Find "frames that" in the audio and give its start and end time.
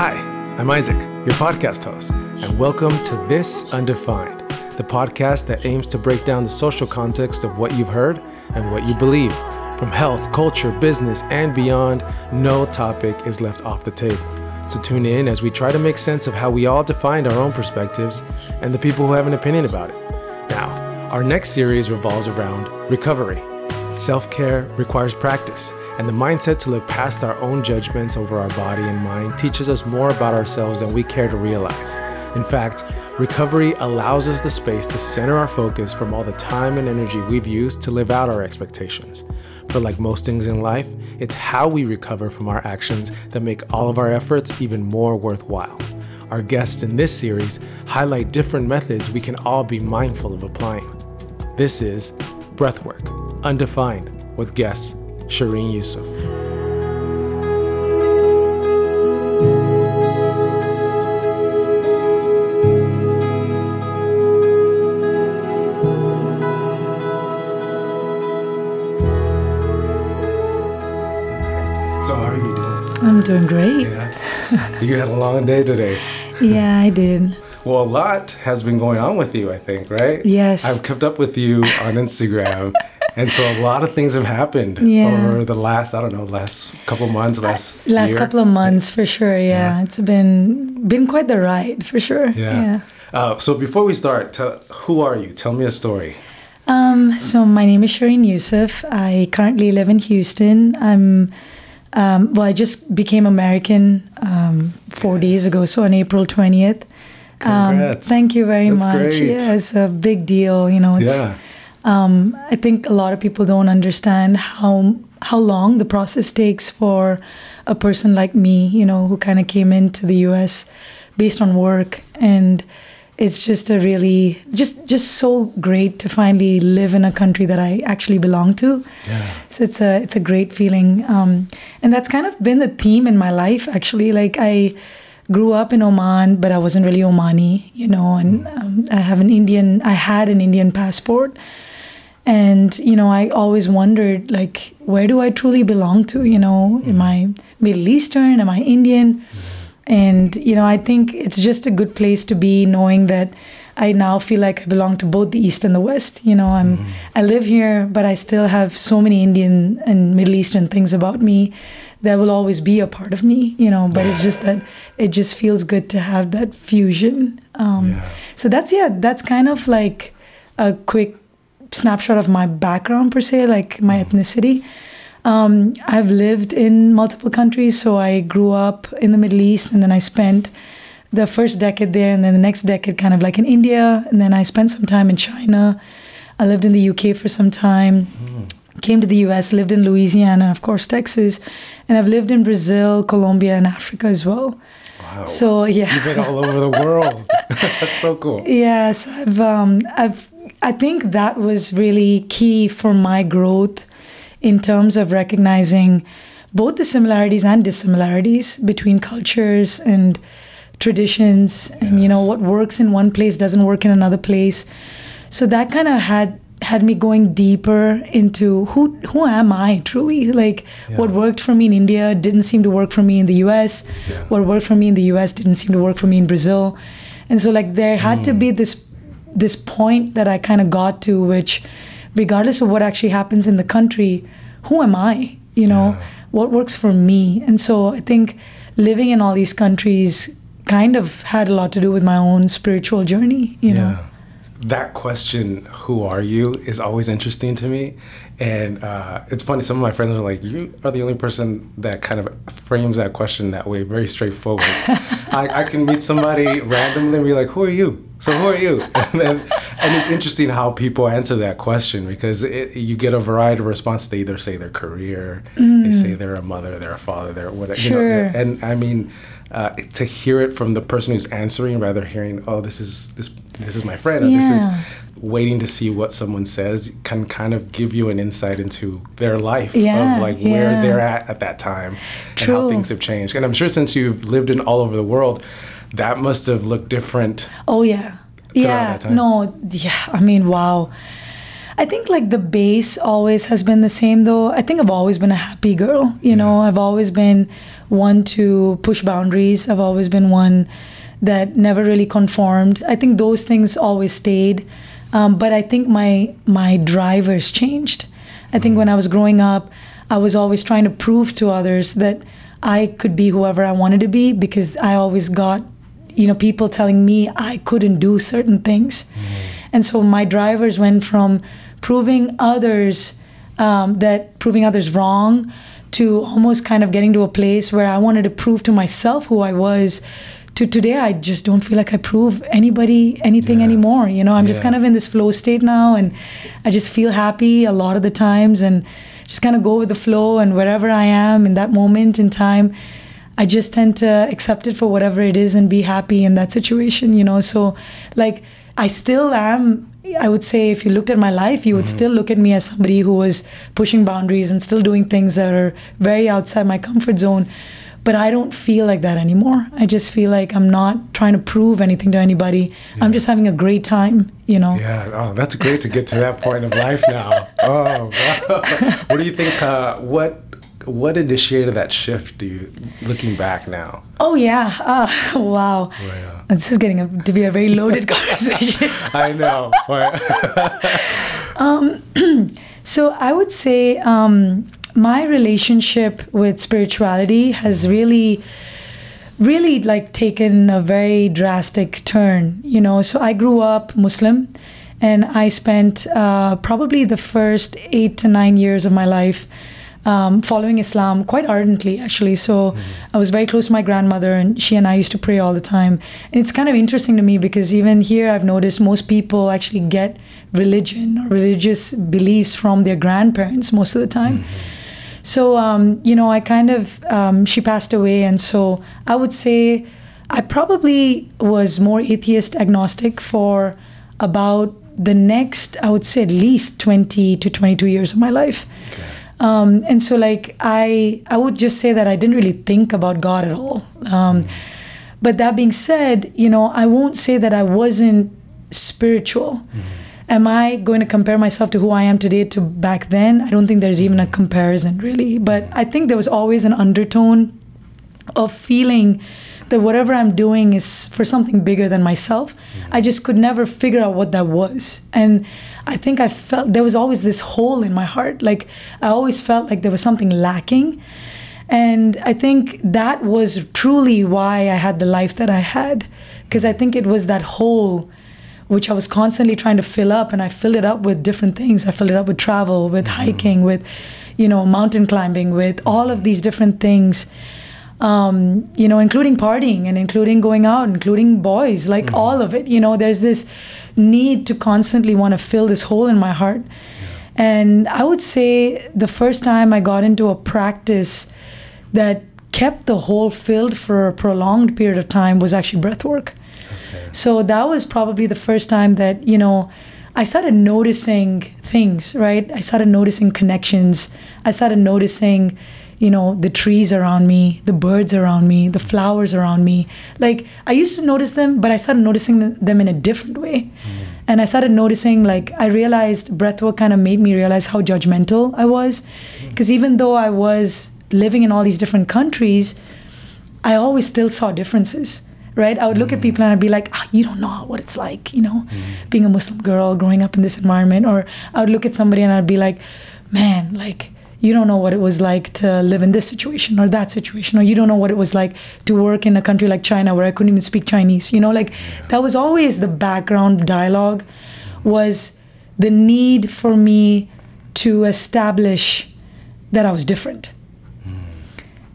252.64-253.12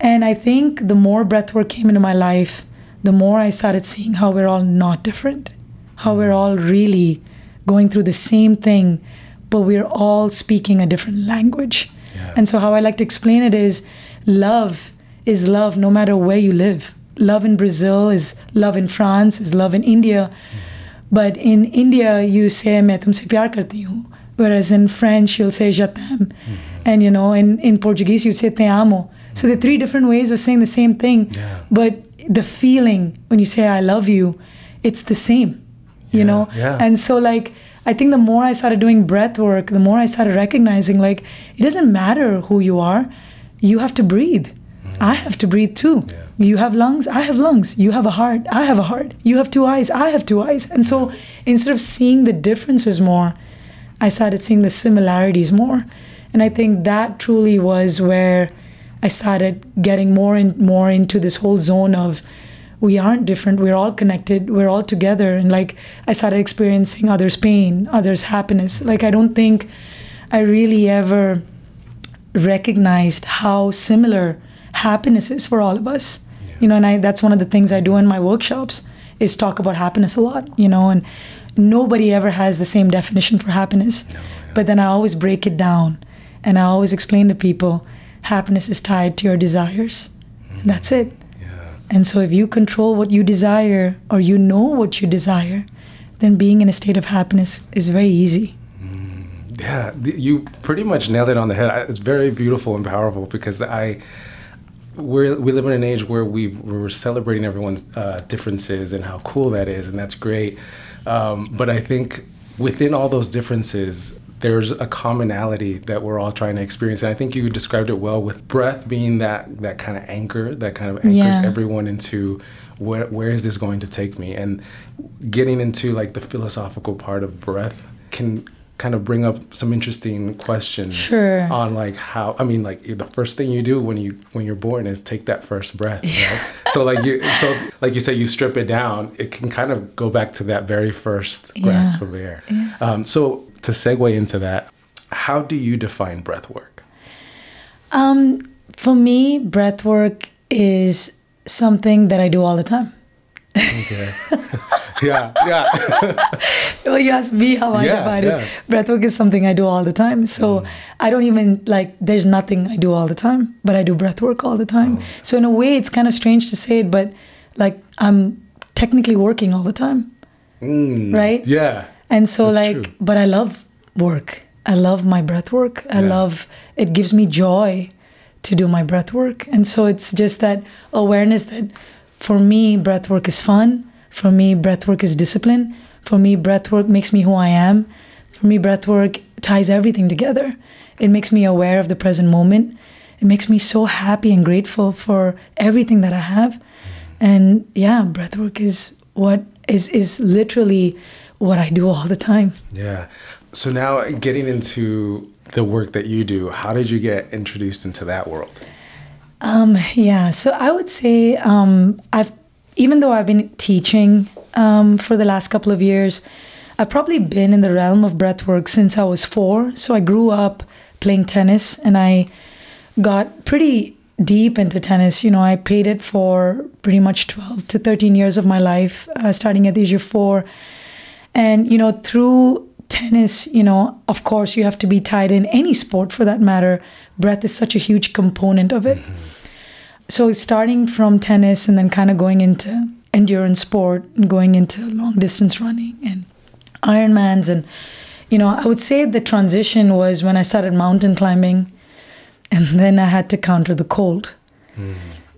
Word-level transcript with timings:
And 0.02 0.26
I 0.26 0.34
think 0.34 0.88
the 0.88 0.96
more 0.96 1.24
breathwork 1.24 1.70
came 1.70 1.88
into 1.88 2.00
my 2.00 2.14
life, 2.14 2.66
the 3.04 3.12
more 3.12 3.40
I 3.40 3.50
started 3.50 3.86
seeing 3.86 4.16
how 4.16 4.32
we're 4.32 4.48
all 4.48 4.64
not 4.64 5.04
different, 5.04 5.54
how 5.98 6.14
we're 6.16 6.32
hmm. 6.32 6.38
all 6.38 6.58
really 6.58 7.22
going 7.66 7.88
through 7.88 8.04
the 8.04 8.14
same 8.14 8.58
thing, 8.58 9.04
but 9.50 9.62
we're 9.62 9.86
all 9.86 10.30
speaking 10.30 10.82
a 10.82 10.86
different 10.86 11.20
language. 11.20 11.90
And 12.36 12.48
so, 12.48 12.60
how 12.60 12.74
I 12.74 12.80
like 12.80 12.98
to 12.98 13.04
explain 13.04 13.44
it 13.44 13.54
is 13.54 13.86
love 14.26 14.92
is 15.26 15.48
love 15.48 15.78
no 15.78 15.90
matter 15.90 16.16
where 16.18 16.38
you 16.38 16.54
live. 16.54 16.94
Love 17.18 17.46
in 17.46 17.56
Brazil 17.56 18.10
is 18.10 18.36
love 18.54 18.76
in 18.76 18.88
France, 18.88 19.40
is 19.40 19.54
love 19.54 19.74
in 19.74 19.84
India. 19.84 20.30
Mm. 20.32 20.60
But 21.12 21.38
in 21.38 21.66
India, 21.66 22.24
you 22.24 22.50
say, 22.50 22.82
Main 22.82 23.00
tumse 23.00 23.28
pyar. 23.28 23.50
Whereas 24.36 24.72
in 24.72 24.88
French, 24.88 25.38
you'll 25.38 25.52
say, 25.52 25.72
Je 25.72 25.86
mm-hmm. 25.86 26.26
And 26.86 27.04
you 27.04 27.12
know, 27.12 27.34
in, 27.34 27.60
in 27.60 27.78
Portuguese, 27.78 28.26
you 28.26 28.34
say, 28.34 28.50
Te 28.50 28.66
amo. 28.66 29.04
Mm. 29.04 29.38
So, 29.38 29.48
there 29.48 29.58
are 29.58 29.62
three 29.62 29.78
different 29.78 30.08
ways 30.08 30.32
of 30.32 30.40
saying 30.40 30.60
the 30.60 30.66
same 30.66 30.96
thing. 30.96 31.32
Yeah. 31.32 31.60
But 31.72 32.04
the 32.28 32.44
feeling 32.44 33.18
when 33.28 33.40
you 33.40 33.46
say, 33.46 33.68
I 33.68 33.80
love 33.80 34.10
you, 34.10 34.40
it's 34.82 35.04
the 35.04 35.16
same, 35.16 35.66
you 36.12 36.20
yeah. 36.20 36.24
know? 36.26 36.50
And 36.80 37.00
so, 37.00 37.18
like, 37.18 37.54
I 37.86 37.94
think 37.94 38.12
the 38.12 38.18
more 38.18 38.44
I 38.44 38.54
started 38.54 38.80
doing 38.80 39.06
breath 39.06 39.38
work, 39.38 39.68
the 39.68 39.80
more 39.80 40.00
I 40.00 40.06
started 40.06 40.36
recognizing 40.36 41.00
like 41.00 41.24
it 41.58 41.64
doesn't 41.64 41.92
matter 41.92 42.42
who 42.42 42.60
you 42.60 42.80
are, 42.80 43.10
you 43.60 43.80
have 43.80 43.94
to 43.96 44.04
breathe. 44.04 44.48
Mm-hmm. 44.48 45.04
I 45.04 45.14
have 45.16 45.38
to 45.40 45.48
breathe 45.48 45.76
too. 45.76 46.06
Yeah. 46.08 46.24
You 46.38 46.58
have 46.58 46.74
lungs, 46.74 47.08
I 47.08 47.22
have 47.22 47.38
lungs. 47.38 47.78
You 47.78 47.92
have 47.92 48.06
a 48.06 48.12
heart, 48.12 48.42
I 48.52 48.64
have 48.64 48.80
a 48.80 48.84
heart. 48.84 49.14
You 49.24 49.38
have 49.38 49.52
two 49.52 49.66
eyes, 49.66 49.92
I 49.92 50.10
have 50.10 50.26
two 50.26 50.42
eyes. 50.42 50.70
And 50.70 50.86
so 50.86 51.12
instead 51.46 51.74
of 51.74 51.80
seeing 51.80 52.24
the 52.24 52.34
differences 52.34 53.00
more, 53.00 53.36
I 54.02 54.10
started 54.10 54.44
seeing 54.44 54.64
the 54.64 54.70
similarities 54.70 55.52
more. 55.52 55.86
And 56.34 56.42
I 56.42 56.50
think 56.50 56.84
that 56.86 57.20
truly 57.20 57.60
was 57.60 58.02
where 58.02 58.50
I 59.04 59.08
started 59.08 59.66
getting 59.82 60.14
more 60.14 60.36
and 60.36 60.58
more 60.58 60.90
into 60.90 61.20
this 61.20 61.38
whole 61.38 61.60
zone 61.60 61.94
of 61.94 62.22
we 62.84 62.98
aren't 62.98 63.26
different, 63.26 63.62
we're 63.62 63.74
all 63.74 63.94
connected, 63.94 64.50
we're 64.50 64.68
all 64.68 64.84
together. 64.84 65.38
And 65.38 65.50
like 65.50 65.78
I 66.06 66.12
started 66.12 66.36
experiencing 66.36 67.08
others' 67.08 67.38
pain, 67.38 67.88
others' 67.88 68.24
happiness. 68.24 68.82
Like 68.82 69.06
I 69.06 69.10
don't 69.10 69.34
think 69.34 69.70
I 70.34 70.40
really 70.40 70.90
ever 70.90 71.42
recognized 72.36 73.24
how 73.24 73.72
similar 73.72 74.38
happiness 74.74 75.32
is 75.32 75.46
for 75.46 75.62
all 75.62 75.78
of 75.78 75.88
us. 75.88 76.26
You 76.60 76.68
know, 76.68 76.76
and 76.76 76.86
I 76.86 76.98
that's 76.98 77.24
one 77.24 77.32
of 77.32 77.40
the 77.40 77.46
things 77.46 77.72
I 77.72 77.80
do 77.80 77.96
in 77.96 78.06
my 78.06 78.20
workshops 78.20 78.84
is 79.18 79.38
talk 79.38 79.60
about 79.60 79.78
happiness 79.78 80.18
a 80.18 80.22
lot, 80.22 80.50
you 80.60 80.68
know, 80.68 80.90
and 80.90 81.06
nobody 81.56 82.12
ever 82.12 82.32
has 82.32 82.60
the 82.60 82.66
same 82.66 82.92
definition 82.92 83.40
for 83.40 83.52
happiness. 83.52 84.04
But 84.54 84.68
then 84.68 84.80
I 84.80 84.88
always 84.88 85.16
break 85.16 85.48
it 85.48 85.56
down 85.56 86.04
and 86.44 86.60
I 86.60 86.64
always 86.64 86.92
explain 86.92 87.30
to 87.30 87.36
people 87.36 87.88
happiness 88.24 88.68
is 88.68 88.82
tied 88.82 89.16
to 89.20 89.28
your 89.28 89.38
desires. 89.38 90.10
And 90.50 90.70
that's 90.70 90.92
it. 90.92 91.14
And 91.94 92.08
so 92.08 92.22
if 92.22 92.32
you 92.32 92.48
control 92.48 92.96
what 92.96 93.12
you 93.12 93.24
desire 93.24 93.96
or 94.10 94.20
you 94.20 94.38
know 94.38 94.64
what 94.64 95.00
you 95.00 95.08
desire, 95.08 95.64
then 96.20 96.38
being 96.38 96.62
in 96.62 96.68
a 96.68 96.74
state 96.74 96.98
of 96.98 97.06
happiness 97.06 97.68
is 97.74 97.90
very 97.90 98.10
easy. 98.10 98.56
Yeah, 99.60 99.94
you 100.02 100.46
pretty 100.64 100.84
much 100.84 101.10
nailed 101.10 101.30
it 101.30 101.38
on 101.38 101.50
the 101.50 101.54
head. 101.54 101.90
It's 101.90 102.00
very 102.00 102.32
beautiful 102.32 102.76
and 102.76 102.84
powerful 102.84 103.28
because 103.28 103.62
I 103.62 104.02
we're, 104.96 105.36
we 105.36 105.52
live 105.52 105.66
in 105.66 105.72
an 105.72 105.84
age 105.84 106.04
where 106.08 106.26
we 106.26 106.48
we're 106.48 106.90
celebrating 106.90 107.46
everyone's 107.46 107.84
uh, 107.96 108.22
differences 108.28 108.94
and 108.94 109.04
how 109.04 109.20
cool 109.20 109.52
that 109.52 109.68
is, 109.68 109.88
and 109.88 109.98
that's 109.98 110.16
great. 110.16 110.58
Um, 111.06 111.50
but 111.52 111.70
I 111.70 111.80
think 111.80 112.26
within 112.58 112.94
all 112.96 113.10
those 113.10 113.28
differences, 113.28 114.20
there's 114.44 114.72
a 114.72 114.86
commonality 114.88 115.78
that 115.78 116.04
we're 116.04 116.20
all 116.20 116.34
trying 116.34 116.58
to 116.58 116.62
experience, 116.62 117.02
and 117.02 117.10
I 117.10 117.14
think 117.14 117.34
you 117.34 117.50
described 117.50 117.90
it 117.90 117.98
well 118.00 118.22
with 118.22 118.46
breath 118.48 118.88
being 118.88 119.20
that 119.20 119.58
that 119.62 119.78
kind 119.78 119.98
of 119.98 120.04
anchor 120.10 120.54
that 120.54 120.76
kind 120.76 120.92
of 120.92 120.98
anchors 120.98 121.16
Yeah. 121.16 121.42
everyone 121.46 121.88
into 121.88 122.42
where 122.78 123.06
where 123.08 123.30
is 123.30 123.44
this 123.44 123.56
going 123.58 123.80
to 123.80 123.88
take 123.88 124.20
me, 124.20 124.36
and 124.36 124.62
getting 125.30 125.62
into 125.62 125.94
like 125.94 126.12
the 126.14 126.22
philosophical 126.22 126.94
part 126.96 127.24
of 127.24 127.40
breath 127.40 127.88
can 128.12 128.46
kind 128.84 128.96
of 128.98 129.02
bring 129.12 129.24
up 129.30 129.38
some 129.60 129.72
interesting 129.78 130.20
questions 130.48 130.96
Sure. 130.96 131.42
on 131.62 131.68
like 131.84 131.96
how 132.14 132.28
I 132.42 132.44
mean 132.50 132.62
like 132.70 132.80
the 133.04 133.10
first 133.18 133.38
thing 133.38 133.48
you 133.58 133.64
do 133.72 133.76
when 133.88 133.98
you 134.06 134.12
when 134.34 134.44
you're 134.48 134.62
born 134.70 134.84
is 134.92 134.98
take 135.12 135.24
that 135.32 135.42
first 135.52 135.70
breath 135.82 136.04
right 136.04 136.40
so 136.74 136.80
like 136.90 137.02
you 137.08 137.14
so 137.42 137.48
like 137.84 137.94
you 137.96 138.02
say 138.08 138.14
you 138.22 138.26
strip 138.36 138.56
it 138.64 138.68
down 138.80 139.00
it 139.24 139.30
can 139.38 139.48
kind 139.60 139.72
of 139.72 139.78
go 139.96 140.08
back 140.18 140.30
to 140.38 140.44
that 140.52 140.62
very 140.76 140.92
first 141.06 141.40
grasp 141.64 142.02
Yeah. 142.02 142.08
of 142.08 142.14
air 142.28 142.38
um, 142.86 143.00
so 143.14 143.20
to 143.66 143.72
segue 143.84 144.10
into 144.22 144.38
that 144.48 144.62
how 145.26 145.38
do 145.52 145.56
you 145.68 145.76
define 145.88 146.20
breath 146.30 146.48
work 146.58 146.84
Um, 148.02 148.40
for 148.84 148.96
me, 148.96 149.38
breath 149.56 149.82
work 149.86 150.20
is 150.50 150.94
something 151.46 152.00
that 152.10 152.20
I 152.26 152.28
do 152.36 152.40
all 152.46 152.58
the 152.64 152.64
time. 152.76 152.88
Okay 153.56 154.14
yeah 155.02 155.34
yeah 155.46 155.66
Well, 156.86 157.00
you 157.00 157.12
asked 157.12 157.34
me 157.34 157.56
how 157.56 157.74
I 157.74 157.86
Yeah, 157.86 158.00
define 158.04 158.24
yeah. 158.24 158.40
it. 158.40 158.50
Breathwork 158.70 159.04
is 159.04 159.16
something 159.16 159.46
I 159.48 159.54
do 159.54 159.66
all 159.66 159.84
the 159.84 159.94
time. 159.94 160.26
So 160.26 160.64
I 161.00 161.10
don't 161.10 161.24
even 161.24 161.62
like. 161.66 161.96
There's 162.02 162.26
nothing 162.26 162.68
I 162.68 162.76
do 162.76 162.92
all 162.94 163.08
the 163.08 163.16
time, 163.16 163.56
but 163.64 163.76
I 163.76 163.84
do 163.84 163.96
breathwork 163.96 164.44
all 164.44 164.58
the 164.58 164.66
time. 164.66 165.00
So 165.22 165.38
in 165.38 165.46
a 165.46 165.50
way, 165.50 165.78
it's 165.78 165.90
kind 165.90 166.08
of 166.08 166.14
strange 166.14 166.50
to 166.50 166.56
say 166.56 166.80
it, 166.80 166.92
but 166.92 167.14
like 167.56 167.80
I'm 168.00 168.42
technically 168.76 169.16
working 169.16 169.54
all 169.54 169.64
the 169.64 169.74
time, 169.74 170.12
Mm, 170.62 171.14
right? 171.16 171.46
yeah 171.48 171.86
And 172.10 172.28
so 172.30 172.52
That's 172.52 172.56
like, 172.64 172.84
true. 172.84 172.94
but 173.02 173.18
I 173.18 173.26
love 173.26 173.66
work. 173.96 174.44
I 174.66 174.76
love 174.76 175.06
my 175.06 175.22
breath 175.22 175.52
work. 175.52 175.86
I 175.90 176.02
Yeah. 176.02 176.10
love 176.10 176.48
it 176.76 176.94
gives 176.94 177.12
me 177.14 177.26
joy 177.26 177.90
to 178.44 178.56
do 178.56 178.68
my 178.68 178.84
breath 178.84 179.14
work. 179.14 179.48
And 179.52 179.66
so 179.68 179.86
it's 179.86 180.12
just 180.14 180.40
that 180.42 180.62
awareness 180.92 181.44
that 181.46 181.72
for 182.24 182.40
me, 182.40 182.78
breath 182.78 183.10
work 183.10 183.28
is 183.28 183.42
fun. 183.42 183.68
For 184.10 184.32
me, 184.32 184.56
breath 184.56 184.88
work 184.88 185.04
is 185.04 185.14
discipline. 185.16 185.76
For 186.08 186.18
me, 186.18 186.38
breath 186.38 186.72
work 186.72 186.88
makes 186.88 187.12
me 187.12 187.22
who 187.24 187.34
I 187.34 187.50
am. 187.50 187.86
For 188.32 188.48
me, 188.48 188.58
breath 188.58 188.88
work 188.88 189.20
ties 189.42 189.70
everything 189.70 190.08
together. 190.08 190.56
It 191.00 191.10
makes 191.10 191.32
me 191.34 191.44
aware 191.44 191.80
of 191.82 191.88
the 191.90 191.98
present 191.98 192.30
moment. 192.30 192.78
It 193.20 193.26
makes 193.26 193.50
me 193.50 193.60
so 193.60 193.86
happy 193.86 194.32
and 194.32 194.46
grateful 194.46 194.94
for 194.94 195.36
everything 195.58 196.00
that 196.02 196.14
I 196.14 196.24
have. 196.38 196.62
And 197.20 197.70
yeah, 197.76 198.04
breath 198.04 198.38
work 198.38 198.62
is 198.62 198.96
what 199.16 199.44
is 199.68 199.90
is 199.90 200.20
literally 200.22 200.96
what 201.40 201.60
I 201.60 201.70
do 201.70 201.90
all 201.90 202.08
the 202.08 202.22
time. 202.34 202.54
yeah 202.72 203.08
so 203.52 203.72
now 203.72 203.92
getting 204.28 204.48
into 204.48 205.30
the 205.58 205.64
work 205.64 205.92
that 205.94 206.06
you 206.14 206.24
do 206.24 206.50
how 206.50 206.72
did 206.74 206.90
you 206.90 207.00
get 207.00 207.22
introduced 207.32 207.86
into 207.86 208.04
that 208.06 208.28
world 208.28 208.56
Um, 209.44 209.78
yeah, 209.94 210.32
so 210.32 210.52
I 210.52 210.72
would 210.72 210.90
say 210.90 211.36
um, 211.36 212.02
I've 212.14 212.32
even 212.76 213.02
though 213.02 213.12
I've 213.12 213.28
been 213.28 213.50
teaching 213.58 214.28
um, 214.56 214.98
for 214.98 215.16
the 215.18 215.26
last 215.26 215.50
couple 215.50 215.72
of 215.72 215.82
years, 215.82 216.22
I've 216.80 216.90
probably 216.90 217.20
been 217.20 217.54
in 217.54 217.62
the 217.62 217.72
realm 217.72 218.04
of 218.04 218.14
breathwork 218.14 218.68
since 218.68 218.98
I 218.98 219.04
was 219.04 219.26
four. 219.26 219.76
So 219.76 219.94
I 219.94 220.00
grew 220.00 220.32
up 220.32 220.64
playing 221.02 221.26
tennis, 221.26 221.78
and 221.80 221.98
I 221.98 222.28
got 223.02 223.46
pretty 223.46 223.98
deep 224.24 224.58
into 224.58 224.80
tennis. 224.80 225.24
You 225.24 225.32
know, 225.32 225.42
I 225.42 225.58
played 225.58 225.88
it 225.88 226.02
for 226.02 226.66
pretty 226.82 227.02
much 227.02 227.28
twelve 227.28 227.68
to 227.68 227.78
thirteen 227.78 228.16
years 228.16 228.38
of 228.38 228.46
my 228.46 228.60
life, 228.60 229.10
uh, 229.18 229.34
starting 229.34 229.68
at 229.68 229.76
the 229.76 229.82
age 229.82 229.94
of 229.94 230.02
four. 230.02 230.46
And, 231.36 231.72
you 231.72 231.80
know, 231.80 231.92
through 231.92 232.70
tennis, 232.94 233.48
you 233.48 233.64
know, 233.64 234.00
of 234.08 234.24
course, 234.24 234.56
you 234.56 234.64
have 234.64 234.78
to 234.78 234.88
be 234.88 235.00
tied 235.00 235.32
in 235.32 235.48
any 235.48 235.74
sport 235.74 236.14
for 236.14 236.24
that 236.26 236.40
matter. 236.40 236.80
Breath 237.18 237.44
is 237.44 237.54
such 237.54 237.76
a 237.76 237.80
huge 237.80 238.14
component 238.14 238.72
of 238.72 238.86
it. 238.86 239.00
So, 240.10 240.32
starting 240.34 240.86
from 240.86 241.20
tennis 241.20 241.68
and 241.68 241.76
then 241.76 241.90
kind 241.90 242.12
of 242.12 242.18
going 242.18 242.42
into 242.42 242.88
endurance 243.12 243.62
sport 243.62 244.06
and 244.16 244.30
going 244.30 244.54
into 244.54 244.88
long 244.92 245.14
distance 245.14 245.60
running 245.60 245.98
and 246.06 246.26
Ironmans. 246.84 247.50
And, 247.50 247.66
you 248.30 248.38
know, 248.38 248.50
I 248.50 248.68
would 248.68 248.80
say 248.80 249.06
the 249.06 249.22
transition 249.22 249.96
was 249.96 250.24
when 250.24 250.38
I 250.38 250.44
started 250.44 250.74
mountain 250.74 251.16
climbing 251.16 251.72
and 252.52 252.80
then 252.80 253.00
I 253.00 253.06
had 253.06 253.28
to 253.32 253.38
counter 253.38 253.74
the 253.74 253.86
cold. 253.86 254.36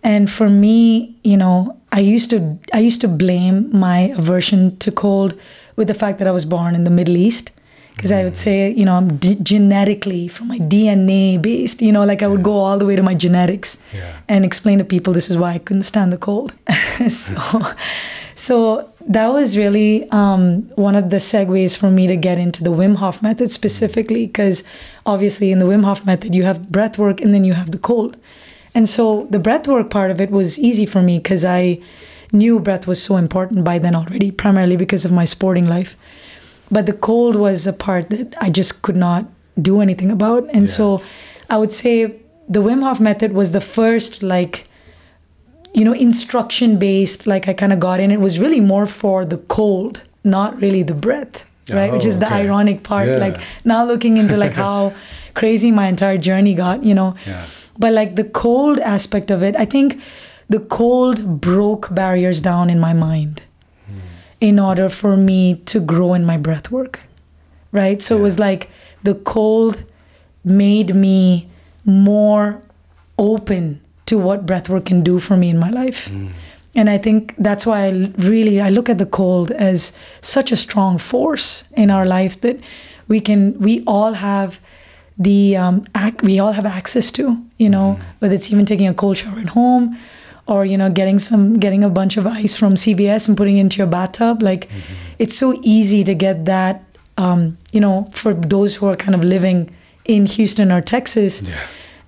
And 0.03 0.29
for 0.29 0.50
me, 0.50 1.15
you 1.24 1.38
know, 1.38 1.77
I 1.91 2.00
used 2.00 2.29
to 2.31 2.59
I 2.74 2.79
used 2.79 3.01
to 3.01 3.07
blame 3.07 3.69
my 3.71 4.00
aversion 4.17 4.77
to 4.77 4.91
cold 4.91 5.33
with 5.75 5.88
the 5.88 5.94
fact 5.94 6.20
that 6.20 6.27
I 6.27 6.32
was 6.32 6.46
born 6.46 6.75
in 6.75 6.84
the 6.84 6.89
Middle 6.89 7.17
East 7.17 7.51
because 7.96 8.12
I 8.12 8.24
would 8.25 8.38
say, 8.38 8.72
you 8.72 8.84
know, 8.84 8.96
I'm 8.96 9.15
d- 9.17 9.38
genetically 9.41 10.27
from 10.27 10.50
my 10.50 10.60
DNA 10.60 11.41
based, 11.41 11.82
you 11.82 11.94
know, 11.94 12.03
like 12.03 12.22
I 12.22 12.27
would 12.27 12.44
go 12.44 12.51
all 12.58 12.77
the 12.77 12.86
way 12.86 12.96
to 12.98 13.01
my 13.03 13.13
genetics 13.13 13.82
Yeah. 13.94 14.20
and 14.27 14.44
explain 14.44 14.79
to 14.79 14.84
people 14.84 15.13
this 15.13 15.29
is 15.29 15.38
why 15.38 15.53
I 15.53 15.60
couldn't 15.60 15.84
stand 15.84 16.12
the 16.12 16.17
cold. 16.17 16.53
so 17.10 17.62
so 18.36 18.89
that 19.08 19.27
was 19.27 19.55
really 19.58 20.10
um, 20.10 20.63
one 20.75 20.96
of 20.96 21.10
the 21.10 21.17
segues 21.17 21.77
for 21.77 21.89
me 21.89 22.05
to 22.08 22.15
get 22.17 22.38
into 22.38 22.63
the 22.63 22.72
Wim 22.72 22.96
Hof 22.96 23.22
method 23.22 23.51
specifically, 23.51 24.25
because 24.25 24.63
obviously 25.05 25.51
in 25.51 25.60
the 25.60 25.65
Wim 25.65 25.84
Hof 25.86 26.05
method 26.05 26.34
you 26.36 26.44
have 26.44 26.70
breath 26.72 26.98
work 26.98 27.22
and 27.22 27.34
then 27.34 27.44
you 27.44 27.53
have 27.53 27.72
the 27.72 27.77
cold. 27.77 28.17
And 28.74 28.89
so 28.89 29.25
the 29.29 29.39
breath 29.39 29.67
work 29.67 29.89
part 29.89 30.12
of 30.12 30.20
it 30.20 30.32
was 30.32 30.60
easy 30.60 30.86
for 30.86 31.01
me 31.01 31.17
because 31.20 31.46
I 31.46 31.79
knew 32.36 32.60
breath 32.60 32.86
was 32.86 33.01
so 33.01 33.18
important 33.18 33.63
by 33.63 33.80
then 33.80 33.96
already, 33.96 34.30
primarily 34.32 34.75
because 34.75 35.06
of 35.06 35.12
my 35.12 35.25
sporting 35.25 35.68
life. 35.68 35.98
But 36.70 36.86
the 36.86 36.94
cold 36.94 37.36
was 37.36 37.65
a 37.68 37.74
part 37.74 38.10
that 38.10 38.36
I 38.42 38.50
just 38.50 38.82
could 38.82 38.96
not 38.96 39.25
do 39.62 39.82
anything 39.82 40.12
about. 40.12 40.48
And 40.54 40.70
so 40.70 41.01
I 41.50 41.58
would 41.58 41.74
say 41.74 41.94
the 42.50 42.62
Wim 42.62 42.84
Hof 42.84 43.00
method 43.00 43.34
was 43.34 43.51
the 43.51 43.62
first 43.62 44.22
like 44.22 44.68
you 45.75 45.84
know, 45.84 45.92
instruction 45.94 46.80
based, 46.80 47.27
like 47.27 47.50
I 47.50 47.54
kind 47.54 47.74
of 47.74 47.82
got 47.82 48.00
in. 48.00 48.10
It 48.10 48.22
was 48.22 48.39
really 48.39 48.62
more 48.62 48.86
for 48.86 49.25
the 49.25 49.38
cold, 49.38 50.04
not 50.24 50.60
really 50.62 50.84
the 50.84 50.94
breath, 50.94 51.46
right? 51.70 51.92
Which 51.92 52.06
Oh, 52.06 52.08
is 52.08 52.20
the 52.20 52.32
oh, 52.32 52.34
ironic 52.34 52.84
part. 52.84 53.10
Yeah. 53.10 53.18
Like 53.18 53.42
now 53.65 53.86
looking 53.86 54.15
into 54.15 54.38
like 54.38 54.54
how 54.54 54.94
crazy 55.34 55.72
my 55.72 55.88
entire 55.88 56.18
journey 56.18 56.54
got, 56.56 56.86
you 56.86 56.94
know. 56.94 57.15
Yeah. 57.27 57.46
But 57.77 57.92
like 57.92 58.15
the 58.15 58.24
cold 58.24 58.80
aspect 58.80 59.30
of 59.30 59.44
it, 59.44 59.54
I 59.58 59.65
think 59.65 60.01
the 60.49 60.59
cold 60.59 61.41
broke 61.41 61.93
barriers 61.93 62.41
down 62.41 62.69
in 62.69 62.79
my 62.79 62.93
mind 62.93 63.41
in 64.41 64.59
order 64.59 64.89
for 64.89 65.15
me 65.17 65.55
to 65.65 65.79
grow 65.79 66.13
in 66.13 66.25
my 66.25 66.37
breath 66.37 66.69
work, 66.69 66.99
right? 67.71 68.01
So 68.01 68.17
it 68.17 68.21
was 68.21 68.37
like 68.37 68.69
the 69.03 69.15
cold 69.15 69.83
made 70.43 70.93
me 70.93 71.47
more 71.85 72.61
open 73.17 73.79
to 74.05 74.17
what 74.19 74.45
breath 74.45 74.69
work 74.69 74.85
can 74.85 75.01
do 75.03 75.19
for 75.19 75.37
me 75.37 75.49
in 75.49 75.57
my 75.57 75.69
life. 75.69 76.11
and 76.75 76.89
I 76.89 76.97
think 76.97 77.33
that's 77.37 77.65
why 77.65 77.85
I 77.85 78.11
really 78.17 78.59
I 78.61 78.69
look 78.69 78.89
at 78.89 78.97
the 78.97 79.05
cold 79.05 79.51
as 79.51 79.93
such 80.21 80.51
a 80.51 80.55
strong 80.55 80.97
force 80.99 81.63
in 81.75 81.89
our 81.89 82.05
life 82.05 82.39
that 82.41 82.57
we 83.07 83.19
can 83.21 83.57
we 83.59 83.81
all 83.87 84.13
have 84.13 84.59
the 85.17 85.55
um, 85.57 85.85
ac- 85.95 86.21
we 86.23 86.37
all 86.39 86.51
have 86.51 86.65
access 86.65 87.11
to 87.13 87.23
you 87.57 87.69
know 87.69 87.97
whether 88.19 88.35
it's 88.35 88.51
even 88.51 88.65
taking 88.65 88.87
a 88.89 88.93
cold 88.93 89.15
shower 89.17 89.39
at 89.39 89.47
home 89.49 89.95
or 90.47 90.65
you 90.65 90.77
know 90.77 90.89
getting 90.89 91.19
some 91.19 91.59
getting 91.59 91.83
a 91.83 91.89
bunch 91.89 92.17
of 92.17 92.27
ice 92.27 92.55
from 92.55 92.75
CVS 92.75 93.27
and 93.27 93.37
putting 93.37 93.57
it 93.57 93.61
into 93.61 93.77
your 93.77 93.87
bathtub 93.87 94.41
like 94.41 94.69
it's 95.19 95.35
so 95.35 95.59
easy 95.63 96.03
to 96.03 96.13
get 96.13 96.45
that 96.45 96.83
um, 97.17 97.57
you 97.71 97.79
know 97.79 98.03
for 98.11 98.33
those 98.33 98.75
who 98.75 98.85
are 98.87 98.95
kind 98.95 99.15
of 99.15 99.23
living 99.23 99.75
in 100.05 100.25
Houston 100.25 100.71
or 100.71 100.81
Texas 100.81 101.43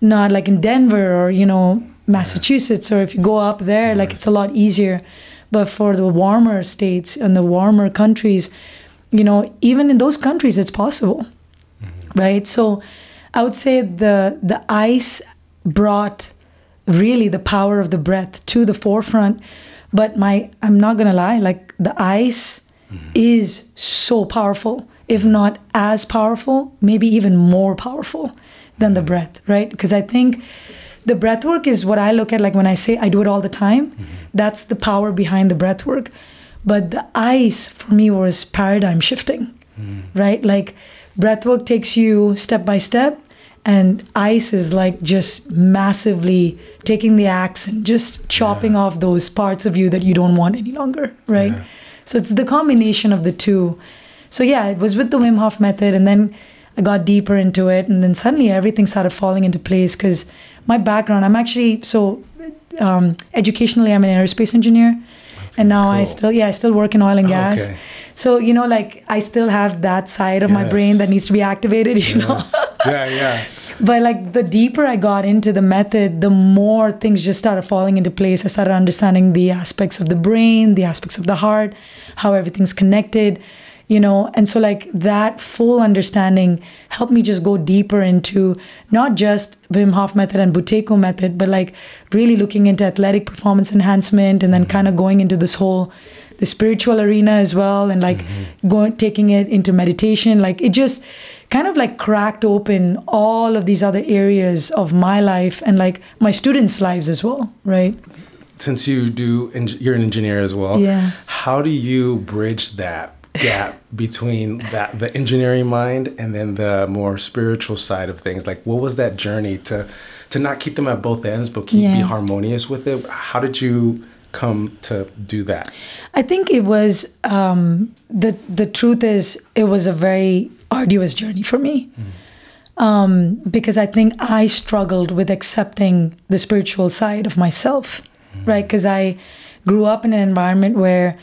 not 0.02 0.32
like 0.32 0.48
in 0.48 0.62
Denver 0.62 1.16
or 1.16 1.32
you 1.32 1.46
know 1.46 1.84
Massachusetts 2.06 2.92
or 2.92 3.02
if 3.02 3.16
you 3.16 3.22
go 3.22 3.38
up 3.38 3.60
there 3.60 3.96
like 3.96 4.14
it's 4.14 4.28
a 4.28 4.32
lot 4.32 4.52
easier. 4.56 5.02
But 5.50 5.70
for 5.70 5.96
the 5.96 6.06
warmer 6.08 6.62
states 6.64 7.16
and 7.16 7.36
the 7.36 7.44
warmer 7.44 7.90
countries 7.90 8.50
you 9.12 9.24
know 9.24 9.54
even 9.62 9.90
in 9.90 9.98
those 9.98 10.18
countries 10.18 10.58
it's 10.58 10.72
possible. 10.72 11.26
Right? 12.16 12.48
So 12.48 12.82
i 13.34 13.44
would 13.44 13.56
say 13.56 13.82
the 13.82 14.40
the 14.42 14.64
ice 14.70 15.22
brought 15.66 16.32
really 16.88 17.28
the 17.28 17.40
power 17.40 17.80
of 17.80 17.92
the 17.92 17.98
breath 17.98 18.46
to 18.48 18.66
the 18.66 18.74
forefront. 18.74 19.42
But 19.94 20.18
my 20.18 20.50
i'm 20.62 20.80
not 20.80 20.98
gonna 20.98 21.14
lie 21.14 21.38
like 21.40 21.74
the 21.80 21.94
ice 22.02 22.72
mm-hmm. 22.92 23.10
is 23.16 23.72
so 23.76 24.26
powerful 24.26 24.88
if 25.08 25.24
not 25.24 25.60
as 25.74 26.04
powerful 26.04 26.76
maybe 26.82 27.08
even 27.08 27.38
more 27.38 27.74
powerful 27.76 28.36
than 28.78 28.94
the 28.94 29.00
mm-hmm. 29.00 29.08
breath 29.08 29.42
right? 29.48 29.70
Because 29.70 29.94
i 29.94 30.02
think 30.02 30.44
the 31.06 31.16
breath 31.16 31.46
work 31.46 31.66
is 31.66 31.86
what 31.86 31.98
i 31.98 32.12
look 32.12 32.34
at 32.34 32.42
like 32.42 32.54
when 32.54 32.68
i 32.68 32.76
say 32.76 32.98
i 32.98 33.08
do 33.08 33.22
it 33.22 33.28
all 33.28 33.40
the 33.40 33.50
time 33.50 33.92
mm-hmm. 33.92 34.04
that's 34.34 34.66
the 34.66 34.76
power 34.76 35.12
behind 35.12 35.50
the 35.50 35.56
breath 35.56 35.86
work. 35.86 36.10
But 36.66 36.92
the 36.92 37.08
ice 37.16 37.70
for 37.70 37.94
me 37.94 38.12
was 38.12 38.44
paradigm 38.44 39.00
shifting 39.00 39.58
mm. 39.80 40.04
right? 40.14 40.44
Like 40.44 40.76
breath 41.16 41.46
work 41.46 41.66
takes 41.66 41.98
you 41.98 42.36
step 42.36 42.66
by 42.66 42.78
step 42.78 43.20
and 43.66 44.04
ice 44.16 44.54
is 44.54 44.74
like 44.74 45.02
just 45.02 45.52
massively 45.52 46.60
taking 46.88 47.16
the 47.18 47.28
axe 47.28 47.68
and 47.68 47.86
just 47.86 48.28
chopping 48.30 48.76
off 48.82 49.00
those 49.00 49.30
parts 49.30 49.66
of 49.70 49.76
you 49.80 49.90
that 49.96 50.04
you 50.10 50.14
don't 50.20 50.36
want 50.42 50.56
any 50.56 50.72
longer 50.72 51.06
right? 51.28 51.52
Yeah. 51.54 51.64
so 52.06 52.18
it's 52.18 52.30
the 52.42 52.46
combination 52.46 53.12
of 53.18 53.24
the 53.24 53.32
two. 53.46 53.62
So 54.30 54.44
yeah 54.44 54.68
it 54.74 54.78
was 54.86 54.96
with 55.00 55.12
the 55.12 55.18
wim 55.24 55.38
hof 55.44 55.60
method 55.60 55.94
and 56.00 56.06
then 56.12 56.22
i 56.78 56.82
got 56.90 57.06
deeper 57.06 57.36
into 57.36 57.68
it 57.78 57.88
and 57.92 58.04
then 58.04 58.14
suddenly 58.24 58.50
everything 58.62 58.88
started 58.94 59.12
falling 59.20 59.44
into 59.50 59.60
place 59.70 59.96
because 59.96 60.26
my 60.72 60.78
background 60.78 61.26
i'm 61.26 61.36
actually 61.44 61.82
so 61.82 62.00
um, 62.88 63.06
educationally 63.34 63.92
i'm 63.94 64.04
an 64.04 64.12
aerospace 64.18 64.54
engineer. 64.54 64.92
And 65.60 65.70
now 65.70 65.86
i 65.90 66.04
still 66.04 66.32
yeah 66.40 66.48
i 66.48 66.52
still 66.52 66.74
work 66.82 66.94
in 66.98 67.02
oil 67.02 67.18
and 67.22 67.28
gas. 67.28 67.64
Okay. 67.70 67.78
so 68.24 68.38
you 68.48 68.54
know 68.58 68.68
like 68.68 69.04
i 69.16 69.20
still 69.30 69.50
have 69.50 69.82
that 69.82 70.08
side 70.18 70.44
of 70.44 70.52
my 70.58 70.64
brain 70.74 70.98
that 71.00 71.10
needs 71.14 71.26
to 71.30 71.34
be 71.34 71.42
activated 71.54 71.98
you 72.10 72.18
know? 72.24 72.36
Yeah, 72.86 73.06
yeah. 73.22 73.36
But 73.80 74.02
like 74.02 74.34
the 74.34 74.44
deeper 74.44 74.86
I 74.86 74.96
got 74.96 75.26
into 75.26 75.54
the 75.54 75.62
method, 75.62 76.22
the 76.22 76.30
more 76.30 76.92
things 76.92 77.24
just 77.24 77.40
started 77.40 77.64
falling 77.64 77.98
into 77.98 78.10
place. 78.10 78.44
I 78.44 78.48
started 78.48 78.74
understanding 78.74 79.34
the 79.34 79.52
aspects 79.52 80.00
of 80.00 80.10
the 80.10 80.16
brain, 80.16 80.76
the 80.76 80.84
aspects 80.84 81.18
of 81.18 81.26
the 81.26 81.36
heart, 81.36 81.74
how 82.18 82.34
everything's 82.34 82.74
connected, 82.74 83.42
you 83.88 84.00
know. 84.00 84.32
And 84.34 84.50
so 84.50 84.60
like 84.60 84.90
that 84.94 85.40
full 85.40 85.80
understanding 85.80 86.60
helped 86.90 87.14
me 87.14 87.22
just 87.22 87.44
go 87.44 87.58
deeper 87.58 88.02
into 88.02 88.56
not 88.90 89.16
just 89.16 89.62
Wim 89.72 89.94
Hof 89.94 90.16
method 90.16 90.40
and 90.40 90.56
Buteyko 90.56 90.98
method, 90.98 91.38
but 91.38 91.48
like 91.48 91.74
really 92.12 92.36
looking 92.36 92.66
into 92.68 92.84
athletic 92.84 93.28
performance 93.28 93.72
enhancement 93.72 94.42
and 94.42 94.54
then 94.54 94.64
mm-hmm. 94.64 94.72
kind 94.72 94.88
of 94.88 94.96
going 94.96 95.22
into 95.22 95.38
this 95.38 95.56
whole 95.56 95.92
the 96.40 96.46
spiritual 96.46 97.02
arena 97.02 97.32
as 97.32 97.56
well 97.56 97.90
and 97.90 98.02
like 98.02 98.20
mm-hmm. 98.20 98.68
going 98.68 98.96
taking 98.96 99.32
it 99.32 99.48
into 99.48 99.74
meditation 99.74 100.40
like 100.40 100.62
it 100.62 100.70
just 100.70 101.04
kind 101.50 101.68
of 101.68 101.78
like 101.78 101.98
cracked 101.98 102.44
open 102.44 102.98
all 103.08 103.56
of 103.56 103.66
these 103.66 103.82
other 103.82 104.04
areas 104.06 104.70
of 104.72 104.94
my 104.94 105.20
life 105.22 105.64
and 105.66 105.78
like 105.78 106.02
my 106.20 106.32
students 106.32 106.82
lives 106.82 107.08
as 107.10 107.24
well 107.24 107.52
right 107.64 107.96
Since 108.60 108.88
you 108.88 109.10
do, 109.10 109.52
you're 109.80 109.94
an 109.94 110.02
engineer 110.02 110.40
as 110.40 110.54
well. 110.54 110.80
Yeah. 110.80 111.12
How 111.28 111.62
do 111.62 111.70
you 111.70 112.16
bridge 112.18 112.72
that 112.78 113.14
gap 113.34 113.80
between 113.96 114.58
that 114.74 114.98
the 114.98 115.10
engineering 115.16 115.68
mind 115.68 116.08
and 116.18 116.34
then 116.34 116.56
the 116.56 116.88
more 116.88 117.20
spiritual 117.20 117.78
side 117.78 118.10
of 118.10 118.20
things? 118.20 118.48
Like, 118.48 118.60
what 118.66 118.82
was 118.82 118.96
that 118.96 119.16
journey 119.16 119.58
to 119.70 119.86
to 120.32 120.40
not 120.40 120.60
keep 120.60 120.76
them 120.76 120.88
at 120.88 121.02
both 121.04 121.24
ends, 121.24 121.50
but 121.52 121.68
keep 121.68 121.82
be 121.82 122.02
harmonious 122.02 122.68
with 122.68 122.88
it? 122.88 123.06
How 123.08 123.40
did 123.40 123.62
you 123.62 124.04
come 124.32 124.78
to 124.82 125.06
do 125.26 125.44
that? 125.44 125.72
i 126.14 126.22
think 126.22 126.50
it 126.52 126.64
was 126.64 127.18
um 127.24 127.94
the 128.10 128.32
the 128.50 128.66
truth 128.66 129.04
is 129.04 129.44
it 129.56 129.66
was 129.66 129.86
a 129.88 129.94
very 129.94 130.50
arduous 130.72 131.14
journey 131.14 131.42
for 131.44 131.58
me. 131.58 131.90
Um 132.78 133.36
because 133.50 133.78
i 133.78 133.86
think 133.88 134.14
i 134.20 134.46
struggled 134.48 135.10
with 135.12 135.30
accepting 135.32 136.16
the 136.30 136.38
spiritual 136.38 136.90
side 136.90 137.26
of 137.26 137.38
myself 137.38 138.02
right? 138.46 138.66
Because 138.68 138.86
i 138.86 139.18
grew 139.66 139.86
up 139.86 140.06
in 140.06 140.14
an 140.14 140.20
environment 140.20 140.78
where 140.78 141.18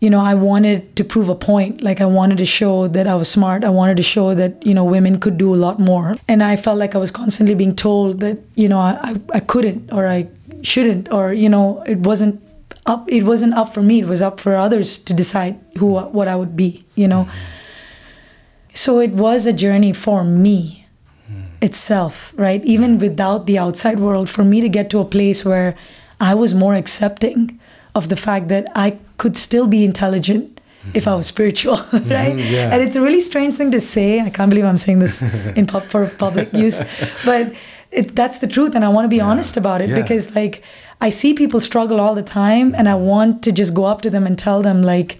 you 0.00 0.08
know 0.10 0.20
i 0.20 0.34
wanted 0.34 0.94
to 0.96 1.02
prove 1.04 1.28
a 1.28 1.34
point. 1.34 1.80
Like 1.82 2.00
i 2.00 2.06
wanted 2.06 2.38
to 2.38 2.44
show 2.44 2.86
that 2.88 3.06
i 3.08 3.14
was 3.14 3.28
smart. 3.28 3.64
I 3.64 3.70
wanted 3.70 3.96
to 3.96 4.02
show 4.04 4.34
that 4.34 4.64
you 4.64 4.74
know 4.74 4.84
women 4.84 5.18
could 5.18 5.36
do 5.38 5.52
a 5.54 5.60
lot 5.66 5.80
more. 5.80 6.16
And 6.28 6.42
i 6.44 6.54
felt 6.56 6.78
like 6.78 6.94
i 6.94 6.98
was 6.98 7.10
constantly 7.10 7.54
being 7.56 7.74
told 7.74 8.20
that 8.20 8.38
you 8.54 8.68
know 8.68 8.78
I, 8.78 9.16
I 9.32 9.40
couldn't 9.40 9.92
or 9.92 10.06
i 10.06 10.28
shouldn't 10.64 11.12
or 11.12 11.32
you 11.32 11.48
know 11.48 11.82
it 11.86 11.98
wasn't 11.98 12.42
up 12.86 13.08
it 13.08 13.24
wasn't 13.24 13.52
up 13.54 13.72
for 13.72 13.82
me 13.82 14.00
it 14.00 14.06
was 14.06 14.22
up 14.22 14.40
for 14.40 14.56
others 14.56 14.98
to 14.98 15.14
decide 15.14 15.58
who 15.78 15.92
mm-hmm. 15.92 16.12
what 16.12 16.28
i 16.28 16.36
would 16.36 16.56
be 16.56 16.84
you 16.94 17.06
know 17.06 17.24
mm-hmm. 17.24 18.74
so 18.74 18.98
it 19.00 19.10
was 19.12 19.46
a 19.46 19.52
journey 19.52 19.92
for 19.92 20.24
me 20.24 20.84
mm-hmm. 21.30 21.42
itself, 21.60 22.32
right? 22.36 22.64
Even 22.64 22.98
without 22.98 23.46
the 23.46 23.58
outside 23.58 23.98
world, 23.98 24.28
for 24.28 24.44
me 24.44 24.60
to 24.60 24.68
get 24.68 24.90
to 24.90 24.98
a 24.98 25.04
place 25.04 25.44
where 25.44 25.76
I 26.20 26.34
was 26.34 26.54
more 26.54 26.74
accepting 26.74 27.60
of 27.94 28.08
the 28.08 28.16
fact 28.16 28.48
that 28.48 28.66
I 28.74 28.98
could 29.16 29.36
still 29.36 29.66
be 29.66 29.84
intelligent 29.84 30.60
if 30.92 31.08
I 31.08 31.14
was 31.14 31.26
spiritual, 31.26 31.76
right? 31.92 32.36
yeah. 32.36 32.70
And 32.72 32.82
it's 32.82 32.96
a 32.96 33.00
really 33.00 33.20
strange 33.20 33.54
thing 33.54 33.70
to 33.70 33.80
say. 33.80 34.20
I 34.20 34.28
can't 34.28 34.50
believe 34.50 34.66
I'm 34.66 34.78
saying 34.78 34.98
this 34.98 35.22
in 35.56 35.66
pub- 35.66 35.84
for 35.84 36.06
public 36.08 36.52
use, 36.52 36.82
but 37.24 37.54
it, 37.94 38.14
that's 38.16 38.38
the 38.40 38.46
truth, 38.46 38.74
and 38.74 38.84
I 38.84 38.88
want 38.88 39.04
to 39.04 39.08
be 39.08 39.20
honest 39.20 39.56
about 39.56 39.80
it 39.80 39.88
Yeah. 39.90 40.00
because, 40.00 40.34
like, 40.34 40.62
I 41.00 41.10
see 41.10 41.34
people 41.34 41.60
struggle 41.60 42.00
all 42.00 42.14
the 42.14 42.22
time, 42.22 42.74
and 42.74 42.88
I 42.88 42.94
want 42.94 43.42
to 43.44 43.52
just 43.52 43.72
go 43.74 43.84
up 43.84 44.00
to 44.02 44.10
them 44.10 44.26
and 44.26 44.38
tell 44.38 44.62
them, 44.62 44.82
like, 44.82 45.18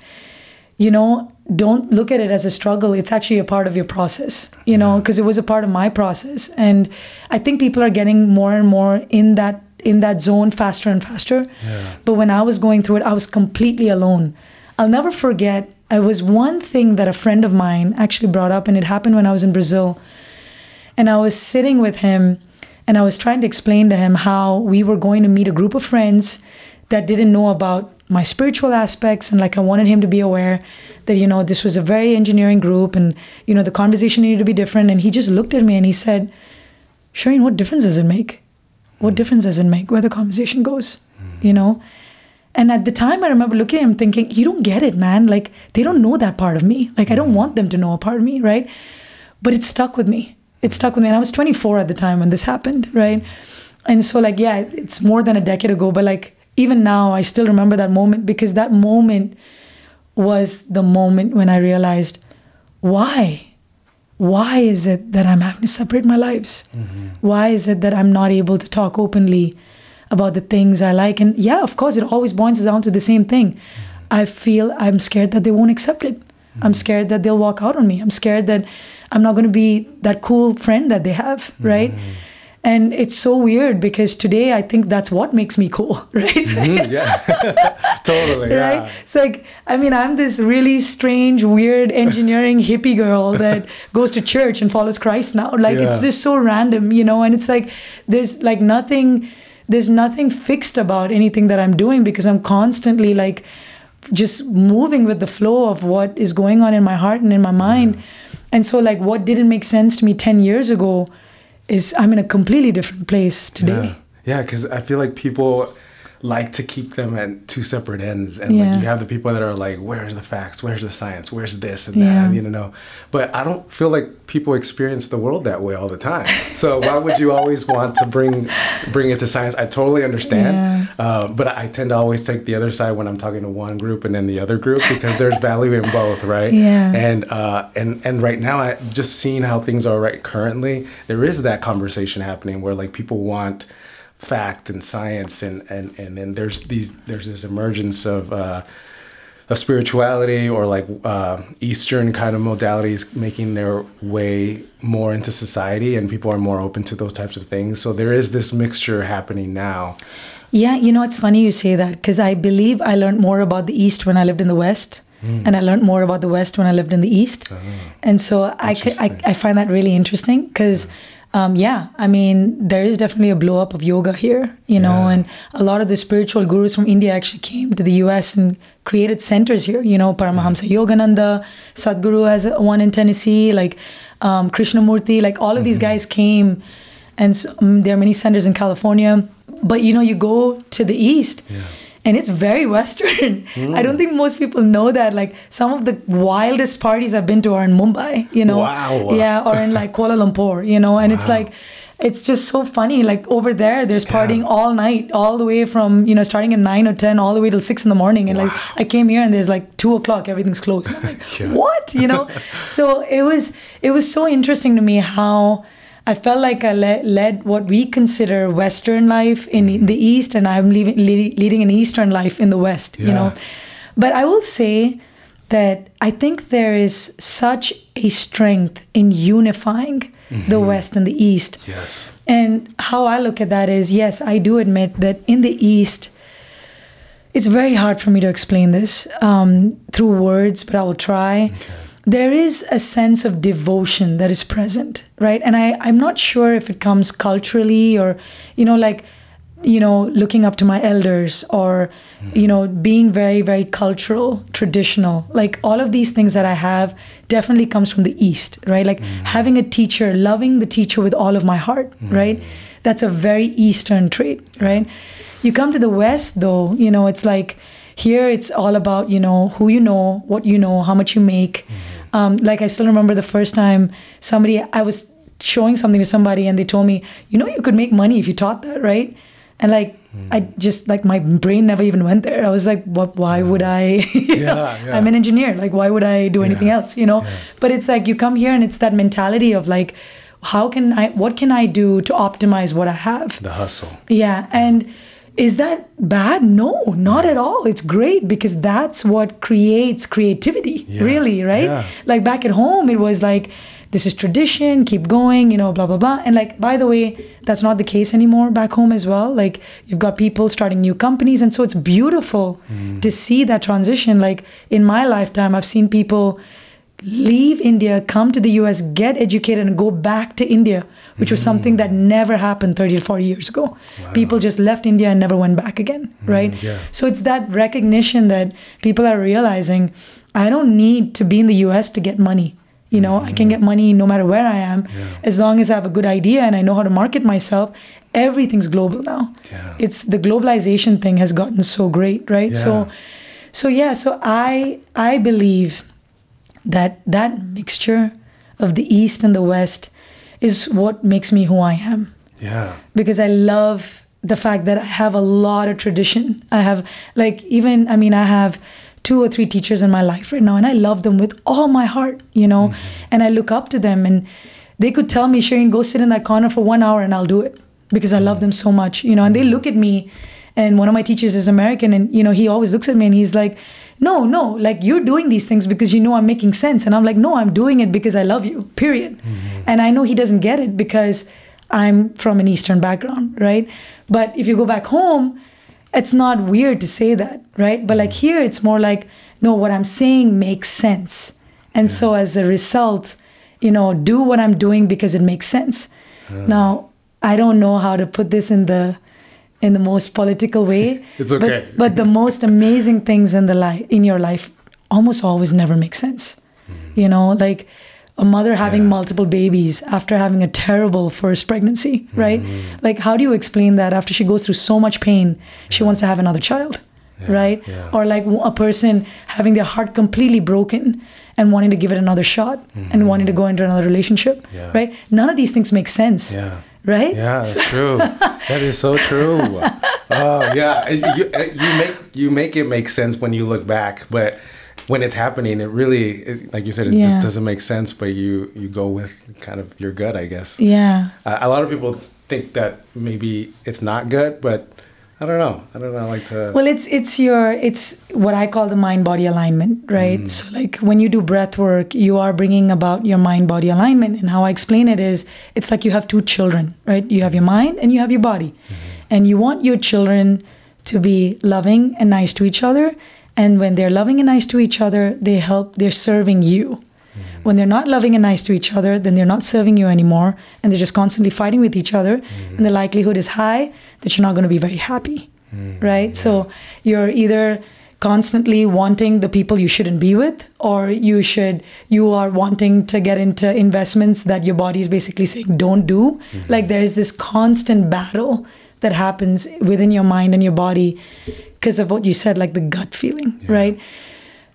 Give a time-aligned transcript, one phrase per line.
[0.76, 2.94] you know, don't look at it as a struggle.
[2.94, 5.70] It's actually a part of your process, you know, because it was a part of
[5.70, 6.48] my process.
[6.56, 6.88] And
[7.30, 11.02] I think people are getting more and more in that in that zone faster and
[11.04, 11.44] faster.
[12.06, 14.32] But when I was going through it, I was completely alone.
[14.78, 15.70] I'll never forget.
[15.90, 19.14] It was one thing that a friend of mine actually brought up, and it happened
[19.14, 19.98] when I was in Brazil.
[20.96, 22.38] And I was sitting with him
[22.86, 25.52] and I was trying to explain to him how we were going to meet a
[25.52, 26.42] group of friends
[26.90, 29.32] that didn't know about my spiritual aspects.
[29.32, 30.62] And like I wanted him to be aware
[31.06, 33.14] that you know this was a very engineering group and
[33.46, 34.90] you know the conversation needed to be different.
[34.90, 36.32] And he just looked at me and he said
[37.14, 38.42] Shereen what difference does it make?
[38.98, 39.16] What hmm.
[39.16, 41.00] difference does it make where the conversation goes
[41.40, 41.82] you know?
[42.54, 45.26] And at the time I remember looking at him thinking you don't get it man.
[45.26, 46.90] Like they don't know that part of me.
[46.98, 47.34] Like I don't hmm.
[47.34, 48.68] want them to know a part of me right?
[49.40, 51.08] But it stuck with me it stuck with me.
[51.08, 53.22] And i was 24 at the time when this happened right?
[53.86, 57.22] And so like yeah it's more than a decade ago but like even now i
[57.22, 59.36] still remember that moment because that moment
[60.14, 62.24] was the moment when i realized
[62.80, 63.46] why?
[64.18, 66.64] Why is it that i'm having to separate my lives?
[66.76, 67.08] Mm-hmm.
[67.20, 69.56] Why is it that i'm not able to talk openly
[70.10, 71.20] about the things i like?
[71.20, 73.52] And yeah of course it always boils down to the same thing.
[73.52, 74.20] Mm-hmm.
[74.20, 76.16] I feel i'm scared that they won't accept it.
[76.16, 76.72] I'm mm-hmm.
[76.84, 78.00] scared that they'll walk out on me.
[78.00, 78.64] I'm scared that
[79.14, 81.94] i'm not going to be that cool friend that they have right
[82.66, 86.46] And it's so weird because today I think that's what makes me cool, right?
[86.60, 88.48] Mm, yeah, totally.
[88.48, 88.68] Yeah.
[88.68, 88.82] right?
[89.02, 94.22] It's like, I mean, I'm this really strange, weird engineering hippie girl that goes to
[94.22, 95.50] church and follows Christ now.
[95.66, 97.20] Like, it's just so random, you know?
[97.22, 97.68] And it's like,
[98.08, 99.28] there's like nothing,
[99.68, 103.44] there's nothing fixed about anything that I'm doing because I'm constantly like
[104.22, 104.36] just
[104.74, 107.52] moving with the flow of what is going on in my heart and in my
[107.68, 108.02] mind.
[108.54, 111.08] And so, like, what didn't make sense to me 10 years ago
[111.66, 113.96] is I'm in a completely different place today.
[114.24, 115.74] Yeah, because I feel like people
[116.24, 118.70] like to keep them at two separate ends, and Yeah.
[118.72, 120.62] like you have the people that are like, "Where's the facts?
[120.62, 121.30] Where's the science?
[121.30, 122.28] Where's this and Yeah.
[122.28, 122.72] that?" You know.
[123.10, 126.26] But I don't feel like people experience the world that way all the time.
[126.52, 128.48] So why would you always want to bring
[128.90, 129.54] bring it to science?
[129.56, 133.18] I totally understand, uh, but I tend to always take the other side when I'm
[133.18, 136.54] talking to one group and then the other group because there's value in both, right?
[136.54, 136.90] Yeah.
[137.06, 141.22] And uh, and and right now, I just seeing how things are right currently, there
[141.22, 143.66] is that conversation happening where like people want
[144.24, 148.62] fact and science and and and then there's these there's this emergence of uh
[149.48, 155.96] of spirituality or like uh, Eastern kind of modalities making their way more into society,
[155.96, 157.80] and people are more open to those types of things.
[157.80, 159.96] So there is this mixture happening now.
[160.50, 163.66] Yeah, you know, it's funny you say that because I believe I learned more about
[163.66, 165.00] the East when I lived in the West,
[165.46, 167.48] and I learned more about the West when I lived in the East.
[168.02, 170.86] and so I, could, I, I find that really interesting because,
[171.38, 172.38] um, yeah, I mean,
[172.72, 174.44] there is definitely a blow up of yoga here,
[174.74, 175.10] you know, Yeah.
[175.14, 178.56] and a lot of the spiritual gurus from India actually came to the US and
[178.90, 181.44] created centers here, you know, Paramahamsa Yogananda,
[181.74, 183.76] Sadhguru has one in Tennessee, like
[184.28, 186.62] um, Krishnamurti, like all of these guys came
[187.18, 189.12] and so, um, there are many centers in California.
[189.62, 191.42] But you know, you go to the east,
[192.04, 193.46] and it's very Western.
[193.56, 193.96] I don't hmm.
[193.96, 195.14] think most people know that.
[195.14, 198.32] Like some of the wildest parties I've been to are in Mumbai.
[198.34, 199.12] You know, Wow.
[199.12, 200.66] yeah, or in like Kuala Lumpur.
[200.66, 201.52] You know, and it's like.
[202.00, 203.04] It's just so funny.
[203.04, 206.58] Like over there, there's partying all night, all the way from you know starting at
[206.58, 208.28] nine or ten, all the way till six in the morning.
[208.28, 210.92] And like I came here and there's like two o'clock, everything's closed.
[210.92, 211.52] I'm like, Yeah.
[211.52, 211.94] what?
[211.94, 212.28] You know?
[212.66, 215.64] so it was it was so interesting to me how
[216.06, 220.46] I felt like I le- led what we consider Western life in the East, and
[220.46, 222.98] I'm leaving, le- leading an Eastern life in the West.
[222.98, 223.32] You know,
[223.96, 225.00] but I will say
[225.48, 230.12] that I think there is such a strength in unifying
[230.48, 231.58] the West and the East.
[231.68, 232.10] Yes.
[232.26, 236.10] And how I look at that is yes, I do admit that in the East,
[237.34, 241.52] it's very hard for me to explain this um, through words, but I will try.
[242.06, 245.40] There is a sense of devotion that is present, right?
[245.42, 248.16] And I, I'm not sure if it comes culturally or,
[248.56, 249.04] you know, like,
[249.62, 251.88] you know, looking up to my elders or,
[252.20, 252.38] hmm.
[252.38, 255.26] you know, being very, very cultural, traditional.
[255.30, 258.84] Like all of these things that I have definitely comes from the East, right?
[258.84, 259.06] Like hmm.
[259.24, 262.10] having a teacher, loving the teacher with all of my heart, hmm.
[262.10, 262.42] right?
[262.82, 264.86] That's a very Eastern trait, right?
[265.42, 267.56] You come to the West, though, you know, it's like
[267.96, 271.20] here it's all about, you know, who you know, what you know, how much you
[271.20, 271.66] make.
[272.14, 274.96] Um, like I still remember the first time somebody, I was
[275.40, 278.26] showing something to somebody and they told me, you know, you could make money if
[278.28, 279.14] you taught that, right?
[279.60, 279.98] And like,
[280.30, 282.46] I just like my brain never even went there.
[282.46, 283.82] I was like, what, why would I?
[284.14, 284.96] Yeah, yeah.
[284.96, 285.54] I'm an engineer.
[285.56, 287.26] Like, why would I do anything Yeah, else, you know?
[287.60, 289.94] But it's like you come here and it's that mentality of like,
[290.52, 293.42] how can I, what can I do to optimize what I have?
[293.42, 293.88] The hustle.
[294.08, 294.46] Yeah.
[294.52, 294.86] And
[295.36, 296.42] is that bad?
[296.44, 297.64] No, not at all.
[297.66, 301.02] It's great because that's what creates creativity, Yeah.
[301.02, 301.64] really, right?
[301.64, 301.84] Yeah.
[302.06, 303.50] Like back at home, it was like,
[303.90, 306.20] this is tradition, keep going, you know, blah, blah, blah.
[306.24, 309.32] And like, by the way, that's not the case anymore back home as well.
[309.32, 311.40] Like, you've got people starting new companies.
[311.42, 313.00] And so it's beautiful mm.
[313.00, 314.18] to see that transition.
[314.18, 316.40] Like, in my lifetime, I've seen people
[317.04, 321.42] leave India, come to the US, get educated, and go back to India, which was
[321.42, 323.76] something that never happened 30 or 40 years ago.
[324.14, 326.62] People just left India and never went back again, mm, right?
[326.62, 326.78] yeah.
[326.90, 329.92] So it's that recognition that people are realizing
[330.34, 332.56] I don't need to be in the US to get money.
[332.90, 333.48] You know, I can mm-hmm.
[333.48, 334.86] get money no matter where I am,
[335.24, 337.76] as long as I have a good idea and I know how to market myself.
[338.14, 339.32] Everything's global now.
[339.50, 339.74] Yeah.
[339.80, 342.54] It's the globalization thing has gotten so great, right?
[342.54, 342.88] So,
[343.50, 343.94] so yeah.
[343.94, 345.82] So I I believe
[346.64, 348.12] that that mixture
[348.60, 349.90] of the east and the west
[350.44, 352.14] is what makes me who I am.
[352.40, 352.76] Yeah.
[352.94, 356.42] because I love the fact that I have a lot of tradition.
[356.50, 358.58] I have like even I mean I have
[359.02, 361.68] two or three teachers in my life right now and I love them with all
[361.68, 363.04] my heart, you know, mm-hmm.
[363.10, 364.26] and I look up to them and
[364.78, 367.26] they could tell me, Shereen, go sit in that corner for one hour and I'll
[367.26, 368.40] do it because I love mm.
[368.40, 369.50] them so much, you know, and they mm-hmm.
[369.50, 370.10] look at me
[370.56, 373.06] and one of my teachers is American and you know, he always looks at me
[373.06, 373.58] and he's like,
[374.08, 376.86] no, no, like you're doing these things because you know I'm making sense.
[376.86, 379.12] And I'm like, no, I'm doing it because I love you, period.
[379.18, 379.62] Mm-hmm.
[379.66, 381.30] And I know he doesn't get it because
[381.70, 383.68] I'm from an Eastern background, right?
[384.06, 385.40] But if you go back home,
[385.92, 387.86] it's not weird to say that, right?
[387.86, 388.26] But like mm-hmm.
[388.26, 389.08] here, it's more like,
[389.40, 391.38] no, what I'm saying makes sense.
[391.74, 393.16] And so as a result,
[393.60, 395.88] you know, do what I'm doing because it makes sense.
[396.30, 396.90] Now,
[397.22, 398.98] I don't know how to put this in the
[399.60, 401.04] in the most political way.
[401.18, 401.46] It's okay.
[401.48, 404.50] But, but the most amazing things in the life in your life
[404.90, 406.40] almost always never make sense.
[406.66, 407.00] Hmm.
[407.00, 407.66] You know, like
[408.18, 408.88] a mother having Yeah.
[408.96, 412.20] multiple babies after having a terrible first pregnancy, hmm.
[412.20, 412.40] right?
[412.82, 415.36] Like how do you explain that after she goes through so much pain,
[415.70, 416.80] she wants to have another child,
[417.28, 417.62] right?
[417.66, 417.90] yeah.
[417.92, 421.00] Or like a person having their heart completely broken
[421.36, 422.86] and wanting to give it another shot hmm.
[422.92, 424.70] and wanting to go into another relationship, Yeah.
[424.78, 424.94] right?
[425.10, 426.60] None of these things make sense, Yeah.
[426.84, 427.14] Right?
[427.16, 427.98] Yeah, that's true.
[427.98, 429.60] that is so true.
[430.10, 434.38] Oh yeah, you, you make you make it make sense when you look back, but
[434.86, 437.04] when it's happening, it really, it, like you said, it Yeah.
[437.08, 437.94] just doesn't make sense.
[437.94, 440.60] But you you go with kind of your gut, I guess.
[440.60, 441.08] Yeah.
[441.24, 441.94] Uh, a lot of people
[442.28, 444.68] think that maybe it's not good, but
[445.24, 445.62] I don't know.
[445.74, 445.98] I don't know.
[445.98, 446.52] I like to.
[446.54, 450.20] Well, it's it's your it's what I call the mind body alignment, right?
[450.20, 450.30] Mm.
[450.30, 454.20] So like when you do breath work, you are bringing about your mind body alignment,
[454.20, 457.10] and how I explain it is, it's like you have two children, right?
[457.10, 459.14] You have your mind and you have your body, mm-hmm.
[459.14, 460.44] and you want your children
[460.84, 462.94] to be loving and nice to each other,
[463.34, 465.76] and when they're loving and nice to each other, they help.
[465.76, 466.83] They're serving you.
[467.14, 467.44] Mm.
[467.44, 470.36] When they're not loving and nice to each other, then they're not serving you anymore,
[470.62, 472.56] and they're just constantly fighting with each other, mm.
[472.56, 475.82] and the likelihood is high that you're not going to be very happy mm.
[475.82, 476.16] right?
[476.16, 476.50] So
[476.82, 477.62] you're either
[478.00, 483.00] constantly wanting the people you shouldn't be with, or you should you are wanting to
[483.00, 486.20] get into investments that your body is basically saying don't do.
[486.32, 486.52] Mm-hmm.
[486.52, 488.46] Like there's this constant battle
[488.80, 492.60] that happens within your mind and your body because of what you said, like the
[492.60, 493.80] gut feeling, right?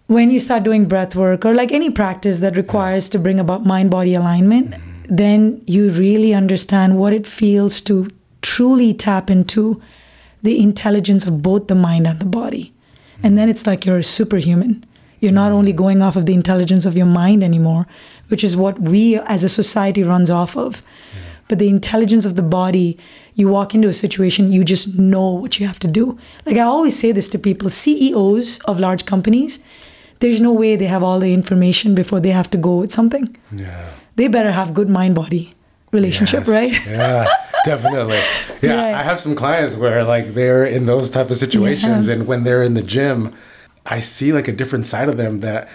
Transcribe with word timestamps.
When 0.10 0.32
you 0.32 0.40
start 0.40 0.64
doing 0.64 0.88
breath 0.88 1.16
work 1.16 1.46
or 1.46 1.54
like 1.54 1.72
any 1.72 1.92
practice 1.92 2.40
that 2.40 2.58
requires 2.58 3.10
to 3.10 3.20
bring 3.20 3.40
about 3.40 3.64
mind 3.64 3.92
body 3.92 4.16
alignment, 4.16 4.72
mm-hmm. 4.72 5.16
then 5.16 5.62
you 5.68 5.92
really 5.92 6.34
understand 6.34 6.98
what 6.98 7.14
it 7.14 7.28
feels 7.28 7.80
to 7.82 8.10
truly 8.42 8.92
tap 8.92 9.30
into 9.30 9.80
the 10.42 10.60
intelligence 10.64 11.28
of 11.28 11.44
both 11.44 11.68
the 11.68 11.76
mind 11.76 12.08
and 12.08 12.20
the 12.20 12.26
body. 12.26 12.74
And 13.22 13.38
then 13.38 13.50
it's 13.50 13.68
like 13.68 13.86
you're 13.86 14.00
a 14.00 14.04
superhuman. 14.04 14.84
You're 15.20 15.32
not 15.32 15.52
only 15.52 15.74
mm-hmm. 15.74 15.78
going 15.78 16.02
off 16.02 16.16
of 16.16 16.26
the 16.26 16.34
intelligence 16.34 16.88
of 16.88 16.98
your 16.98 17.06
mind 17.06 17.44
anymore, 17.44 17.86
which 18.30 18.44
is 18.44 18.58
what 18.58 18.82
we 18.82 19.18
as 19.20 19.44
a 19.44 19.50
society 19.50 20.02
runs 20.02 20.32
off 20.32 20.58
of, 20.58 20.82
but 21.48 21.60
the 21.60 21.70
intelligence 21.70 22.26
of 22.26 22.36
the 22.36 22.42
body. 22.42 22.98
You 23.36 23.48
walk 23.48 23.76
into 23.76 23.88
a 23.88 23.94
situation, 23.94 24.52
you 24.52 24.64
just 24.64 24.98
know 24.98 25.30
what 25.30 25.60
you 25.60 25.68
have 25.68 25.80
to 25.80 25.88
do. 25.88 26.18
Like 26.48 26.58
I 26.58 26.62
always 26.62 26.98
say 26.98 27.12
this 27.12 27.30
to 27.30 27.38
people 27.38 27.70
CEOs 27.70 28.60
of 28.62 28.80
large 28.80 29.06
companies, 29.06 29.60
there's 30.20 30.42
no 30.42 30.52
way 30.54 30.76
they 30.76 30.86
have 30.86 31.04
all 31.04 31.20
the 31.20 31.34
information 31.34 31.96
before 31.96 32.20
they 32.20 32.30
have 32.32 32.50
to 32.52 32.58
go 32.58 32.78
with 32.78 32.92
something. 32.92 33.36
yeah. 33.52 33.92
They 34.16 34.28
better 34.28 34.52
have 34.52 34.74
good 34.74 34.90
mind 34.90 35.16
body 35.16 35.54
relationship, 35.94 36.42
Yes. 36.46 36.50
right? 36.50 36.74
Yeah, 36.86 37.26
definitely. 37.66 38.20
Yeah, 38.62 38.76
Right. 38.76 38.94
I 38.94 39.04
have 39.04 39.20
some 39.22 39.34
clients 39.36 39.76
where 39.78 40.04
like 40.04 40.34
they're 40.34 40.66
in 40.66 40.86
those 40.86 41.10
type 41.10 41.30
of 41.32 41.38
situations, 41.38 42.08
Yeah. 42.08 42.14
and 42.16 42.28
when 42.28 42.44
they're 42.44 42.64
in 42.64 42.74
the 42.74 42.82
gym, 42.84 43.34
I 43.86 44.02
see 44.02 44.34
like 44.34 44.48
a 44.50 44.52
different 44.52 44.86
side 44.86 45.08
of 45.08 45.16
them 45.16 45.40
that 45.40 45.70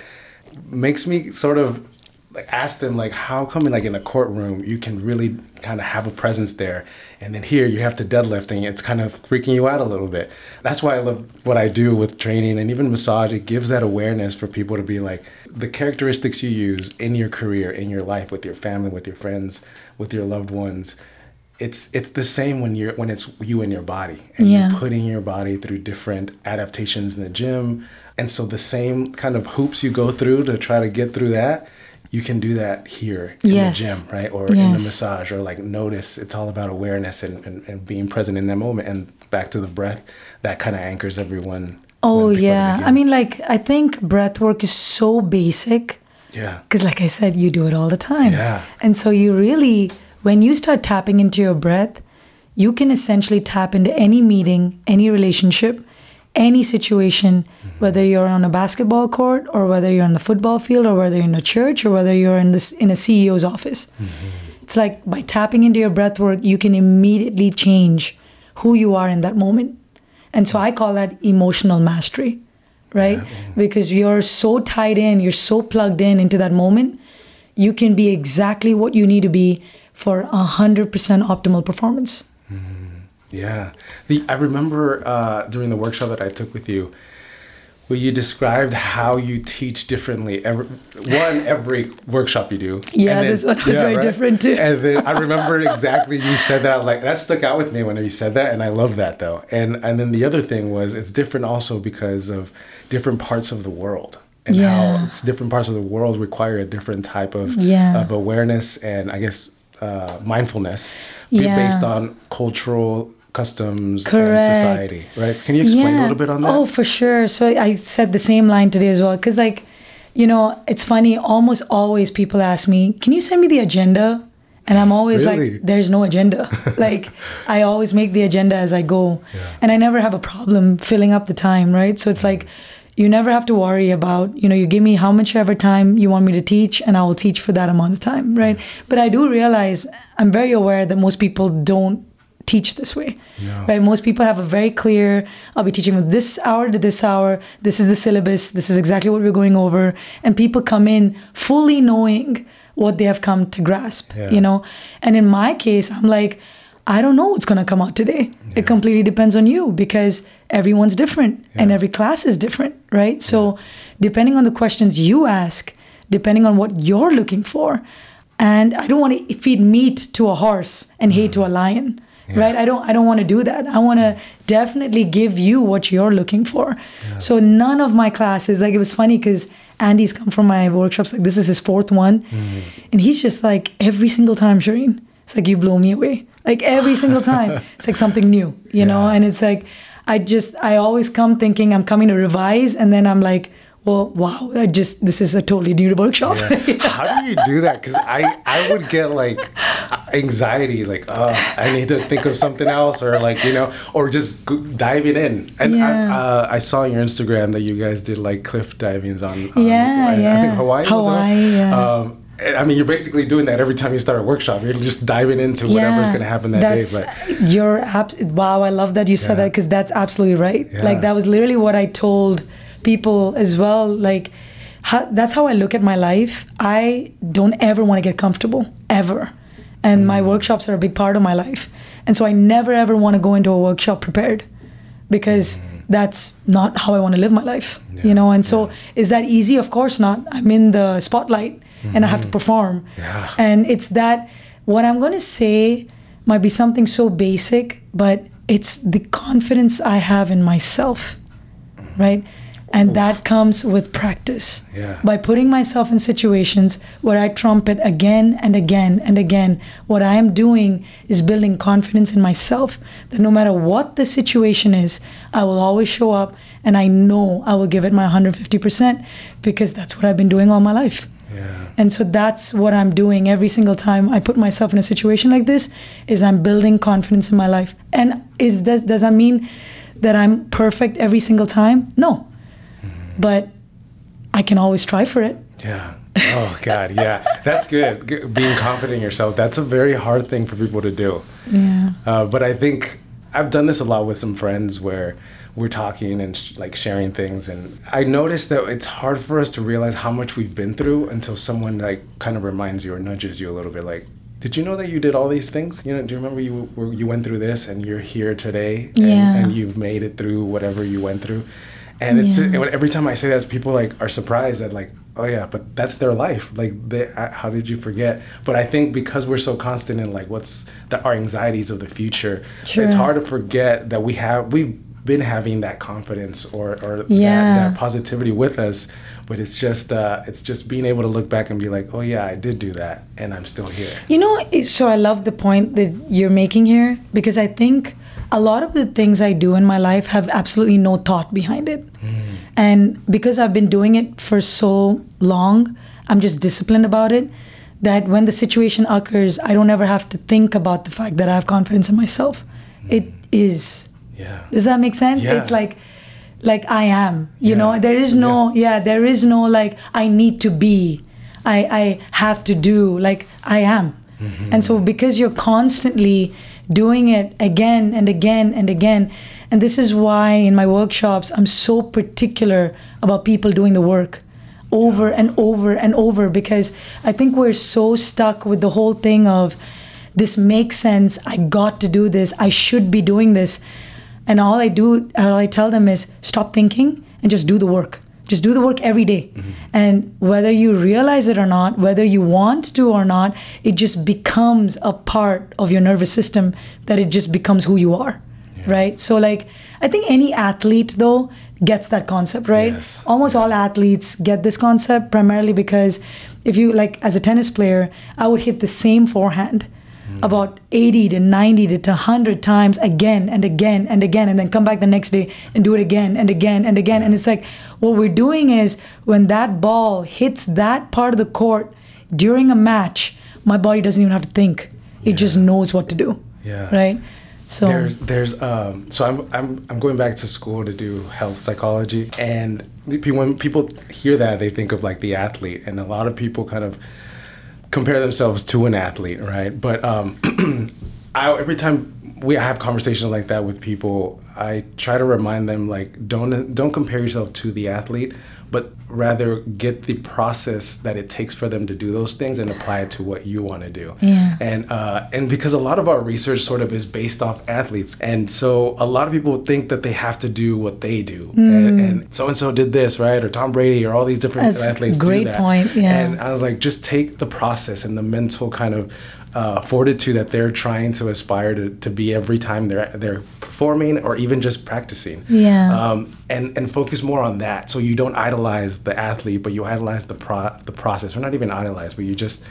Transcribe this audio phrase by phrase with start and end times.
[0.68, 1.82] makes me sort of
[2.32, 5.86] like ask them like how come like in a courtroom you can really kind of
[5.86, 6.84] have a presence there
[7.24, 9.84] and then here you have to deadlift and it's kind of freaking you out a
[9.84, 10.30] little bit
[10.62, 13.82] that's why i love what i do with training and even massage it gives that
[13.82, 18.02] awareness for people to be like the characteristics you use in your career in your
[18.02, 19.64] life with your family with your friends
[19.96, 20.96] with your loved ones
[21.58, 24.68] it's it's the same when you're when it's you and your body and Yeah.
[24.68, 27.86] you're putting your body through different adaptations in the gym
[28.18, 31.30] and so the same kind of hoops you go through to try to get through
[31.30, 31.68] that
[32.10, 33.78] you can do that here in Yes.
[33.78, 37.44] the gym right or in the massage or like notice it's all about awareness and,
[37.46, 40.04] and, and being present in that moment and back to the breath
[40.42, 42.80] that kind of anchors everyone Oh yeah.
[42.84, 46.00] I mean like I think breath work is so basic
[46.32, 48.32] yeah because like I said you do it all the time.
[48.32, 48.62] Yeah.
[48.82, 49.90] And so you really
[50.22, 52.02] when you start tapping into your breath,
[52.54, 55.82] you can essentially tap into any meeting, any relationship,
[56.34, 57.46] any situation,
[57.78, 61.16] whether you're on a basketball court or whether you're on the football field or whether
[61.16, 63.86] you're in a church or whether you're in this in a CEO's office.
[63.86, 64.62] Mm-hmm.
[64.62, 68.16] It's like by tapping into your breath work, you can immediately change
[68.56, 69.78] who you are in that moment.
[70.32, 72.40] And so I call that emotional mastery,
[72.92, 73.18] right?
[73.18, 73.60] Mm-hmm.
[73.60, 76.98] Because you're so tied in, you're so plugged in into that moment,
[77.54, 80.90] you can be exactly what you need to be for a 100%
[81.22, 82.24] optimal performance.
[82.50, 82.84] Mm-hmm.
[83.30, 83.72] Yeah.
[84.06, 86.92] The I remember uh, during the workshop that I took with you,
[87.88, 90.44] where you described how you teach differently.
[90.44, 92.80] Every, one every workshop you do.
[92.92, 94.54] Yeah, then- this one was very different too.
[94.58, 96.72] And then I remember exactly you said that.
[96.72, 98.96] I was like, that stuck out with me when you said that, and I love
[98.96, 99.44] that though.
[99.50, 102.52] And and then the other thing was it's different also because of
[102.88, 104.18] different parts of the world.
[104.46, 104.98] And Yeah.
[104.98, 108.00] how it's different parts of the world require a different type of, Yeah.
[108.02, 110.94] of awareness and I guess uh, mindfulness
[111.30, 111.56] Yeah.
[111.56, 114.30] based on cultural customs Correct.
[114.30, 115.36] and society, right?
[115.44, 116.54] Can you explain a little bit on that?
[116.54, 117.28] Oh, for sure.
[117.28, 119.16] So I said the same line today as well.
[119.16, 119.64] Because, like,
[120.14, 121.18] you know, it's funny.
[121.18, 124.26] Almost always people ask me, Can you send me the agenda?
[124.66, 125.50] And I'm always Really?
[125.50, 126.48] like, There's no agenda.
[126.78, 127.10] like,
[127.46, 129.20] I always make the agenda as I go.
[129.34, 129.56] Yeah.
[129.60, 131.98] And I never have a problem filling up the time, right?
[131.98, 132.30] So it's mm.
[132.32, 132.46] like,
[132.96, 135.98] you never have to worry about you know you give me how much ever time
[135.98, 138.56] you want me to teach and i will teach for that amount of time right
[138.56, 138.82] mm.
[138.88, 139.84] but i do realize
[140.16, 142.06] i'm very aware that most people don't
[142.46, 143.64] teach this way Yeah.
[143.68, 143.82] right?
[143.82, 147.40] Most people have a very clear i'll be teaching from this hour to this hour.
[147.62, 148.50] This is the syllabus.
[148.50, 149.94] This is exactly what we're going over.
[150.22, 154.30] And people come in fully knowing what they have come to grasp Yeah.
[154.30, 154.62] you know?
[155.02, 156.40] And in my case i'm like
[156.86, 158.30] i don't know what's going to come out today.
[158.54, 160.14] It completely depends on you because
[160.50, 163.22] everyone's different and every class is different right?
[163.22, 163.58] So
[164.00, 165.72] depending on the questions you ask
[166.10, 167.80] depending on what you're looking for
[168.38, 171.52] and i don't want to feed meat to a horse and hay to a mm.
[171.52, 172.56] lion right?
[172.56, 173.66] I don't i don't want to do that.
[173.66, 176.76] I want to definitely give you what you're looking for.
[177.18, 181.12] So none of my classes like it was funny because andy's come from my workshops
[181.12, 182.22] like this is his fourth one.
[182.22, 182.60] Mm-hmm.
[182.92, 186.26] And he's just like every single time Shereen it's like you blow me away.
[186.44, 187.62] Like every single time.
[187.78, 189.08] It's like something new you know?
[189.08, 189.66] And it's like
[190.06, 193.50] i just i always come thinking i'm coming to revise and then i'm like
[193.86, 196.36] well wow i just this is a totally new workshop.
[196.36, 196.88] Yeah.
[196.94, 197.82] How do you do that?
[197.82, 199.38] Because I, I would get like
[200.12, 204.10] anxiety, like, oh, I need to think of something else, or like, you know, or
[204.10, 204.44] just
[204.76, 205.50] diving in.
[205.58, 206.14] And Yeah.
[206.14, 209.50] I, uh, I saw on your Instagram that you guys did like cliff divings on,
[209.56, 210.82] on Yeah, I, I think Hawaii.
[210.82, 210.90] was it?
[210.94, 211.80] Hawaii, yeah.
[212.00, 214.62] Um, I mean, you're basically doing that every time you start a workshop.
[214.62, 217.06] You're just diving into whatever's going to happen that that's, day.
[217.28, 219.44] But You're abs- wow, I love that you said Yeah.
[219.44, 220.68] that because that's absolutely right.
[220.72, 220.82] Yeah.
[220.82, 222.42] Like that was literally what I told
[222.82, 223.86] people as well.
[223.88, 224.32] Like
[224.82, 226.46] how, that's how I look at my life.
[226.58, 229.30] I don't ever want to get comfortable ever,
[229.84, 230.26] and my Mm.
[230.30, 231.62] workshops are a big part of my life.
[232.06, 234.42] And so I never ever want to go into a workshop prepared
[235.10, 237.68] because that's not how I want to live my life.
[237.78, 237.96] Mm.
[237.96, 238.06] Yeah.
[238.08, 239.56] You know, and so is that easy?
[239.58, 240.18] Of course not.
[240.32, 241.54] I'm in the spotlight
[241.94, 242.74] and I have to perform.
[242.80, 243.00] Mm-hmm.
[243.00, 243.46] Yeah.
[243.48, 244.18] And it's that
[244.64, 245.86] what I'm going to say
[246.26, 248.16] might be something so basic, but
[248.48, 251.16] it's the confidence I have in myself,
[251.98, 252.22] right?
[252.74, 254.62] And that comes with practice.
[254.74, 255.00] Yeah.
[255.04, 260.14] By putting myself in situations where I trumpet again and again and again, what I
[260.14, 262.78] am doing is building confidence in myself
[263.10, 265.00] that no matter what the situation is,
[265.32, 266.34] I will always show up
[266.64, 269.06] and I know I will give it my 150%
[269.40, 271.06] because that's what I've been doing all my life.
[271.32, 271.68] yeah.
[271.76, 275.30] And so that's what I'm doing every single time I put myself in a situation
[275.30, 275.68] like this
[276.06, 277.74] is I'm building confidence in my life.
[277.92, 279.48] And is that does that mean
[279.96, 281.92] that I'm perfect every single time?
[281.96, 282.26] No.
[283.18, 283.48] But
[284.32, 285.36] I can always try for it.
[285.62, 285.94] Yeah.
[286.16, 287.40] Oh God, yeah.
[287.44, 288.06] That's good.
[288.34, 289.36] Being confident in yourself.
[289.36, 291.22] That's a very hard thing for people to do.
[291.50, 291.92] Yeah.
[292.06, 292.98] Uh, but I think
[293.32, 295.16] I've done this a lot with some friends where
[295.56, 299.50] we're talking and sh- like sharing things, and I noticed that it's hard for us
[299.52, 302.98] to realize how much we've been through until someone like kind of reminds you or
[302.98, 304.06] nudges you a little bit, like.
[304.40, 305.86] Did you know that you did all these things?
[305.86, 308.90] You know, do you remember you were, you went through this and you're here today
[308.94, 309.36] and, Yeah.
[309.36, 311.44] and you've made it through whatever you went through?
[312.08, 312.66] And it's Yeah.
[312.76, 315.96] every time I say that, people like are surprised that like, oh yeah, but that's
[315.98, 316.52] their life.
[316.56, 318.22] Like, they, I, how did you forget?
[318.44, 321.88] But I think because we're so constant in like what's the, our anxieties of the
[321.88, 322.84] future, Sure.
[322.84, 327.30] it's hard to forget that we have we've been having that confidence or or Yeah.
[327.34, 328.88] that, that positivity with us.
[329.26, 332.02] But it's just uh, it's just being able to look back and be like, oh
[332.02, 333.94] yeah, I did do that, and I'm still here.
[334.08, 334.32] You know,
[334.64, 337.94] so I love the point that you're making here because I think
[338.34, 341.68] a lot of the things I do in my life have absolutely no thought behind
[341.68, 341.84] it.
[342.56, 342.82] And
[343.16, 345.76] because I've been doing it for so long,
[346.08, 347.30] I'm just disciplined about it
[347.82, 351.28] that when the situation occurs, I don't ever have to think about the fact that
[351.28, 352.44] I have confidence in myself.
[352.82, 352.92] Hmm.
[352.98, 353.88] It is.
[354.16, 354.44] Yeah.
[354.52, 355.24] Does that make sense?
[355.24, 355.34] Yeah.
[355.38, 355.76] It's like
[356.42, 357.16] like I am.
[357.40, 357.56] You Yeah.
[357.60, 358.78] know, there is no yeah.
[358.90, 361.02] there is no like I need to be.
[361.44, 361.84] I I
[362.22, 362.98] have to do.
[363.08, 363.86] Like I am.
[364.20, 364.52] Mm-hmm.
[364.52, 366.32] And so because you're constantly
[366.72, 369.12] doing it again and again and again,
[369.50, 374.20] and this is why in my workshops I'm so particular about people doing the work
[374.72, 379.26] over and over and over because I think we're so stuck with the whole thing
[379.26, 379.56] of
[380.14, 381.18] this makes sense.
[381.26, 382.32] I got to do this.
[382.38, 383.60] I should be doing this.
[384.26, 387.66] And all I do, all I tell them is stop thinking and just do the
[387.66, 388.00] work.
[388.26, 389.30] Just do the work every day.
[389.34, 389.50] Mm-hmm.
[389.72, 394.04] And whether you realize it or not, whether you want to or not, it just
[394.04, 396.54] becomes a part of your nervous system
[396.86, 398.22] that it just becomes who you are.
[398.66, 398.98] Right?
[398.98, 399.46] So, like,
[399.82, 401.30] I think any athlete, though,
[401.62, 402.72] gets that concept, right?
[402.72, 403.02] Yes.
[403.06, 406.00] almost all athletes get this concept primarily because
[406.44, 409.66] if you like as a tennis player i would hit the same forehand
[410.22, 414.64] about 80 to 90 to 100 times again and again and again and then come
[414.64, 417.02] back the next day and do it again and again and again.
[417.02, 417.44] And it's like
[417.80, 421.72] what we're doing is when that ball hits that part of the court
[422.14, 424.70] during a match my body doesn't even have to think.
[425.04, 426.18] It just knows what to do.
[426.42, 426.74] Yeah.
[426.74, 426.98] right?
[427.46, 431.38] So There's there's um so I'm I'm I'm going back to school to do health
[431.38, 436.06] psychology and when people hear that, they think of like the athlete, and a lot
[436.06, 436.78] of people kind of
[437.74, 439.60] compare themselves to an athlete, right?
[439.60, 440.16] But um,
[441.14, 445.68] I, every time we have conversations like that with people, I try to remind them
[445.68, 448.14] like don't don't compare yourself to the athlete,
[448.54, 452.48] but rather get the process that it takes for them to do those things and
[452.48, 453.96] apply it to what you want to do.
[454.00, 454.36] Yeah.
[454.40, 457.96] And uh, and because a lot of our research sort of is based off athletes,
[458.00, 461.32] and so a lot of people think that they have to do what they do,
[461.36, 464.64] and so and so did this right, or Tom Brady, or all these different That's
[464.64, 464.96] athletes.
[464.96, 465.38] great do that.
[465.38, 465.98] point, yeah.
[465.98, 468.94] And I was like, just take the process and the mental kind of
[469.34, 473.98] uh, fortitude that they're trying to aspire to, to be every time they're they're performing
[474.04, 475.24] or even just practicing.
[475.28, 475.90] Yeah.
[475.90, 479.64] Um, and and focus more on that, so you don't idolize the athlete, but you
[479.64, 482.44] idolize the pro the process, or not even idolize, but you just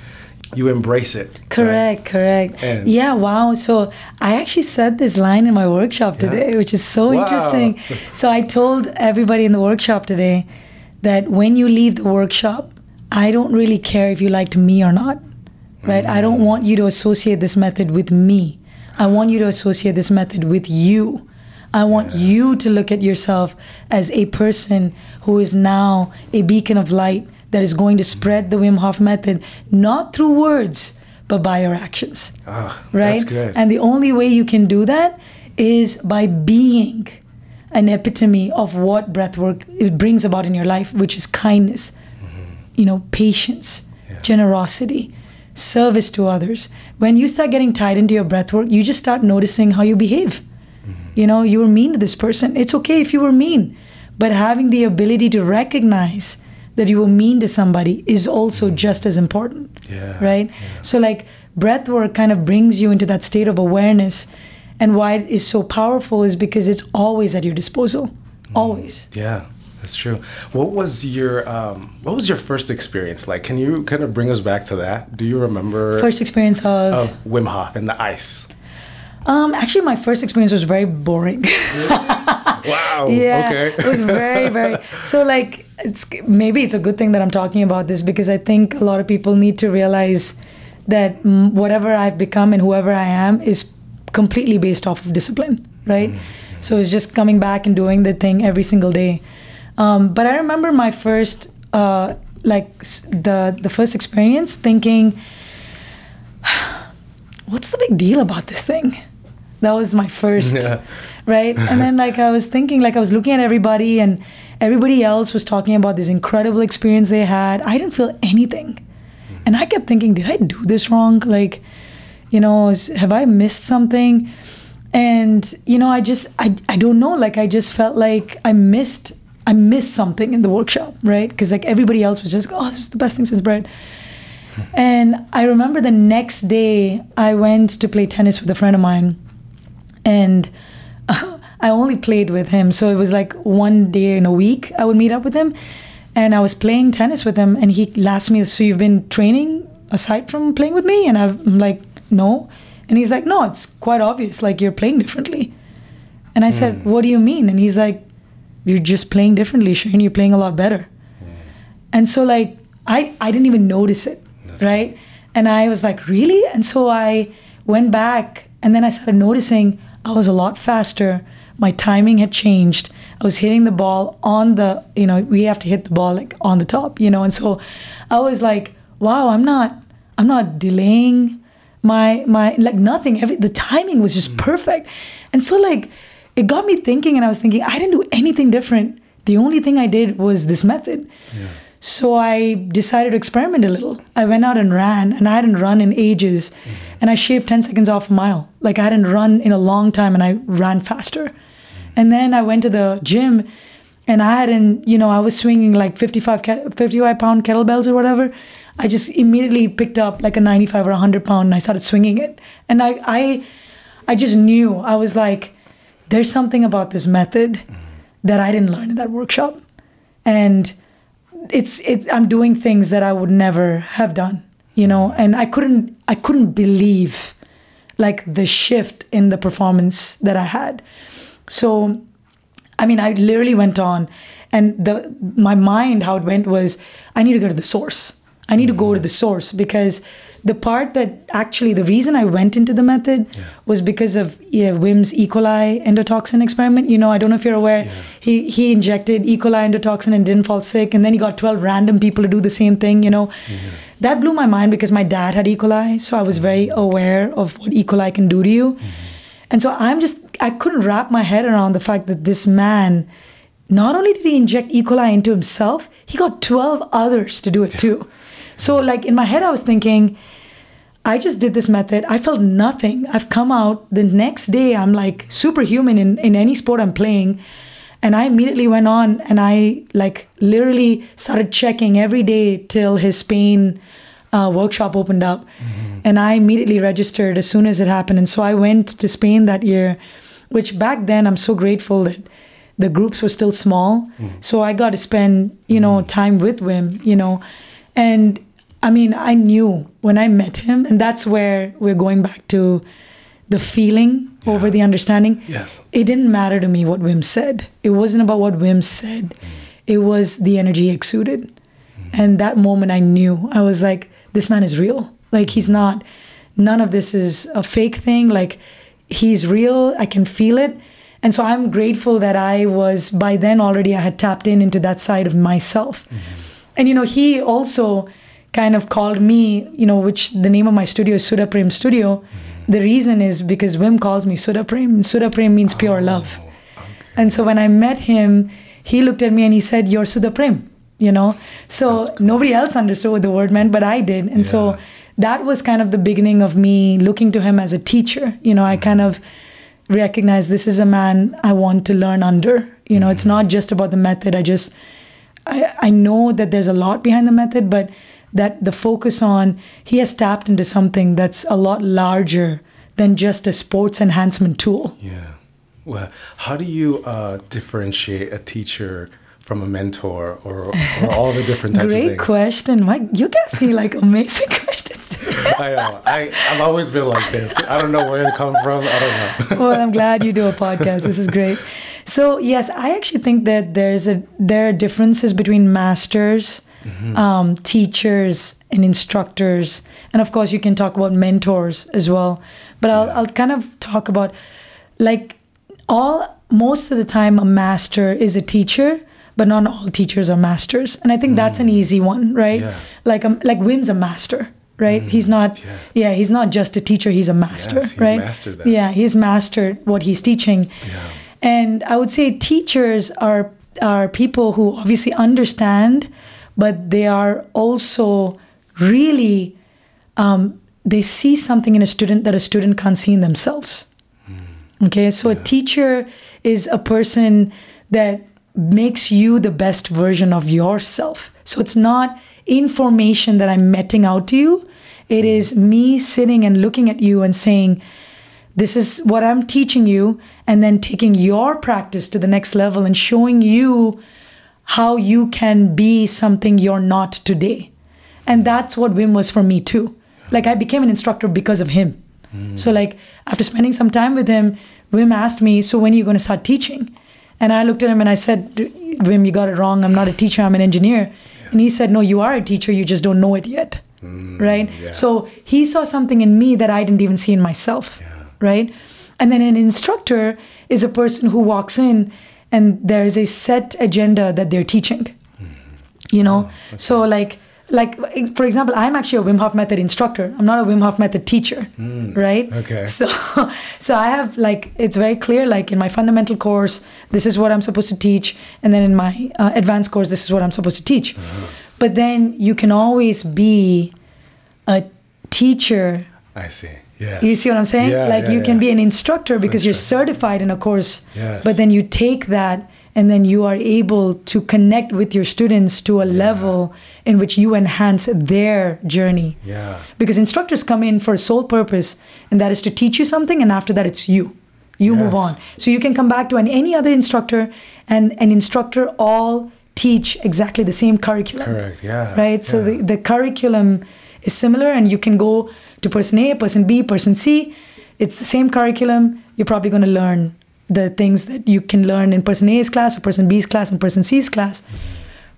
[0.55, 1.29] you embrace it.
[1.39, 1.49] right?
[1.49, 2.63] Correct, correct.
[2.63, 3.53] And- yeah, wow.
[3.55, 7.21] So I actually said this line in my workshop today, which is so Wow.
[7.23, 7.79] interesting.
[8.13, 10.45] So I told everybody in the workshop today
[11.01, 12.71] that when you leave the workshop,
[13.11, 15.17] I don't really care if you liked me or not.
[15.83, 16.05] Right?
[16.05, 18.59] I don't want you to associate this method with me.
[18.97, 21.27] I want you to associate this method with you.
[21.73, 23.55] I want you to look at yourself
[23.89, 28.51] as a person who is now a beacon of light that is going to spread
[28.51, 32.31] the Wim Hof method, not through words, but by your actions.
[32.47, 33.15] Ah, Right?
[33.55, 35.19] And the only way you can do that
[35.57, 37.07] is by being
[37.71, 41.93] an epitome of what breathwork it brings about in your life, which is kindness,
[42.75, 43.87] you know, patience,
[44.21, 45.13] generosity,
[45.53, 46.69] service to others.
[46.97, 49.95] When you start getting tied into your breath work, you just start noticing how you
[49.95, 50.41] behave.
[50.85, 51.19] Mm-hmm.
[51.19, 52.57] You know, you were mean to this person.
[52.57, 53.77] It's okay if you were mean,
[54.17, 56.43] but having the ability to recognize
[56.75, 58.75] that you were mean to somebody is also mm-hmm.
[58.75, 59.79] just as important.
[59.89, 60.51] Yeah, Right?
[60.81, 61.25] So, like,
[61.55, 64.27] breath work kind of brings you into that state of awareness.
[64.79, 68.07] And why it is so powerful is because it's always at your disposal.
[68.07, 68.57] Mm-hmm.
[68.57, 69.07] Always.
[69.13, 69.45] Yeah,
[69.83, 70.21] that's true.
[70.53, 73.43] What was your um, what was your first experience like?
[73.43, 75.17] Can you kind of bring us back to that?
[75.17, 76.93] Do you remember First experience of.
[76.93, 78.47] of Wim Hof and the ice?
[79.25, 81.43] Um, actually, my first experience was very boring.
[82.65, 83.07] Wow.
[83.09, 83.75] yeah Okay.
[83.77, 87.61] it was very very so like it's maybe it's a good thing that i'm talking
[87.61, 90.39] about this because i think a lot of people need to realize
[90.87, 93.75] that mm, whatever i've become and whoever i am is
[94.13, 96.09] completely based off of discipline right
[96.61, 99.21] so it's just coming back and doing the thing every single day
[99.77, 102.13] um, but i remember my first uh,
[102.43, 102.77] like
[103.23, 105.13] the the first experience thinking
[107.47, 108.97] what's the big deal about this thing?
[109.61, 110.81] That was my first Yeah.
[111.25, 111.57] right?
[111.57, 114.21] And then like i was thinking like i was looking at everybody and
[114.59, 117.61] everybody else was talking about this incredible experience they had.
[117.61, 118.79] I didn't feel anything.
[119.45, 121.19] And i kept thinking did i do this wrong?
[121.19, 121.61] Like
[122.29, 124.29] you know have i missed something?
[124.93, 127.13] And you know i just I, I don't know.
[127.15, 129.13] Like i just felt like i missed
[129.45, 132.79] i missed something in the workshop right because like everybody else was just oh this
[132.79, 133.67] is the best thing since bread
[134.73, 138.81] and i remember the next day i went to play tennis with a friend of
[138.81, 139.17] mine
[140.05, 140.49] and
[141.63, 142.73] I only played with him.
[142.73, 145.53] So it was like one day in a week I would meet up with him,
[146.13, 147.55] and I was playing tennis with him.
[147.55, 151.57] And he asked me, "So you've been training aside from playing with me?" And I'm
[151.57, 151.81] like,
[152.11, 152.49] "No."
[152.89, 154.43] And he's like, "No, it's quite obvious.
[154.43, 155.53] Like you're playing differently."
[156.35, 156.89] And I said, hmm.
[156.89, 158.03] "What do you mean?" And he's like,
[158.65, 159.99] "You're just playing differently, Shane.
[159.99, 160.87] You're playing a lot better."
[161.19, 161.25] Hmm.
[161.91, 162.57] And so like
[162.87, 164.19] I I didn't even notice it,
[164.61, 164.97] right?
[165.35, 166.41] And I was like, really?
[166.53, 167.33] And so I
[167.65, 171.25] went back and then I started noticing I was a lot faster.
[171.57, 172.91] My timing had changed.
[173.19, 176.13] I was hitting the ball on the, you know, we have to hit the ball
[176.13, 177.23] like on the top, you know.
[177.23, 177.59] And so
[178.11, 179.77] I was like, wow, I'm not
[180.17, 181.43] I'm not delaying
[181.81, 183.21] my my like nothing.
[183.21, 184.37] Every the timing was just hmm.
[184.37, 184.87] perfect.
[185.31, 185.89] And so like
[186.35, 188.99] it got me thinking and I was thinking I didn't do anything different.
[189.25, 191.09] The only thing I did was this method.
[191.35, 191.47] Yeah.
[191.79, 193.99] So I decided to experiment a little.
[194.15, 196.97] I went out and ran, and I hadn't run in ages, mm-hmm.
[197.01, 198.47] and I shaved 10 seconds off a mile.
[198.61, 201.25] Like I hadn't run in a long time, and I ran faster.
[201.25, 201.33] Mm.
[201.97, 203.49] And then I went to the gym,
[204.07, 207.93] and I hadn't, you know, I was swinging like 55, ke- 55 pound kettlebells or
[207.93, 208.33] whatever.
[208.79, 212.17] I just immediately picked up like a 95 or 100 pound, and I started swinging
[212.17, 212.39] it.
[212.69, 213.43] And I, I,
[214.07, 214.77] I just knew.
[214.77, 215.53] I was like,
[216.09, 217.61] there's something about this method
[218.23, 219.61] that I didn't learn in that workshop,
[220.23, 220.73] and
[221.49, 224.41] it's it i'm doing things that i would never have done
[224.75, 225.13] you know?
[225.17, 227.33] And i couldn't i couldn't believe
[227.97, 230.81] like the shift in the performance that i had.
[231.47, 232.01] So
[232.79, 234.09] i mean i literally went on
[234.51, 236.77] and the my mind how it went was
[237.15, 238.19] i need to go to the source.
[238.49, 240.01] I need to go to the source because
[240.45, 243.27] the part that actually the reason I went into the method
[243.65, 245.25] was because of yeah, Wim's E.
[245.25, 246.89] coli endotoxin experiment.
[246.89, 247.89] You know, I don't know if you're aware.
[248.19, 249.37] He he injected E.
[249.37, 252.41] coli endotoxin and didn't fall sick, and then he got 12 random people to do
[252.41, 253.03] the same thing.
[253.03, 253.69] You know, mm-hmm.
[254.01, 255.55] that blew my mind because my dad had E.
[255.55, 256.79] coli, so I was very mm-hmm.
[256.79, 257.83] aware of what E.
[257.83, 258.73] coli can do to you.
[258.73, 258.89] Mm-hmm.
[259.51, 263.09] And so I'm just I couldn't wrap my head around the fact that this man
[263.69, 264.83] not only did he inject E.
[264.83, 268.09] coli into himself, he got 12 others to do it too.
[268.55, 270.17] So, like in my head, I was thinking,
[271.05, 272.05] I just did this method.
[272.05, 273.05] I felt nothing.
[273.07, 277.39] I've come out the next day, I'm like superhuman in, in any sport I'm playing.
[278.01, 283.17] And I immediately went on and I like literally started checking every day till his
[283.17, 283.79] Spain
[284.33, 285.45] uh, workshop opened up.
[285.45, 285.99] Mm-hmm.
[286.05, 288.19] And I immediately registered as soon as it happened.
[288.19, 289.97] And so I went to Spain that year,
[290.49, 292.27] which back then I'm so grateful that
[292.77, 294.01] the groups were still small.
[294.01, 294.41] Mm-hmm.
[294.41, 296.07] So I got to spend, you know, mm-hmm.
[296.07, 297.41] time with Wim, you know.
[297.95, 298.39] And
[298.83, 302.81] I mean, I knew when I met him, and that's where we're going back to
[303.47, 305.41] the feeling over the understanding.
[305.47, 305.81] Yes.
[305.93, 307.67] It didn't matter to me what Wim said.
[307.81, 309.29] It wasn't about what Wim said.
[309.29, 309.47] Mm.
[309.87, 311.47] It was the energy exuded.
[311.47, 312.19] Mm.
[312.19, 313.49] And that moment I knew.
[313.53, 315.15] I was like, this man is real.
[315.31, 315.73] Like he's mm.
[315.73, 316.03] not
[316.57, 318.27] none of this is a fake thing.
[318.27, 318.59] Like
[319.07, 319.95] he's real.
[319.97, 320.77] I can feel it.
[321.21, 324.79] And so I'm grateful that I was by then already I had tapped in into
[324.81, 326.05] that side of myself.
[326.09, 326.17] Mm-hmm.
[326.75, 328.09] And you know, he also
[328.53, 331.71] kind of called me, you know, which the name of my studio is Suda Prem
[331.71, 332.23] Studio.
[332.67, 335.03] The reason is because Wim calls me Suda Prem.
[335.03, 336.39] Suda Prem means pure oh, love.
[337.17, 338.49] And so when I met him,
[338.83, 341.37] he looked at me and he said, You're Suda Prem, you know?
[341.67, 344.27] So nobody else understood what the word meant, but I did.
[344.27, 344.77] And so
[345.17, 348.37] that was kind of the beginning of me looking to him as a teacher.
[348.41, 348.83] You know, I mm-hmm.
[348.83, 349.19] kind of
[349.89, 352.69] recognized this is a man I want to learn under.
[352.87, 353.29] You know, it's mm-hmm.
[353.29, 354.35] not just about the method.
[354.35, 354.75] I just,
[355.45, 357.89] I, I know that there's a lot behind the method, but
[358.33, 362.61] that the focus on he has tapped into something that's a lot larger
[362.95, 364.97] than just a sports enhancement tool.
[364.99, 365.33] Yeah.
[365.85, 369.09] Well, how do you uh, differentiate a teacher
[369.43, 373.01] from a mentor or, or all the different types of Great question, Mike.
[373.11, 375.19] You're asking like amazing questions.
[375.59, 376.01] I know.
[376.05, 377.53] I, I've always been like this.
[377.67, 378.83] I don't know where it come from.
[378.87, 379.57] I don't know.
[379.65, 381.01] well, I'm glad you do a podcast.
[381.01, 381.59] This is great.
[382.05, 386.61] So yes, I actually think that there's a there are differences between masters,
[387.15, 389.81] um, teachers, and instructors,
[390.13, 392.41] and of course you can talk about mentors as well.
[392.81, 394.33] But I'll I'll kind of talk about
[394.99, 395.35] like
[395.89, 398.99] all most of the time a master is a teacher
[399.35, 402.75] but not all teachers are masters and i think that's an easy one right Yeah.
[403.03, 405.77] like um, like wim's a master right he's not yeah.
[405.95, 406.13] yeah.
[406.13, 408.67] he's not just a teacher he's a master Yes, he's right mastered that.
[408.67, 411.09] yeah he's mastered what he's teaching Yeah.
[411.41, 413.49] and i would say teachers are
[413.81, 416.07] are people who obviously understand
[416.57, 418.39] but they are also
[418.79, 419.57] really
[420.17, 423.93] um, they see something in a student that a student can't see in themselves
[424.83, 426.05] Okay, so a teacher
[426.43, 427.53] is a person
[427.91, 428.21] that
[428.55, 431.33] makes you the best version of yourself.
[431.45, 434.69] So it's not information that I'm meting out to you.
[435.07, 437.81] It is me sitting and looking at you and saying,
[438.55, 442.85] This is what I'm teaching you, and then taking your practice to the next level
[442.85, 444.01] and showing you
[444.63, 447.71] how you can be something you're not today.
[448.25, 449.95] And that's what Wim was for me too.
[450.31, 452.01] Like I became an instructor because of him.
[452.31, 452.55] Hmm.
[452.55, 452.97] So like
[453.27, 454.57] after spending some time with him,
[454.91, 456.95] Wim asked me, "So when are you going to start teaching?"
[457.39, 459.83] And I looked at him and I said, "Wim, you got it wrong.
[459.83, 460.41] I'm not a teacher.
[460.41, 461.11] I'm an engineer."
[461.51, 462.71] And he said, "No, you are a teacher.
[462.71, 464.37] You just don't know it yet." Hmm.
[464.37, 464.69] right?
[464.81, 464.91] yeah.
[464.91, 468.01] So he saw something in me that I didn't even see in myself,
[468.41, 468.73] right?
[469.19, 470.37] And then an instructor
[470.67, 472.11] is a person who walks in
[472.53, 475.13] and there is a set agenda that they're teaching.
[476.11, 476.77] You know, mm-hmm.
[476.77, 477.39] so like
[477.69, 477.97] like
[478.35, 480.35] for example, I'm actually a Wim Hof method instructor.
[480.37, 482.15] I'm not a Wim Hof method teacher, mm.
[482.15, 482.53] right?
[482.53, 482.85] okay.
[482.97, 483.07] So
[483.79, 487.51] so I have like it's very clear like in my fundamental course, this is what
[487.51, 490.51] I'm supposed to teach, and then in my uh, advanced course, this is what I'm
[490.51, 491.17] supposed to teach.
[491.17, 491.47] Uh-huh.
[491.79, 493.91] But then you can always be
[494.67, 494.83] a
[495.31, 496.75] teacher I see.
[496.99, 497.23] Yes.
[497.23, 497.91] you see what I'm saying?
[497.91, 498.59] Yeah, like yeah, you can yeah.
[498.65, 501.43] be an instructor because you're certified in a course, Yes.
[501.43, 505.81] but then you take that and then you are able to connect with your students
[505.81, 506.73] to a level
[507.05, 509.35] in which you enhance their journey.
[509.43, 509.81] Yeah.
[509.97, 511.97] Because instructors come in for a sole purpose,
[512.29, 514.37] and that is to teach you something, and after that, it's you.
[514.77, 515.37] You move on.
[515.57, 517.51] So you can come back to an, any other instructor,
[517.87, 521.83] and an instructor all teach exactly the same curriculum Correct.
[521.83, 522.13] Yeah.
[522.15, 523.83] right so the, the curriculum
[524.21, 525.49] is similar and you can go
[525.83, 527.55] to person a person b person c
[527.99, 529.23] it's the same curriculum.
[529.35, 530.35] You're probably going to learn
[530.69, 533.79] the things that you can learn in person a's class or person b's class and
[533.79, 534.63] person c's class.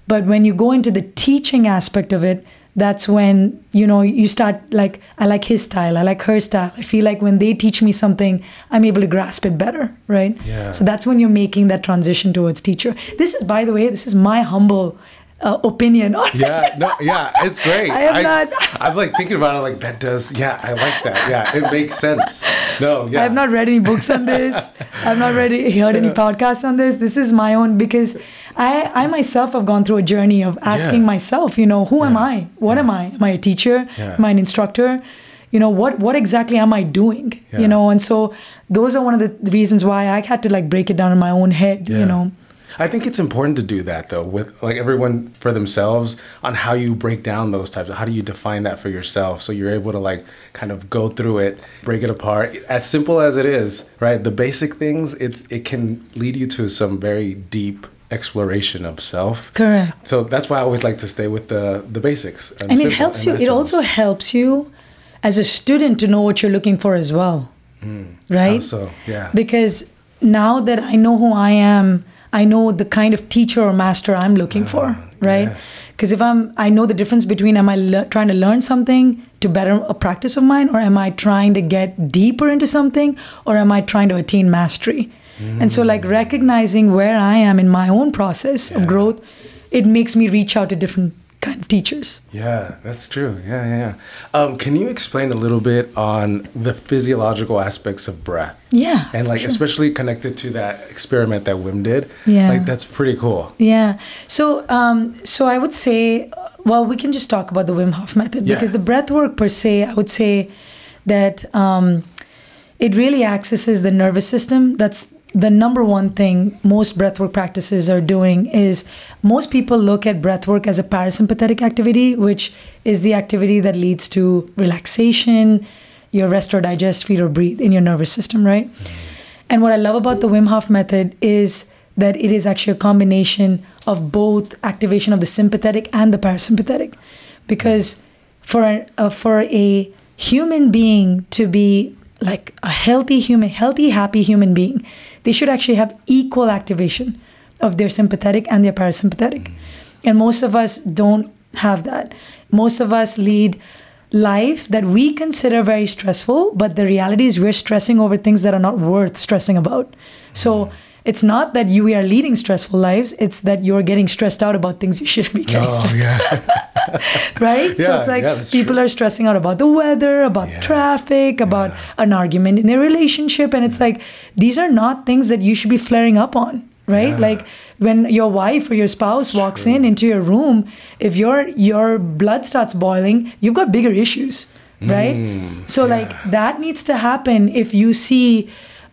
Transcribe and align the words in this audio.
But 0.08 0.26
when 0.26 0.46
you 0.46 0.54
go 0.54 0.72
into 0.72 0.92
the 0.92 1.02
teaching 1.02 1.68
aspect 1.68 2.14
of 2.14 2.24
it 2.24 2.46
that's 2.78 3.08
when 3.08 3.64
you 3.72 3.88
know 3.88 4.02
you 4.02 4.28
start 4.28 4.62
like 4.74 5.00
i 5.18 5.26
like 5.26 5.46
his 5.46 5.64
style 5.64 5.98
i 5.98 6.02
like 6.02 6.22
her 6.24 6.40
style. 6.42 6.72
I 6.78 6.82
feel 6.82 7.06
like 7.06 7.22
when 7.22 7.40
they 7.40 7.54
teach 7.54 7.82
me 7.82 7.94
something 7.94 8.44
i'm 8.70 8.84
able 8.84 9.00
to 9.02 9.08
grasp 9.08 9.46
it 9.46 9.58
better 9.58 9.96
right? 10.08 10.36
Yeah. 10.46 10.72
so 10.72 10.84
that's 10.84 11.06
when 11.06 11.18
you're 11.20 11.30
making 11.30 11.70
that 11.70 11.84
transition 11.84 12.34
towards 12.34 12.60
teacher. 12.62 12.94
This 13.18 13.34
is 13.34 13.44
by 13.48 13.64
the 13.64 13.74
way 13.74 13.90
this 13.90 14.06
is 14.06 14.14
my 14.14 14.42
humble 14.42 14.98
uh, 15.42 15.60
opinion 15.64 16.16
on 16.16 16.28
it. 16.30 16.36
Yeah, 16.36 16.76
no, 16.78 16.94
yeah, 17.00 17.32
it's 17.44 17.60
great. 17.60 17.92
I 18.00 18.02
am 18.02 18.24
not- 18.24 18.82
I'm 18.82 18.96
like 18.96 19.16
thinking 19.18 19.36
about 19.38 19.56
it, 19.56 19.60
like 19.60 19.80
that 19.82 20.00
does. 20.00 20.38
Yeah, 20.40 20.60
I 20.64 20.72
like 20.74 21.04
that. 21.04 21.30
Yeah, 21.30 21.56
it 21.58 21.72
makes 21.72 21.96
sense. 21.96 22.46
No, 22.80 23.06
yeah. 23.08 23.24
I've 23.24 23.34
not 23.34 23.50
read 23.50 23.68
any 23.68 23.80
books 23.80 24.10
on 24.10 24.26
this. 24.26 24.72
I've 25.06 25.18
not 25.18 25.34
read 25.36 25.52
heard 25.74 25.96
any 25.96 26.10
podcasts 26.10 26.64
on 26.64 26.78
this. 26.78 26.96
This 26.98 27.18
is 27.18 27.32
my 27.34 27.54
own 27.54 27.78
because 27.78 28.18
I 28.56 28.90
I 29.04 29.08
myself 29.08 29.54
have 29.54 29.66
gone 29.66 29.84
through 29.84 29.98
a 29.98 30.02
journey 30.04 30.44
of 30.44 30.58
asking 30.62 31.02
Yeah. 31.02 31.06
myself, 31.14 31.58
you 31.58 31.66
know, 31.68 31.86
who 31.86 32.04
am 32.04 32.16
I? 32.18 32.48
What 32.58 32.78
am 32.78 32.90
I? 32.90 33.06
Am 33.08 33.24
I 33.24 33.30
a 33.32 33.38
teacher? 33.38 33.88
Yeah. 33.98 34.16
Am 34.18 34.26
I 34.26 34.32
an 34.32 34.40
instructor? 34.40 35.02
You 35.52 35.60
know, 35.60 35.70
what 35.70 36.00
what 36.00 36.16
exactly 36.16 36.58
am 36.58 36.74
I 36.74 36.84
doing? 36.84 37.34
Yeah. 37.52 37.60
You 37.60 37.68
know, 37.68 37.90
and 37.90 38.02
so 38.02 38.34
those 38.70 38.96
are 38.96 39.04
one 39.04 39.14
of 39.14 39.20
the 39.20 39.52
reasons 39.52 39.84
why 39.86 40.10
I 40.10 40.22
had 40.22 40.42
to 40.44 40.50
like 40.50 40.70
break 40.70 40.90
it 40.90 40.98
down 40.98 41.12
in 41.12 41.18
my 41.20 41.30
own 41.30 41.52
head, 41.52 41.88
Yeah. 41.90 42.00
you 42.00 42.06
know. 42.06 42.32
I 42.78 42.88
think 42.88 43.06
it's 43.06 43.20
important 43.20 43.56
to 43.58 43.64
do 43.64 43.84
that 43.84 44.10
though, 44.10 44.24
with 44.24 44.62
like 44.62 44.78
everyone 44.78 45.30
for 45.40 45.52
themselves 45.52 46.20
on 46.44 46.56
how 46.56 46.74
you 46.74 46.96
break 46.96 47.24
down 47.24 47.52
those 47.52 47.70
types. 47.70 47.90
How 47.90 48.06
do 48.06 48.12
you 48.12 48.22
define 48.22 48.64
that 48.64 48.80
for 48.80 48.90
yourself 48.90 49.42
so 49.42 49.52
you're 49.52 49.72
able 49.72 49.92
to 49.92 50.00
like 50.00 50.26
kind 50.54 50.72
of 50.72 50.90
go 50.90 51.10
through 51.10 51.40
it, 51.40 51.60
break 51.84 52.04
it 52.04 52.10
apart. 52.10 52.56
As 52.68 52.88
simple 52.88 53.20
as 53.20 53.38
it 53.38 53.46
is, 53.46 53.90
right? 54.00 54.24
The 54.24 54.32
basic 54.32 54.76
things, 54.76 55.14
it's 55.16 55.44
it 55.50 55.66
can 55.66 56.06
lead 56.16 56.36
you 56.36 56.48
to 56.48 56.68
some 56.68 57.00
very 57.00 57.36
deep 57.36 57.88
exploration 58.12 58.86
of 58.86 59.00
self. 59.00 59.54
Correct. 59.54 60.08
So 60.08 60.24
that's 60.24 60.50
why 60.50 60.60
I 60.60 60.62
always 60.62 60.84
like 60.84 60.98
to 61.00 61.08
stay 61.08 61.28
with 61.28 61.48
the 61.48 61.84
the 61.92 62.00
basics. 62.00 62.52
And 62.52 62.74
it 62.74 62.78
simple 62.78 62.92
helps 62.92 63.28
and 63.28 63.40
you 63.40 63.48
it 63.48 63.50
also 63.50 63.82
helps 63.82 64.34
you 64.34 64.72
as 65.24 65.38
a 65.38 65.44
student 65.44 66.00
to 66.02 66.08
know 66.08 66.22
what 66.22 66.42
you're 66.42 66.52
looking 66.52 66.78
for 66.78 66.96
as 66.96 67.12
well. 67.12 67.52
Mm. 67.82 68.16
Right? 68.30 68.56
How 68.56 68.60
so? 68.60 68.90
Yeah. 69.08 69.32
because 69.34 69.94
now 70.22 70.60
that 70.62 70.80
I 70.80 70.96
know 70.96 71.18
who 71.18 71.34
I 71.34 71.52
am, 71.52 72.06
I 72.36 72.44
know 72.44 72.72
the 72.72 72.86
kind 72.86 73.14
of 73.14 73.28
teacher 73.30 73.62
or 73.64 73.74
master 73.74 74.14
I'm 74.14 74.36
looking 74.36 74.66
for, 74.66 74.86
ah, 74.88 75.04
right? 75.22 75.50
yes. 75.50 75.80
Because 75.92 76.12
if 76.12 76.22
I'm, 76.22 76.54
I 76.58 76.70
know 76.70 76.86
the 76.86 76.94
difference 76.94 77.24
between 77.24 77.56
am 77.56 77.70
I 77.70 77.76
le- 77.78 78.06
trying 78.16 78.28
to 78.28 78.34
learn 78.34 78.62
something 78.62 79.26
to 79.40 79.48
better 79.48 79.76
a 79.88 79.94
practice 79.94 80.36
of 80.36 80.44
mine, 80.44 80.70
or 80.70 80.80
am 80.80 80.98
I 80.98 81.12
trying 81.12 81.54
to 81.54 81.62
get 81.62 82.10
deeper 82.12 82.50
into 82.50 82.68
something, 82.68 83.18
or 83.46 83.56
am 83.56 83.72
I 83.72 83.80
trying 83.82 84.10
to 84.10 84.18
attain 84.18 84.52
mastery? 84.52 85.12
And 85.60 85.72
so, 85.72 85.84
like 85.84 86.04
mm. 86.04 86.10
recognizing 86.10 86.94
where 86.94 87.18
I 87.18 87.36
am 87.36 87.60
in 87.60 87.68
my 87.68 87.90
own 87.90 88.12
process 88.12 88.72
of 88.72 88.88
growth, 88.88 89.22
it 89.70 89.86
makes 89.86 90.16
me 90.16 90.30
reach 90.30 90.56
out 90.56 90.70
to 90.70 90.76
different 90.76 91.14
kind 91.46 91.62
of 91.62 91.68
teachers. 91.68 92.22
Yeah, 92.32 92.76
that's 92.84 93.08
true. 93.08 93.32
Yeah, 93.48 93.66
yeah, 93.72 93.78
yeah. 93.78 93.94
Um, 94.40 94.58
can 94.58 94.76
you 94.76 94.88
explain 94.90 95.32
a 95.32 95.36
little 95.36 95.62
bit 95.62 95.86
on 95.96 96.48
the 96.56 96.74
physiological 96.74 97.60
aspects 97.60 98.08
of 98.08 98.24
breath? 98.24 98.56
Yeah, 98.72 99.10
And 99.14 99.28
like 99.28 99.40
sure. 99.42 99.50
especially 99.50 99.92
connected 99.94 100.38
to 100.44 100.50
that 100.52 100.90
experiment 100.90 101.46
that 101.46 101.56
Wim 101.56 101.84
did. 101.84 102.10
Yeah. 102.26 102.50
Like 102.50 102.66
that's 102.66 102.84
pretty 102.86 103.16
cool. 103.18 103.54
Yeah. 103.58 103.98
So, 104.28 104.66
um, 104.70 104.98
so 105.24 105.46
I 105.48 105.58
would 105.58 105.74
say, 105.74 106.30
uh, 106.32 106.50
well, 106.66 106.84
we 106.86 106.96
can 106.98 107.12
just 107.12 107.30
talk 107.30 107.52
about 107.52 107.66
the 107.68 107.74
Wim 107.74 107.92
Hof 107.94 108.16
method 108.16 108.46
Yeah. 108.46 108.56
because 108.56 108.72
the 108.72 108.80
breath 108.90 109.10
work 109.12 109.38
per 109.38 109.48
se, 109.48 109.84
I 109.86 109.94
would 109.94 110.10
say 110.10 110.50
that 111.06 111.46
um, 111.56 112.04
it 112.80 112.96
really 112.96 113.24
accesses 113.24 113.82
the 113.82 113.92
nervous 113.92 114.28
system. 114.28 114.76
That's 114.78 115.15
the 115.36 115.50
number 115.50 115.84
one 115.84 116.12
thing 116.12 116.58
most 116.64 116.98
breathwork 116.98 117.34
practices 117.34 117.90
are 117.90 118.00
doing 118.00 118.46
is 118.48 118.86
most 119.22 119.52
people 119.52 119.78
look 119.78 120.08
at 120.08 120.22
breathwork 120.22 120.66
as 120.66 120.80
a 120.80 120.84
parasympathetic 120.84 121.62
activity, 121.62 122.16
which 122.16 122.54
is 122.86 123.02
the 123.02 123.14
activity 123.14 123.60
that 123.60 123.76
leads 123.76 124.08
to 124.08 124.50
relaxation, 124.56 125.68
your 126.12 126.30
rest 126.30 126.54
or 126.54 126.62
digest, 126.62 127.04
feed 127.04 127.20
or 127.20 127.28
breathe 127.28 127.60
in 127.60 127.74
your 127.74 127.82
nervous 127.82 128.10
system, 128.10 128.46
right? 128.46 128.70
And 129.50 129.62
what 129.62 129.74
I 129.74 129.76
love 129.76 129.96
about 129.96 130.22
the 130.22 130.30
Wim 130.30 130.48
Hof 130.48 130.70
method 130.70 131.18
is 131.20 131.70
that 131.98 132.16
it 132.16 132.32
is 132.32 132.46
actually 132.46 132.72
a 132.72 132.78
combination 132.78 133.66
of 133.86 134.14
both 134.14 134.56
activation 134.64 135.12
of 135.12 135.20
the 135.20 135.26
sympathetic 135.26 135.90
and 135.92 136.14
the 136.14 136.18
parasympathetic. 136.18 136.94
Because 137.46 138.08
for 138.42 138.64
a, 138.64 138.88
uh, 138.98 139.10
for 139.10 139.42
a 139.42 139.92
human 140.16 140.72
being 140.72 141.26
to 141.32 141.46
be 141.46 141.96
like 142.22 142.54
a 142.64 142.70
healthy 142.70 143.20
human, 143.20 143.50
healthy, 143.50 143.90
happy 143.90 144.24
human 144.24 144.54
being, 144.54 144.86
they 145.26 145.32
should 145.32 145.50
actually 145.50 145.76
have 145.76 145.96
equal 146.06 146.50
activation 146.50 147.20
of 147.60 147.78
their 147.78 147.90
sympathetic 147.90 148.48
and 148.50 148.64
their 148.64 148.74
parasympathetic. 148.74 149.44
Mm. 149.44 149.54
And 150.06 150.18
most 150.18 150.44
of 150.44 150.56
us 150.56 150.78
don't 150.78 151.34
have 151.56 151.84
that. 151.84 152.14
Most 152.52 152.80
of 152.80 152.94
us 152.94 153.18
lead 153.18 153.60
life 154.12 154.68
that 154.70 154.86
we 154.86 155.14
consider 155.14 155.62
very 155.64 155.88
stressful, 155.88 156.54
but 156.56 156.76
the 156.76 156.86
reality 156.86 157.26
is 157.26 157.40
we're 157.40 157.52
stressing 157.52 158.00
over 158.00 158.18
things 158.18 158.44
that 158.44 158.54
are 158.54 158.60
not 158.60 158.80
worth 158.80 159.18
stressing 159.18 159.58
about. 159.58 159.96
So 160.34 160.66
mm. 160.66 160.72
It's 161.06 161.22
not 161.24 161.54
that 161.54 161.68
you 161.68 161.94
are 161.94 162.04
leading 162.04 162.36
stressful 162.36 162.80
lives, 162.80 163.14
it's 163.20 163.42
that 163.42 163.64
you're 163.64 163.84
getting 163.84 164.08
stressed 164.08 164.42
out 164.42 164.56
about 164.56 164.80
things 164.80 165.00
you 165.00 165.06
shouldn't 165.08 165.36
be 165.36 165.44
getting 165.44 165.70
stressed 165.70 166.04
Oh, 166.04 166.08
yeah. 166.08 167.00
right? 167.40 167.78
so 167.78 167.98
it's 168.00 168.08
like 168.08 168.24
yeah, 168.24 168.42
people 168.52 168.76
true. 168.76 168.84
are 168.84 168.88
stressing 168.90 169.28
out 169.28 169.36
about 169.36 169.58
the 169.60 169.68
weather, 169.68 170.24
about 170.24 170.50
Yes, 170.50 170.66
traffic, 170.66 171.42
about 171.42 171.70
yeah. 171.72 171.80
an 172.04 172.14
argument 172.14 172.60
in 172.60 172.68
their 172.68 172.80
relationship. 172.80 173.54
And 173.54 173.64
it's 173.64 173.80
like, 173.80 174.02
these 174.36 174.58
are 174.58 174.70
not 174.72 175.06
things 175.06 175.30
that 175.30 175.42
you 175.42 175.56
should 175.56 175.70
be 175.70 175.78
flaring 175.78 176.18
up 176.18 176.36
on, 176.36 176.68
right? 176.88 177.10
Yeah. 177.10 177.18
Like 177.28 177.46
when 177.78 178.06
your 178.10 178.32
wife 178.32 178.70
or 178.72 178.76
your 178.76 178.88
spouse 178.88 179.34
walks 179.34 179.66
in 179.66 179.86
into 179.86 180.06
your 180.08 180.22
room, 180.22 180.68
if 181.00 181.16
your 181.16 181.48
your 181.50 182.00
blood 182.00 182.46
starts 182.46 182.74
boiling, 182.74 183.32
you've 183.42 183.54
got 183.56 183.72
bigger 183.72 183.92
issues, 183.92 184.48
right? 184.82 185.16
Mm, 185.16 185.70
so 185.70 185.86
like 185.86 186.12
that 186.32 186.60
needs 186.60 186.84
to 186.84 186.98
happen 186.98 187.50
if 187.50 187.74
you 187.74 187.94
see 187.94 188.50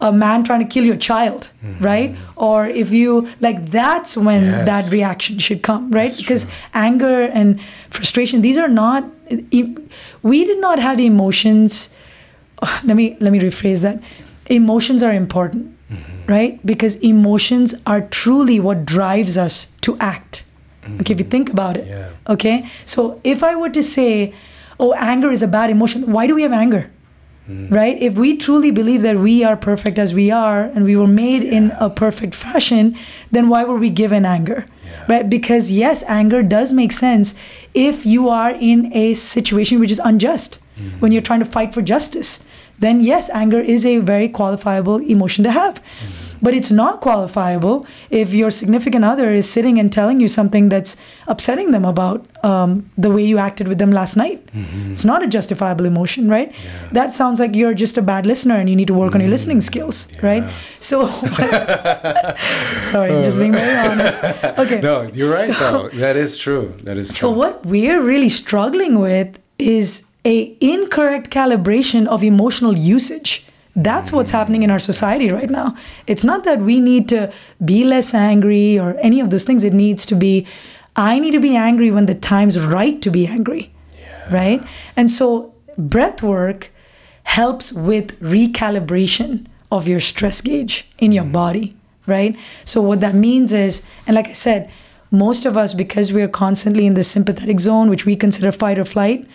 a 0.09 0.13
man 0.13 0.43
trying 0.49 0.63
to 0.67 0.67
kill 0.75 0.85
your 0.91 0.97
child, 1.09 1.49
right? 1.89 2.17
Or 2.37 2.67
if 2.83 2.91
you 3.01 3.29
like 3.47 3.59
that's 3.71 4.17
when 4.17 4.43
Mm-hmm. 4.43 4.67
Yes. 4.67 4.67
that 4.71 4.93
reaction 4.93 5.39
should 5.39 5.63
come, 5.69 5.91
right? 5.99 6.11
That's 6.11 6.21
because 6.23 6.45
true. 6.45 6.55
anger 6.87 7.19
and 7.41 7.61
frustration 7.99 8.43
these 8.43 8.59
are 8.65 8.69
not 8.69 9.05
we 10.23 10.45
did 10.45 10.61
not 10.61 10.79
have 10.79 10.99
emotions 11.01 11.95
let 12.85 12.97
me 12.97 13.17
let 13.21 13.33
me 13.33 13.39
rephrase 13.41 13.83
that 13.83 14.01
emotions 14.61 15.03
are 15.03 15.13
important 15.13 15.69
Mm-hmm. 15.93 16.33
right 16.33 16.61
because 16.71 16.95
emotions 17.07 17.75
are 17.87 18.01
truly 18.19 18.59
what 18.67 18.79
drives 18.87 19.37
us 19.37 19.57
to 19.87 19.95
act 20.01 20.39
okay 21.01 21.13
if 21.15 21.19
you 21.21 21.27
think 21.35 21.51
about 21.51 21.77
it 21.81 21.85
Mm-hmm. 21.85 21.99
Yeah. 21.99 22.33
okay 22.35 22.55
so 22.93 23.05
if 23.33 23.43
i 23.49 23.51
were 23.63 23.69
to 23.75 23.83
say 23.89 24.33
oh 24.81 24.95
anger 25.09 25.31
is 25.37 25.43
a 25.49 25.51
bad 25.57 25.69
emotion 25.75 26.07
why 26.17 26.27
do 26.31 26.35
we 26.41 26.47
have 26.47 26.55
anger 26.61 26.81
Mm-hmm. 27.49 27.75
right 27.75 27.99
if 28.01 28.15
we 28.17 28.37
truly 28.37 28.71
believe 28.71 29.03
that 29.03 29.17
we 29.19 29.43
are 29.43 29.57
perfect 29.57 29.99
as 29.99 30.15
we 30.15 30.31
are 30.31 30.61
and 30.63 30.85
we 30.85 30.95
were 30.97 31.09
made 31.09 31.43
in 31.43 31.73
a 31.81 31.91
perfect 31.91 32.37
fashion 32.37 32.95
then 33.33 33.49
why 33.49 33.65
were 33.65 33.77
we 33.85 33.91
given 33.91 34.25
anger 34.25 34.65
Yeah. 34.85 35.05
right 35.13 35.29
because 35.29 35.73
yes 35.73 36.05
anger 36.19 36.41
does 36.45 36.73
make 36.73 36.93
sense 36.93 37.35
if 37.75 38.07
you 38.07 38.29
are 38.29 38.53
in 38.71 38.93
a 38.95 39.15
situation 39.15 39.81
which 39.81 39.91
is 39.91 40.01
unjust 40.13 40.59
Mm-hmm. 40.79 41.01
when 41.01 41.13
you're 41.13 41.21
trying 41.31 41.41
to 41.45 41.51
fight 41.57 41.75
for 41.75 41.83
justice 41.83 42.47
then 42.79 43.01
yes 43.01 43.29
anger 43.43 43.61
is 43.61 43.85
a 43.85 43.99
very 43.99 44.29
qualifiable 44.29 44.99
emotion 45.17 45.43
to 45.45 45.51
have 45.51 45.75
Mm-hmm. 45.83 46.22
But 46.45 46.53
it's 46.55 46.71
not 46.71 47.01
qualifiable 47.01 47.87
if 48.11 48.35
your 48.35 48.51
significant 48.51 49.05
other 49.05 49.31
is 49.33 49.49
sitting 49.49 49.79
and 49.79 49.93
telling 49.93 50.21
you 50.21 50.29
something 50.29 50.69
that's 50.69 50.97
upsetting 51.29 51.71
them 51.71 51.85
about 51.85 52.27
um, 52.45 52.91
the 52.99 53.11
way 53.11 53.23
you 53.25 53.39
acted 53.39 53.69
with 53.69 53.79
them 53.79 53.93
last 53.93 54.17
night 54.17 54.43
it's 54.93 55.05
not 55.05 55.23
a 55.23 55.29
justifiable 55.39 55.87
emotion 55.87 56.29
right 56.29 56.53
Mm-hmm. 56.53 56.67
Yeah. 56.67 56.89
that 56.99 57.13
sounds 57.15 57.39
like 57.41 57.55
you're 57.55 57.75
just 57.75 57.97
a 57.97 58.03
bad 58.03 58.27
listener 58.27 58.57
and 58.57 58.69
you 58.69 58.77
need 58.77 58.89
to 58.89 58.95
work 58.95 59.15
on 59.15 59.21
your 59.21 59.31
listening 59.31 59.61
skills 59.61 60.07
right 60.23 60.45
so 60.81 61.07
sorry 62.93 63.11
i'm 63.15 63.23
just 63.25 63.39
being 63.39 63.53
very 63.53 63.77
honest 63.89 64.23
okay 64.59 64.81
No, 64.81 65.03
you're 65.15 65.33
right 65.33 65.51
So- 65.55 65.71
though. 65.73 65.89
That 66.05 66.17
is 66.17 66.37
true. 66.39 66.75
That 66.83 66.97
is 66.97 67.17
so 67.17 67.29
true. 67.29 67.39
what 67.39 67.65
we're 67.67 68.01
really 68.03 68.29
struggling 68.29 68.99
with 68.99 69.39
is 69.59 69.89
a 70.25 70.57
incorrect 70.61 71.31
calibration 71.31 72.07
of 72.07 72.23
emotional 72.25 72.77
usage. 72.77 73.45
That's 73.75 74.13
what's 74.13 74.31
happening 74.31 74.63
in 74.63 74.71
our 74.71 74.79
society 74.79 75.31
right 75.31 75.49
now. 75.49 75.77
It's 76.07 76.25
not 76.25 76.45
that 76.45 76.61
we 76.61 76.81
need 76.81 77.09
to 77.09 77.33
be 77.65 77.85
less 77.85 78.13
angry 78.13 78.79
or 78.79 78.97
any 78.99 79.21
of 79.21 79.31
those 79.31 79.45
things. 79.45 79.65
It 79.65 79.73
needs 79.73 80.05
to 80.07 80.15
be 80.15 80.47
I 80.95 81.19
need 81.19 81.31
to 81.31 81.41
be 81.41 81.57
angry 81.57 81.91
when 81.91 82.05
the 82.05 82.15
time's 82.15 82.61
right 82.61 83.01
to 83.01 83.11
be 83.11 83.27
angry. 83.27 83.73
Right? 84.31 84.63
And 84.97 85.11
so 85.11 85.55
breath 85.79 86.23
work 86.23 86.71
helps 87.25 87.73
with 87.73 88.21
recalibration 88.21 89.47
of 89.71 89.89
your 89.89 90.01
stress 90.01 90.41
gauge 90.41 90.87
in 90.99 91.13
your 91.13 91.25
mm-hmm. 91.25 91.33
body, 91.33 91.77
right? 92.07 92.37
So 92.65 92.83
what 92.83 93.01
that 93.01 93.15
means 93.15 93.53
is, 93.53 93.83
and 94.07 94.15
like 94.15 94.29
I 94.29 94.33
said, 94.33 94.71
most 95.11 95.45
of 95.45 95.57
us, 95.57 95.75
because 95.75 96.13
we 96.13 96.23
are 96.23 96.29
constantly 96.29 96.87
in 96.87 96.95
the 96.95 97.05
sympathetic 97.05 97.61
zone, 97.61 97.89
which 97.91 98.05
we 98.05 98.17
consider 98.17 98.53
fight 98.53 98.79
or 98.79 98.85
flight, 98.85 99.27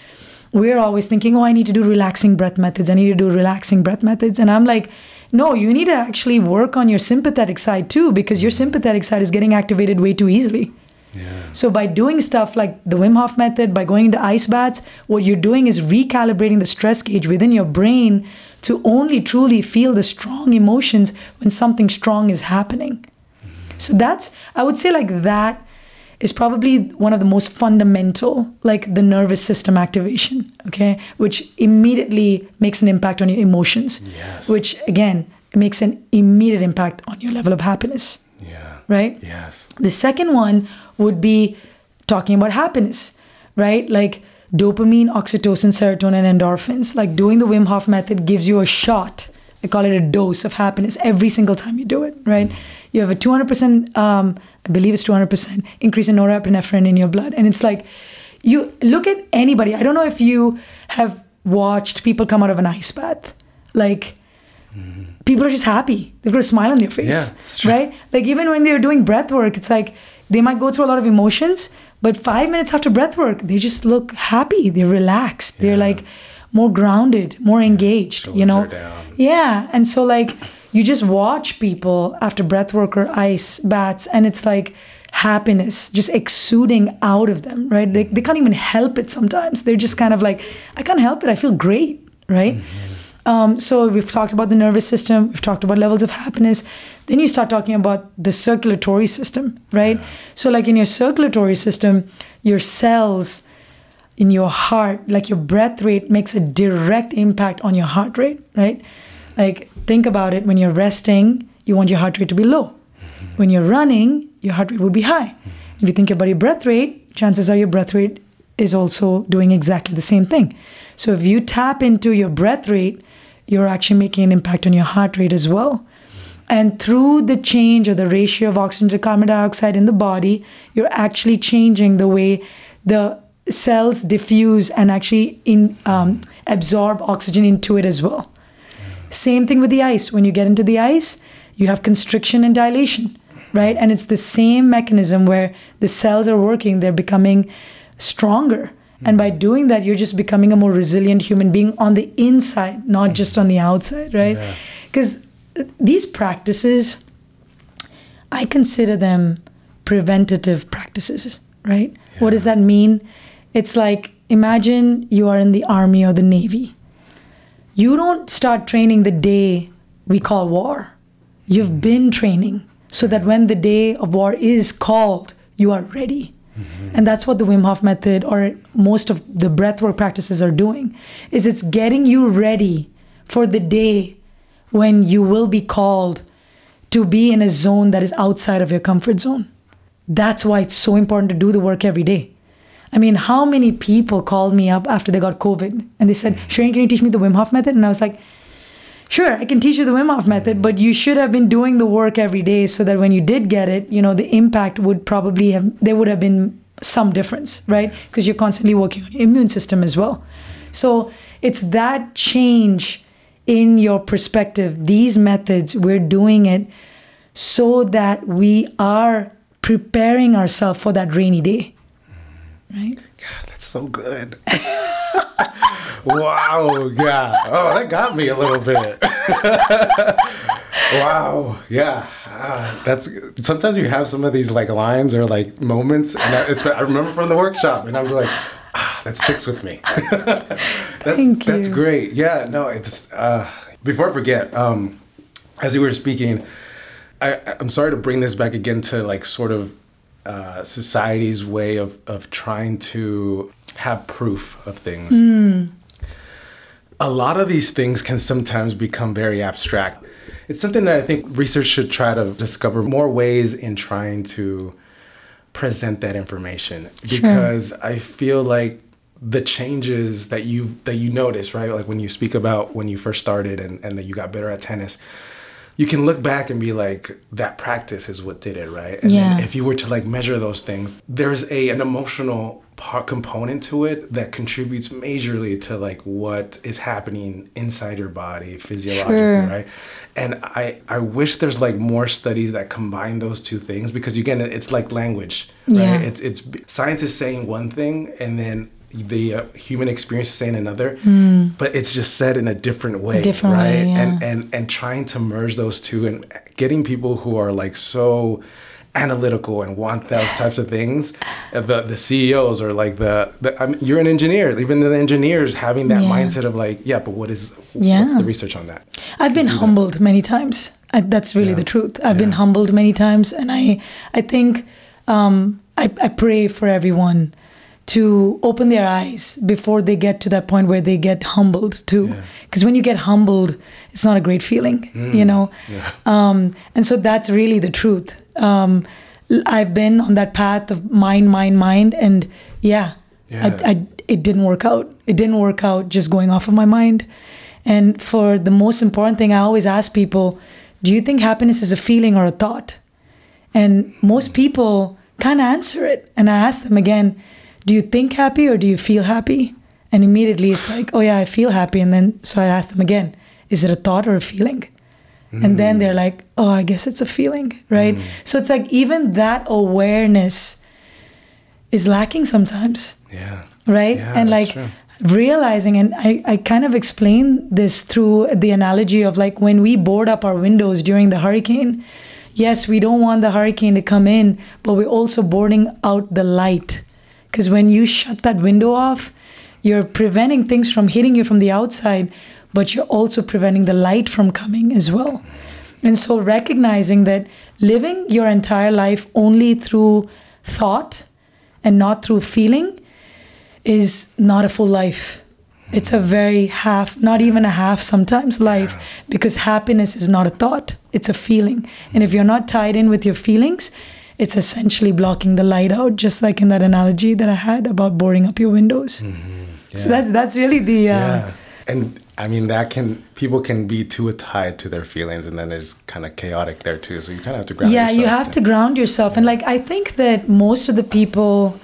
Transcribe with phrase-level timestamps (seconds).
[0.51, 2.89] we're always thinking, oh, I need to do relaxing breath methods.
[2.89, 4.39] I need to do relaxing breath methods.
[4.39, 4.89] And I'm like,
[5.31, 8.57] no, you need to actually work on your sympathetic side too, because your mm.
[8.57, 10.71] sympathetic side is getting activated way too easily.
[11.13, 11.51] Yeah.
[11.51, 15.23] So by doing stuff like the Wim Hof method, by going into ice baths, what
[15.23, 18.27] you're doing is recalibrating the stress gauge within your brain
[18.61, 23.03] to only truly feel the strong emotions when something strong is happening.
[23.43, 23.79] Mm-hmm.
[23.79, 25.66] So that's I would say like that
[26.19, 30.99] is probably one of the most fundamental like the nervous system activation, okay?
[31.17, 34.01] Which immediately makes an impact on your emotions.
[34.01, 34.49] Yes.
[34.49, 38.77] Which again, makes an immediate impact on your level of happiness, Yeah.
[38.87, 39.17] right?
[39.21, 39.67] Yes.
[39.79, 41.55] The second one would be
[42.07, 43.17] talking about happiness,
[43.55, 43.89] right?
[43.89, 44.23] Like
[44.55, 46.95] dopamine, oxytocin, serotonin, endorphins.
[46.95, 49.29] Like doing the Wim Hof method gives you a shot.
[49.63, 52.49] I call it a dose of happiness every single time you do it, right?
[52.49, 52.55] Mm.
[52.97, 54.35] You have a 200%, um,
[54.67, 57.33] I believe it's 200% increase in norepinephrine in your blood.
[57.37, 57.85] And it's like,
[58.41, 59.75] you look at anybody.
[59.75, 60.57] I don't know if you
[60.89, 63.33] have watched people come out of an ice bath.
[63.73, 64.15] Like,
[65.25, 66.13] people are just happy.
[66.21, 67.13] They've got a smile on their face,
[67.65, 67.93] Yeah, right?
[68.13, 69.93] Like even when they're doing breath work, it's like
[70.29, 71.69] they might go through a lot of emotions,
[72.01, 74.69] but five minutes after breath work, they just look happy.
[74.69, 75.59] They're relaxed.
[75.59, 76.03] They're like
[76.51, 78.27] more grounded, more engaged.
[78.27, 78.65] you know?
[79.17, 80.29] Yeah, and so like
[80.71, 84.73] you just watch people after breath work or ice baths, and it's like
[85.11, 87.91] happiness just exuding out of them, right?
[87.91, 89.63] They, they can't even help it sometimes.
[89.63, 90.41] They're just kind of like,
[90.75, 91.29] I can't help it.
[91.29, 92.61] I feel great, right?
[93.25, 96.63] Um, so we've talked about the nervous system, we've talked about levels of happiness.
[97.07, 99.99] Then you start talking about the circulatory system, right?
[100.35, 102.09] So, like in your circulatory system,
[102.41, 103.43] your cells
[104.15, 108.41] in your heart, like your breath rate makes a direct impact on your heart rate,
[108.55, 108.81] right?
[109.37, 112.73] Like, think about it when you're resting, you want your heart rate to be low.
[113.37, 115.35] When you're running, your heart rate would be high.
[115.77, 118.23] If you think about your breath rate, chances are your breath rate
[118.57, 120.55] is also doing exactly the same thing.
[120.95, 123.01] So, if you tap into your breath rate,
[123.45, 125.85] you're actually making an impact on your heart rate as well.
[126.49, 130.43] And through the change or the ratio of oxygen to carbon dioxide in the body,
[130.73, 132.41] you're actually changing the way
[132.85, 133.19] the
[133.49, 138.31] cells diffuse and actually in, um, absorb oxygen into it as well.
[139.09, 140.11] Same thing with the ice.
[140.11, 141.19] When you get into the ice,
[141.55, 143.17] you have constriction and dilation,
[143.53, 143.75] right?
[143.77, 147.51] And it's the same mechanism where the cells are working, they're becoming
[147.97, 148.71] stronger.
[149.05, 149.39] And by mm-hmm.
[149.39, 153.37] doing that, you're just becoming a more resilient human being on the inside, not just
[153.37, 154.35] on the outside, right?
[154.35, 154.55] Yeah.
[154.87, 155.27] Because
[155.79, 157.03] these practices,
[158.31, 159.37] I consider them
[159.85, 161.95] preventative practices, right?
[162.19, 163.07] What does that mean?
[163.53, 166.75] It's like imagine you are in the army or the navy.
[167.77, 169.69] You don't start training the day
[170.07, 170.93] we call war.
[171.45, 171.79] You've hmm.
[171.79, 176.33] been training so that when the day of war is called, you are ready.
[176.57, 176.95] Mm-hmm.
[176.95, 180.97] And that's what the Wim Hof method or most of the breathwork practices are doing
[181.29, 182.89] is it's getting you ready
[183.25, 184.17] for the day
[184.71, 186.23] when you will be called
[186.89, 189.51] to be in a zone that is outside of your comfort zone.
[190.07, 192.31] That's why it's so important to do the work every day.
[192.91, 196.35] I mean, how many people called me up after they got COVID and they said,
[196.35, 196.47] mm.
[196.47, 197.75] Shereen, can you teach me the Wim Hof method?
[197.75, 198.19] And I was like,
[199.09, 200.61] sure, I can teach you the Wim Hof method, mm.
[200.61, 203.49] but you should have been doing the work every day so that when you did
[203.49, 207.61] get it, you know, the impact would probably have, there would have been some difference,
[207.67, 207.93] right?
[208.09, 210.23] Because you're constantly working on your immune system as well.
[210.71, 211.11] So
[211.41, 213.03] it's that change
[213.45, 214.85] in your perspective.
[214.85, 216.67] These methods, we're doing it
[217.33, 219.31] so that we are
[219.61, 221.75] preparing ourselves for that rainy day,
[222.73, 222.95] right?
[222.95, 224.37] God, that's so good.
[226.05, 226.89] wow.
[226.93, 227.33] Yeah.
[227.45, 229.01] Oh, that got me a little bit.
[230.93, 231.57] wow.
[231.69, 232.07] Yeah.
[232.27, 233.09] Ah, that's
[233.41, 236.81] sometimes you have some of these like lines or like moments, and I, it's, I
[236.81, 238.29] remember from the workshop, and I'm like,
[238.75, 239.81] ah, that sticks with me.
[240.11, 240.61] that's
[240.99, 242.13] Thank that's great.
[242.13, 242.45] Yeah.
[242.49, 243.49] No, it's uh,
[243.83, 244.53] before I forget.
[244.53, 244.99] Um,
[245.59, 246.45] as you were speaking,
[247.19, 249.75] I, I'm sorry to bring this back again to like sort of
[250.27, 255.15] uh, society's way of, of trying to have proof of things.
[256.99, 260.03] A lot of these things can sometimes become very abstract.
[260.47, 264.73] It's something that I think research should try to discover more ways in trying to
[265.53, 268.81] present that information because I feel like
[269.21, 271.71] the changes that you that you notice, right?
[271.71, 274.49] Like when you speak about when you first started and, and that you got better
[274.49, 274.97] at tennis,
[275.77, 279.01] you can look back and be like, that practice is what did it, right?
[279.03, 279.39] And Yeah.
[279.39, 283.85] if you were to like measure those things, there's a an emotional part component to
[283.85, 289.47] it that contributes majorly to like what is happening inside your body physiologically, Sure.
[289.47, 289.67] right?
[290.15, 294.41] And I I wish there's like more studies that combine those two things because again,
[294.41, 295.77] it's like language, right?
[295.77, 295.99] Yeah.
[296.09, 300.55] It's it's science is saying one thing and then the uh, human experience is saying
[300.55, 300.97] another,
[301.57, 303.85] but it's just said in a different way, different right?
[303.85, 304.27] way, And yeah.
[304.29, 306.25] and and trying to merge those two and
[306.55, 308.41] getting people who are like so
[308.95, 311.13] analytical and want those types of things.
[311.53, 314.57] Uh, The the CEOs are like the, the I mean, you're an engineer.
[314.59, 316.09] Even the engineers having that Yeah.
[316.09, 318.01] mindset of like, yeah, but what is Yeah.
[318.01, 318.81] what's the research on that?
[319.19, 320.71] I've been humbled many times.
[320.93, 321.99] I, that's really the truth.
[322.03, 323.81] I've been humbled many times, and I,
[324.13, 324.65] I think,
[325.07, 327.33] um, I, I pray for everyone
[327.87, 332.07] to open their eyes before they get to that point where they get humbled too.
[332.07, 332.21] Yeah.
[332.43, 333.55] Because when you get humbled,
[333.91, 335.49] it's not a great feeling, you know.
[335.69, 335.91] Yeah.
[336.05, 338.21] Um, and so that's really the truth.
[338.35, 338.85] Um,
[339.45, 342.29] I've been on that path of mind, mind, mind, and
[342.61, 342.93] yeah,
[343.29, 343.57] Yeah.
[343.65, 344.93] I, I, it didn't work out.
[345.05, 347.05] It didn't work out just going off of my mind.
[347.65, 350.39] And for the most important thing, I always ask people,
[350.83, 352.77] do you think happiness is a feeling or a thought?
[353.53, 356.11] And most people can't answer it.
[356.15, 357.21] And I ask them again,
[357.67, 359.53] do you think happy or do you feel happy?
[359.91, 361.79] And immediately it's like, oh yeah, I feel happy.
[361.81, 363.15] And then so I ask them again,
[363.49, 364.63] is it a thought or a feeling?
[365.33, 365.79] And then hmm.
[365.79, 367.95] they're like, oh, I guess it's a feeling, right?
[367.95, 368.03] Hmm.
[368.23, 370.65] So it's like even that awareness
[371.71, 373.43] is lacking sometimes Yeah.
[373.65, 374.69] right Yeah, and like true.
[375.01, 379.75] realizing and I, I kind of explain this through the analogy of like when we
[379.75, 381.83] board up our windows during the hurricane
[382.33, 386.23] yes we don't want the hurricane to come in but we're also boarding out the
[386.23, 386.83] light
[387.37, 389.13] because when you shut that window off
[389.61, 392.11] you're preventing things from hitting you from the outside
[392.51, 395.23] but you're also preventing the light from coming as well
[395.83, 397.27] and so recognizing that
[397.61, 400.09] living your entire life only through
[400.43, 401.03] thought
[401.63, 402.79] and not through feeling
[403.63, 405.21] is not a full life.
[405.73, 410.29] It's a very half, not even a half sometimes life, because happiness is not a
[410.29, 411.69] thought, it's a feeling.
[411.93, 413.69] And if you're not tied in with your feelings,
[414.17, 417.97] it's essentially blocking the light out, just like in that analogy that I had about
[417.97, 419.03] boarding up your windows.
[419.75, 421.31] So that's that's really the uh, yeah.
[421.67, 425.51] And I mean that can people can be too tied to their feelings and then
[425.51, 427.01] it's kind of chaotic there too.
[427.01, 429.43] So you kind of have to ground yeah you have to ground yourself and like
[429.43, 431.59] i think that most of the people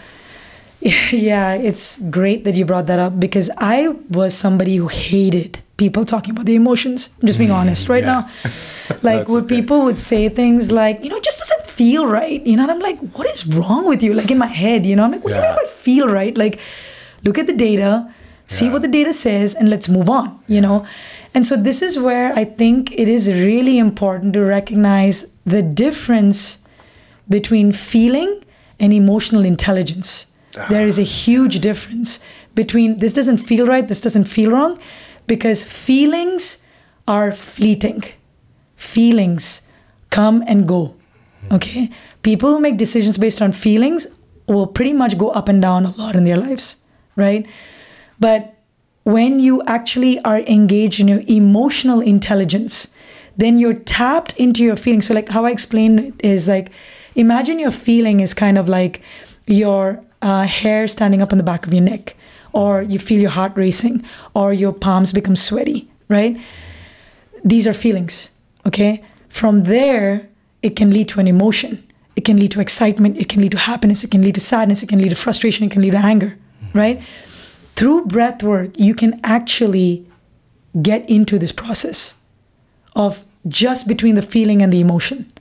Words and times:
yeah 1.12 1.54
it's 1.54 2.02
great 2.10 2.44
that 2.44 2.56
you 2.56 2.66
brought 2.66 2.88
that 2.88 3.00
up 3.00 3.20
because 3.20 3.50
i 3.58 3.88
was 4.10 4.34
somebody 4.34 4.76
who 4.76 4.88
hated 4.88 5.60
people 5.78 6.06
talking 6.06 6.32
about 6.32 6.46
the 6.46 6.56
emotions. 6.56 7.10
I'm 7.22 7.28
just 7.28 7.40
being 7.40 7.52
honest 7.52 7.90
right 7.90 8.04
Mm, 8.04 8.08
yeah. 8.08 8.22
now. 8.22 8.52
Like 9.02 9.28
when 9.30 9.44
okay. 9.46 9.56
people 9.56 9.82
would 9.86 9.98
say 9.98 10.30
things 10.30 10.72
like 10.72 11.04
you 11.04 11.10
know 11.10 11.16
it 11.16 11.24
just 11.24 11.40
doesn't 11.40 11.70
feel 11.70 12.06
right 12.06 12.46
you 12.46 12.56
know? 12.58 12.64
And 12.64 12.72
i'm 12.72 12.80
like 12.80 13.00
what 13.18 13.28
is 13.28 13.46
wrong 13.48 13.88
with 13.88 14.04
you? 14.04 14.14
Like 14.14 14.30
in 14.30 14.38
my 14.38 14.52
head 14.64 14.86
you 14.86 14.96
know? 14.96 15.04
I'm 15.06 15.12
like 15.12 15.24
what 15.24 15.32
do 15.32 15.36
you 15.38 15.42
Yeah. 15.42 15.52
mean 15.56 15.66
by 15.66 15.70
feel 15.70 16.08
right? 16.10 16.38
Like 16.38 16.60
look 17.24 17.38
at 17.38 17.48
the 17.48 17.56
data 17.56 18.14
see 18.48 18.66
Yeah. 18.66 18.74
what 18.74 18.82
the 18.82 18.90
data 19.00 19.14
says 19.14 19.56
and 19.56 19.70
let's 19.70 19.88
move 19.88 20.10
on 20.10 20.28
you 20.48 20.60
know? 20.62 20.86
And 21.34 21.46
so 21.46 21.56
this 21.70 21.82
is 21.82 21.98
where 22.08 22.28
i 22.42 22.44
think 22.62 22.92
it 23.04 23.08
is 23.18 23.24
really 23.50 23.78
important 23.88 24.34
to 24.34 24.42
recognize 24.58 25.18
the 25.56 25.62
difference 25.64 26.40
between 27.38 27.72
feeling 27.72 28.32
and 28.82 28.92
emotional 28.94 29.44
intelligence. 29.46 30.28
There 30.70 30.86
is 30.92 31.00
a 31.00 31.08
huge 31.24 31.56
difference 31.62 32.20
between 32.54 32.98
this 33.00 33.14
doesn't 33.14 33.40
feel 33.50 33.66
right 33.66 33.88
this 33.88 34.02
doesn't 34.02 34.26
feel 34.38 34.52
wrong 34.52 34.78
because 35.28 35.64
feelings 35.64 36.68
are 37.08 37.32
fleeting. 37.32 38.04
Feelings 38.76 39.68
come 40.10 40.44
and 40.48 40.68
go 40.68 40.96
okay? 41.52 41.90
People 42.22 42.54
who 42.54 42.60
make 42.60 42.78
decisions 42.78 43.18
based 43.18 43.42
on 43.42 43.52
feelings 43.52 44.08
will 44.48 44.68
pretty 44.68 44.94
much 44.94 45.18
go 45.18 45.30
up 45.30 45.48
and 45.48 45.62
down 45.62 45.86
a 45.86 45.92
lot 45.98 46.16
in 46.16 46.24
their 46.24 46.38
lives 46.38 46.78
right? 47.16 47.46
But 48.20 48.56
when 49.04 49.40
you 49.40 49.62
actually 49.68 50.20
are 50.20 50.40
engaged 50.40 51.00
in 51.00 51.08
your 51.08 51.24
emotional 51.28 52.02
intelligence 52.02 52.94
then 53.36 53.58
you're 53.58 53.74
tapped 53.74 54.38
into 54.38 54.64
your 54.64 54.76
feelings. 54.76 55.08
So 55.08 55.14
like 55.16 55.30
how 55.30 55.46
i 55.46 55.52
explain 55.52 55.98
it 56.00 56.14
is 56.20 56.48
like 56.48 56.72
imagine 57.16 57.60
your 57.60 57.72
feeling 57.72 58.20
is 58.20 58.34
kind 58.34 58.58
of 58.58 58.70
like 58.70 59.02
your 59.48 60.04
uh, 60.22 60.44
hair 60.44 60.88
standing 60.88 61.22
up 61.22 61.32
on 61.32 61.38
the 61.38 61.44
back 61.44 61.66
of 61.68 61.74
your 61.74 61.82
neck 61.82 62.16
or 62.54 62.82
you 62.82 63.00
feel 63.00 63.20
your 63.20 63.32
heart 63.32 63.52
racing 63.56 64.04
or 64.34 64.54
your 64.54 64.72
palms 64.72 65.12
become 65.12 65.36
sweaty 65.36 65.90
right? 66.10 66.40
These 67.44 67.68
are 67.68 67.74
feelings 67.74 68.30
okay? 68.66 69.04
From 69.30 69.64
there 69.64 70.30
it 70.62 70.76
can 70.76 70.92
lead 70.92 71.10
to 71.10 71.20
an 71.20 71.28
emotion. 71.28 71.86
It 72.16 72.24
can 72.24 72.38
lead 72.38 72.52
to 72.52 72.62
excitement. 72.62 73.18
It 73.18 73.28
can 73.28 73.42
lead 73.42 73.52
to 73.52 73.58
happiness. 73.58 74.04
It 74.04 74.12
can 74.12 74.22
lead 74.22 74.36
to 74.36 74.42
sadness. 74.42 74.84
It 74.84 74.88
can 74.88 75.00
lead 75.00 75.10
to 75.10 75.16
frustration. 75.16 75.66
It 75.66 75.72
can 75.72 75.82
lead 75.82 75.92
to 75.92 75.98
anger 75.98 76.38
mm-hmm. 76.38 76.78
right? 76.78 77.04
Through 77.76 78.06
breath 78.06 78.44
work 78.44 78.72
you 78.80 78.94
can 78.94 79.20
actually 79.24 80.08
get 80.82 81.08
into 81.10 81.38
this 81.38 81.52
process 81.52 82.22
of 82.96 83.26
just 83.48 83.88
between 83.88 84.16
the 84.16 84.22
feeling 84.22 84.62
and 84.62 84.72
the 84.72 84.80
emotion 84.80 85.32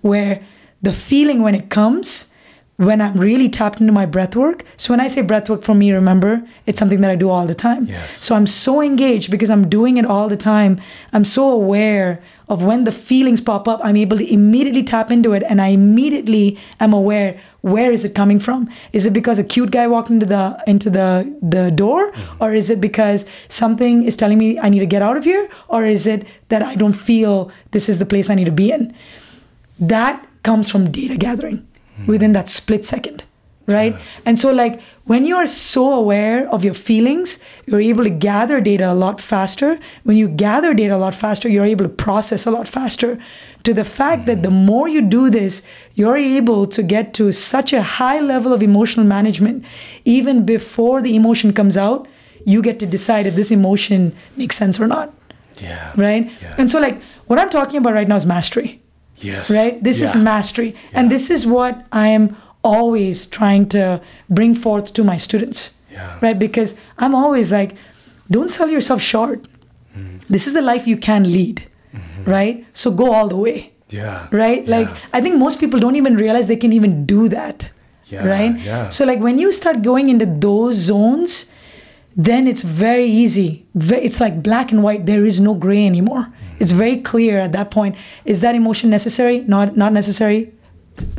where 0.00 0.42
the 0.80 0.92
feeling 0.92 1.42
when 1.42 1.54
it 1.54 1.68
comes 1.68 2.31
when 2.76 3.00
i'm 3.00 3.14
really 3.14 3.48
tapped 3.48 3.80
into 3.80 3.92
my 3.92 4.06
breath 4.06 4.34
work 4.34 4.64
so 4.76 4.92
when 4.92 5.00
i 5.00 5.08
say 5.08 5.22
breath 5.22 5.48
work 5.48 5.62
for 5.62 5.74
me 5.74 5.92
remember 5.92 6.42
it's 6.66 6.78
something 6.78 7.00
that 7.00 7.10
i 7.10 7.16
do 7.16 7.28
all 7.28 7.46
the 7.46 7.54
time. 7.54 7.86
Yes. 7.86 8.16
so 8.16 8.34
i'm 8.34 8.46
so 8.46 8.80
engaged 8.80 9.30
because 9.30 9.50
i'm 9.50 9.68
doing 9.68 9.96
it 9.96 10.06
all 10.06 10.28
the 10.28 10.36
time. 10.36 10.80
I'm 11.12 11.24
so 11.24 11.50
aware 11.50 12.22
of 12.48 12.62
when 12.62 12.84
the 12.84 12.92
feelings 12.92 13.40
pop 13.40 13.68
up 13.68 13.80
i'm 13.84 13.96
able 13.96 14.16
to 14.18 14.32
immediately 14.32 14.82
tap 14.82 15.10
into 15.10 15.32
it 15.32 15.42
and 15.42 15.60
i 15.60 15.68
immediately 15.68 16.58
am 16.80 16.92
aware 16.92 17.40
where 17.62 17.92
is 17.92 18.04
it 18.04 18.14
coming 18.14 18.40
from? 18.40 18.68
Is 18.92 19.06
it 19.06 19.12
because 19.12 19.38
a 19.38 19.44
cute 19.44 19.70
guy 19.70 19.86
walked 19.86 20.10
into 20.10 20.26
the 20.26 20.62
into 20.66 20.90
the 20.90 21.32
the 21.40 21.70
door? 21.70 22.10
Mm-hmm. 22.10 22.42
Or 22.42 22.52
is 22.52 22.70
it 22.70 22.80
because 22.80 23.24
something 23.48 24.02
is 24.02 24.16
telling 24.16 24.36
me 24.36 24.58
i 24.58 24.68
need 24.68 24.80
to 24.80 24.86
get 24.86 25.00
out 25.00 25.16
of 25.16 25.24
here? 25.24 25.48
Or 25.68 25.84
is 25.84 26.06
it 26.06 26.26
that 26.48 26.62
i 26.62 26.74
don't 26.74 26.92
feel 26.92 27.50
this 27.70 27.88
is 27.88 27.98
the 27.98 28.06
place 28.06 28.28
i 28.28 28.34
need 28.34 28.46
to 28.46 28.52
be 28.52 28.72
in? 28.72 28.94
That 29.78 30.26
comes 30.42 30.70
from 30.70 30.90
data 30.90 31.16
gathering 31.16 31.66
Mm-hmm. 31.92 32.06
within 32.06 32.32
that 32.32 32.48
split 32.48 32.84
second 32.84 33.24
right? 33.66 33.96
And 34.26 34.38
so 34.38 34.52
like 34.52 34.80
when 35.04 35.24
you 35.24 35.36
are 35.36 35.46
so 35.46 35.92
aware 35.92 36.48
of 36.50 36.64
your 36.64 36.74
feelings 36.74 37.38
you're 37.66 37.80
able 37.80 38.04
to 38.04 38.10
gather 38.10 38.60
data 38.60 38.90
a 38.90 38.94
lot 38.94 39.20
faster. 39.20 39.78
When 40.04 40.16
you 40.16 40.28
gather 40.28 40.74
data 40.74 40.96
a 40.96 40.98
lot 40.98 41.14
faster 41.14 41.48
you're 41.48 41.64
able 41.64 41.84
to 41.84 41.88
process 41.88 42.46
a 42.46 42.50
lot 42.50 42.68
faster. 42.68 43.18
To 43.64 43.74
the 43.74 43.84
fact 43.84 44.26
that 44.26 44.38
mm-hmm. 44.38 44.42
the 44.42 44.50
more 44.50 44.88
you 44.88 45.00
do 45.00 45.30
this 45.30 45.66
you're 45.94 46.16
able 46.16 46.66
to 46.66 46.82
get 46.82 47.14
to 47.14 47.30
such 47.32 47.72
a 47.72 47.82
high 47.82 48.20
level 48.20 48.52
of 48.52 48.62
emotional 48.62 49.06
management. 49.06 49.64
Even 50.04 50.44
before 50.44 51.00
the 51.00 51.14
emotion 51.16 51.52
comes 51.52 51.76
out 51.76 52.08
you 52.44 52.60
get 52.60 52.80
to 52.80 52.86
decide 52.86 53.26
if 53.26 53.36
this 53.36 53.52
emotion 53.52 54.16
makes 54.36 54.56
sense 54.56 54.80
or 54.80 54.86
not. 54.88 55.14
Yeah. 55.58 55.92
right? 55.96 56.28
Yeah. 56.40 56.56
and 56.58 56.68
so 56.68 56.80
like 56.80 57.00
what 57.26 57.38
i'm 57.38 57.50
talking 57.50 57.76
about 57.76 57.92
right 57.92 58.08
now 58.08 58.16
is 58.16 58.26
mastery 58.26 58.81
Yes. 59.22 59.50
right? 59.50 59.82
This 59.82 60.02
is 60.02 60.14
Yeah. 60.14 60.22
mastery. 60.22 60.74
And 60.92 61.10
this 61.10 61.30
is 61.30 61.46
what 61.46 61.84
i 61.92 62.08
am 62.08 62.36
always 62.62 63.26
trying 63.26 63.64
to 63.74 64.00
bring 64.30 64.54
forth 64.54 64.92
to 64.94 65.04
my 65.04 65.16
students. 65.16 65.72
Yeah. 65.92 66.18
right? 66.20 66.38
Because 66.38 66.76
i'm 66.98 67.14
always 67.14 67.52
like 67.52 67.74
don't 68.30 68.50
sell 68.50 68.68
yourself 68.70 69.00
short. 69.02 69.40
Mm-hmm. 69.96 70.18
this 70.34 70.46
is 70.46 70.52
the 70.54 70.62
life 70.62 70.86
you 70.86 70.96
can 70.96 71.24
lead. 71.32 71.64
Right? 72.24 72.64
So 72.72 72.90
go 72.90 73.12
all 73.12 73.28
the 73.28 73.36
way. 73.36 73.72
Yeah. 73.90 74.26
right? 74.30 74.66
Like 74.74 74.88
i 75.12 75.20
think 75.20 75.36
most 75.46 75.60
people 75.60 75.78
don't 75.80 75.96
even 76.02 76.14
realize 76.16 76.46
they 76.48 76.56
can 76.66 76.72
even 76.72 77.04
do 77.06 77.28
that. 77.28 77.68
Yeah, 78.12 78.26
right? 78.26 78.54
Yeah. 78.60 78.88
so 78.90 79.04
like 79.10 79.20
when 79.26 79.38
you 79.38 79.50
start 79.52 79.82
going 79.82 80.08
into 80.14 80.26
those 80.46 80.76
zones 80.76 81.36
then 82.14 82.46
it's 82.46 82.60
very 82.60 83.06
easy. 83.06 83.64
It's 83.74 84.20
like 84.20 84.42
black 84.42 84.70
and 84.70 84.82
white. 84.82 85.06
There 85.06 85.24
is 85.24 85.40
no 85.40 85.54
gray 85.54 85.86
anymore. 85.86 86.24
It's 86.62 86.70
very 86.70 86.96
clear 87.10 87.38
at 87.40 87.52
that 87.52 87.70
point 87.70 87.96
is 88.24 88.40
that 88.40 88.54
emotion 88.54 88.88
necessary 88.98 89.40
not 89.54 89.76
not 89.76 89.92
necessary 89.92 90.52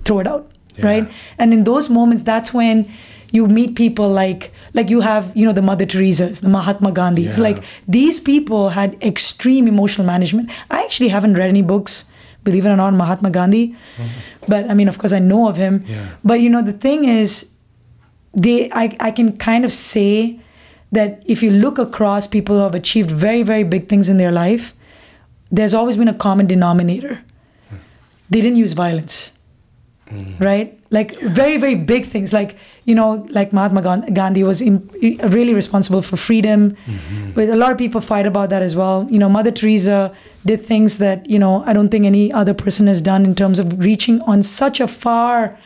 throw 0.05 0.19
it 0.19 0.27
out, 0.27 0.51
Yeah. 0.77 0.85
right? 0.85 1.11
And 1.37 1.53
in 1.53 1.63
those 1.63 1.89
moments, 1.89 2.23
that's 2.23 2.53
when 2.53 2.87
you 3.31 3.47
meet 3.47 3.75
people 3.75 4.09
like 4.09 4.51
like 4.73 4.89
you 4.89 5.01
have 5.01 5.31
you 5.35 5.45
know 5.45 5.53
the 5.53 5.61
Mother 5.61 5.85
Teresa's, 5.85 6.41
the 6.41 6.49
Mahatma 6.49 6.91
Gandhis. 6.91 7.37
Yeah. 7.37 7.43
Like 7.47 7.63
these 7.87 8.19
people 8.19 8.69
had 8.69 8.95
extreme 9.01 9.67
emotional 9.67 10.05
management. 10.07 10.51
I 10.69 10.83
actually 10.83 11.09
haven't 11.09 11.33
read 11.33 11.49
any 11.49 11.63
books, 11.73 12.05
believe 12.43 12.65
it 12.65 12.69
or 12.69 12.77
not, 12.77 12.93
Mahatma 12.93 13.31
Gandhi, 13.31 13.65
mm-hmm. 13.69 14.07
but 14.47 14.69
I 14.69 14.73
mean, 14.73 14.87
of 14.87 14.97
course, 14.99 15.13
I 15.13 15.19
know 15.19 15.49
of 15.49 15.57
him. 15.57 15.83
Yeah. 15.87 16.07
But 16.23 16.41
you 16.41 16.49
know, 16.49 16.61
the 16.61 16.77
thing 16.85 17.05
is, 17.05 17.51
they 18.45 18.69
I, 18.71 18.95
I 18.99 19.11
can 19.11 19.35
kind 19.37 19.65
of 19.65 19.73
say 19.73 20.39
that 20.91 21.23
if 21.25 21.43
you 21.43 21.51
look 21.51 21.77
across 21.79 22.27
people 22.27 22.55
who 22.57 22.63
have 22.63 22.75
achieved 22.75 23.11
very 23.11 23.43
very 23.43 23.63
big 23.63 23.89
things 23.89 24.07
in 24.09 24.17
their 24.17 24.31
life 24.31 24.73
there's 25.53 25.73
always 25.73 25.95
been 25.95 26.09
a 26.09 26.13
common 26.13 26.47
denominator. 26.47 27.21
They 28.29 28.41
didn't 28.41 28.57
use 28.57 28.73
violence 28.73 29.33
mm. 30.13 30.39
right? 30.39 30.79
Like 30.89 31.19
very 31.19 31.57
very 31.57 31.75
big 31.75 32.05
things. 32.05 32.33
Like 32.33 32.57
you 32.85 32.95
know 32.95 33.25
like 33.29 33.53
mahatma 33.53 33.81
gandhi 34.11 34.43
was 34.43 34.61
in, 34.61 34.87
really 35.23 35.53
responsible 35.53 36.01
for 36.01 36.17
freedom. 36.17 36.71
Mm-hmm. 36.71 37.31
But 37.31 37.49
a 37.49 37.55
lot 37.55 37.71
of 37.71 37.77
people 37.77 38.01
fight 38.01 38.27
about 38.27 38.49
that 38.49 38.61
as 38.61 38.75
well. 38.75 39.07
You 39.09 39.19
know 39.19 39.29
mother 39.29 39.51
teresa 39.51 40.15
did 40.45 40.61
things 40.61 40.97
that 40.97 41.29
you 41.29 41.39
know 41.39 41.63
i 41.65 41.71
don't 41.71 41.87
think 41.89 42.05
any 42.05 42.31
other 42.33 42.53
person 42.53 42.87
has 42.87 43.01
done 43.01 43.23
in 43.23 43.33
terms 43.33 43.59
of 43.59 43.79
reaching 43.79 44.19
on 44.23 44.43
such 44.43 44.81
a 44.81 44.87
far 44.89 45.57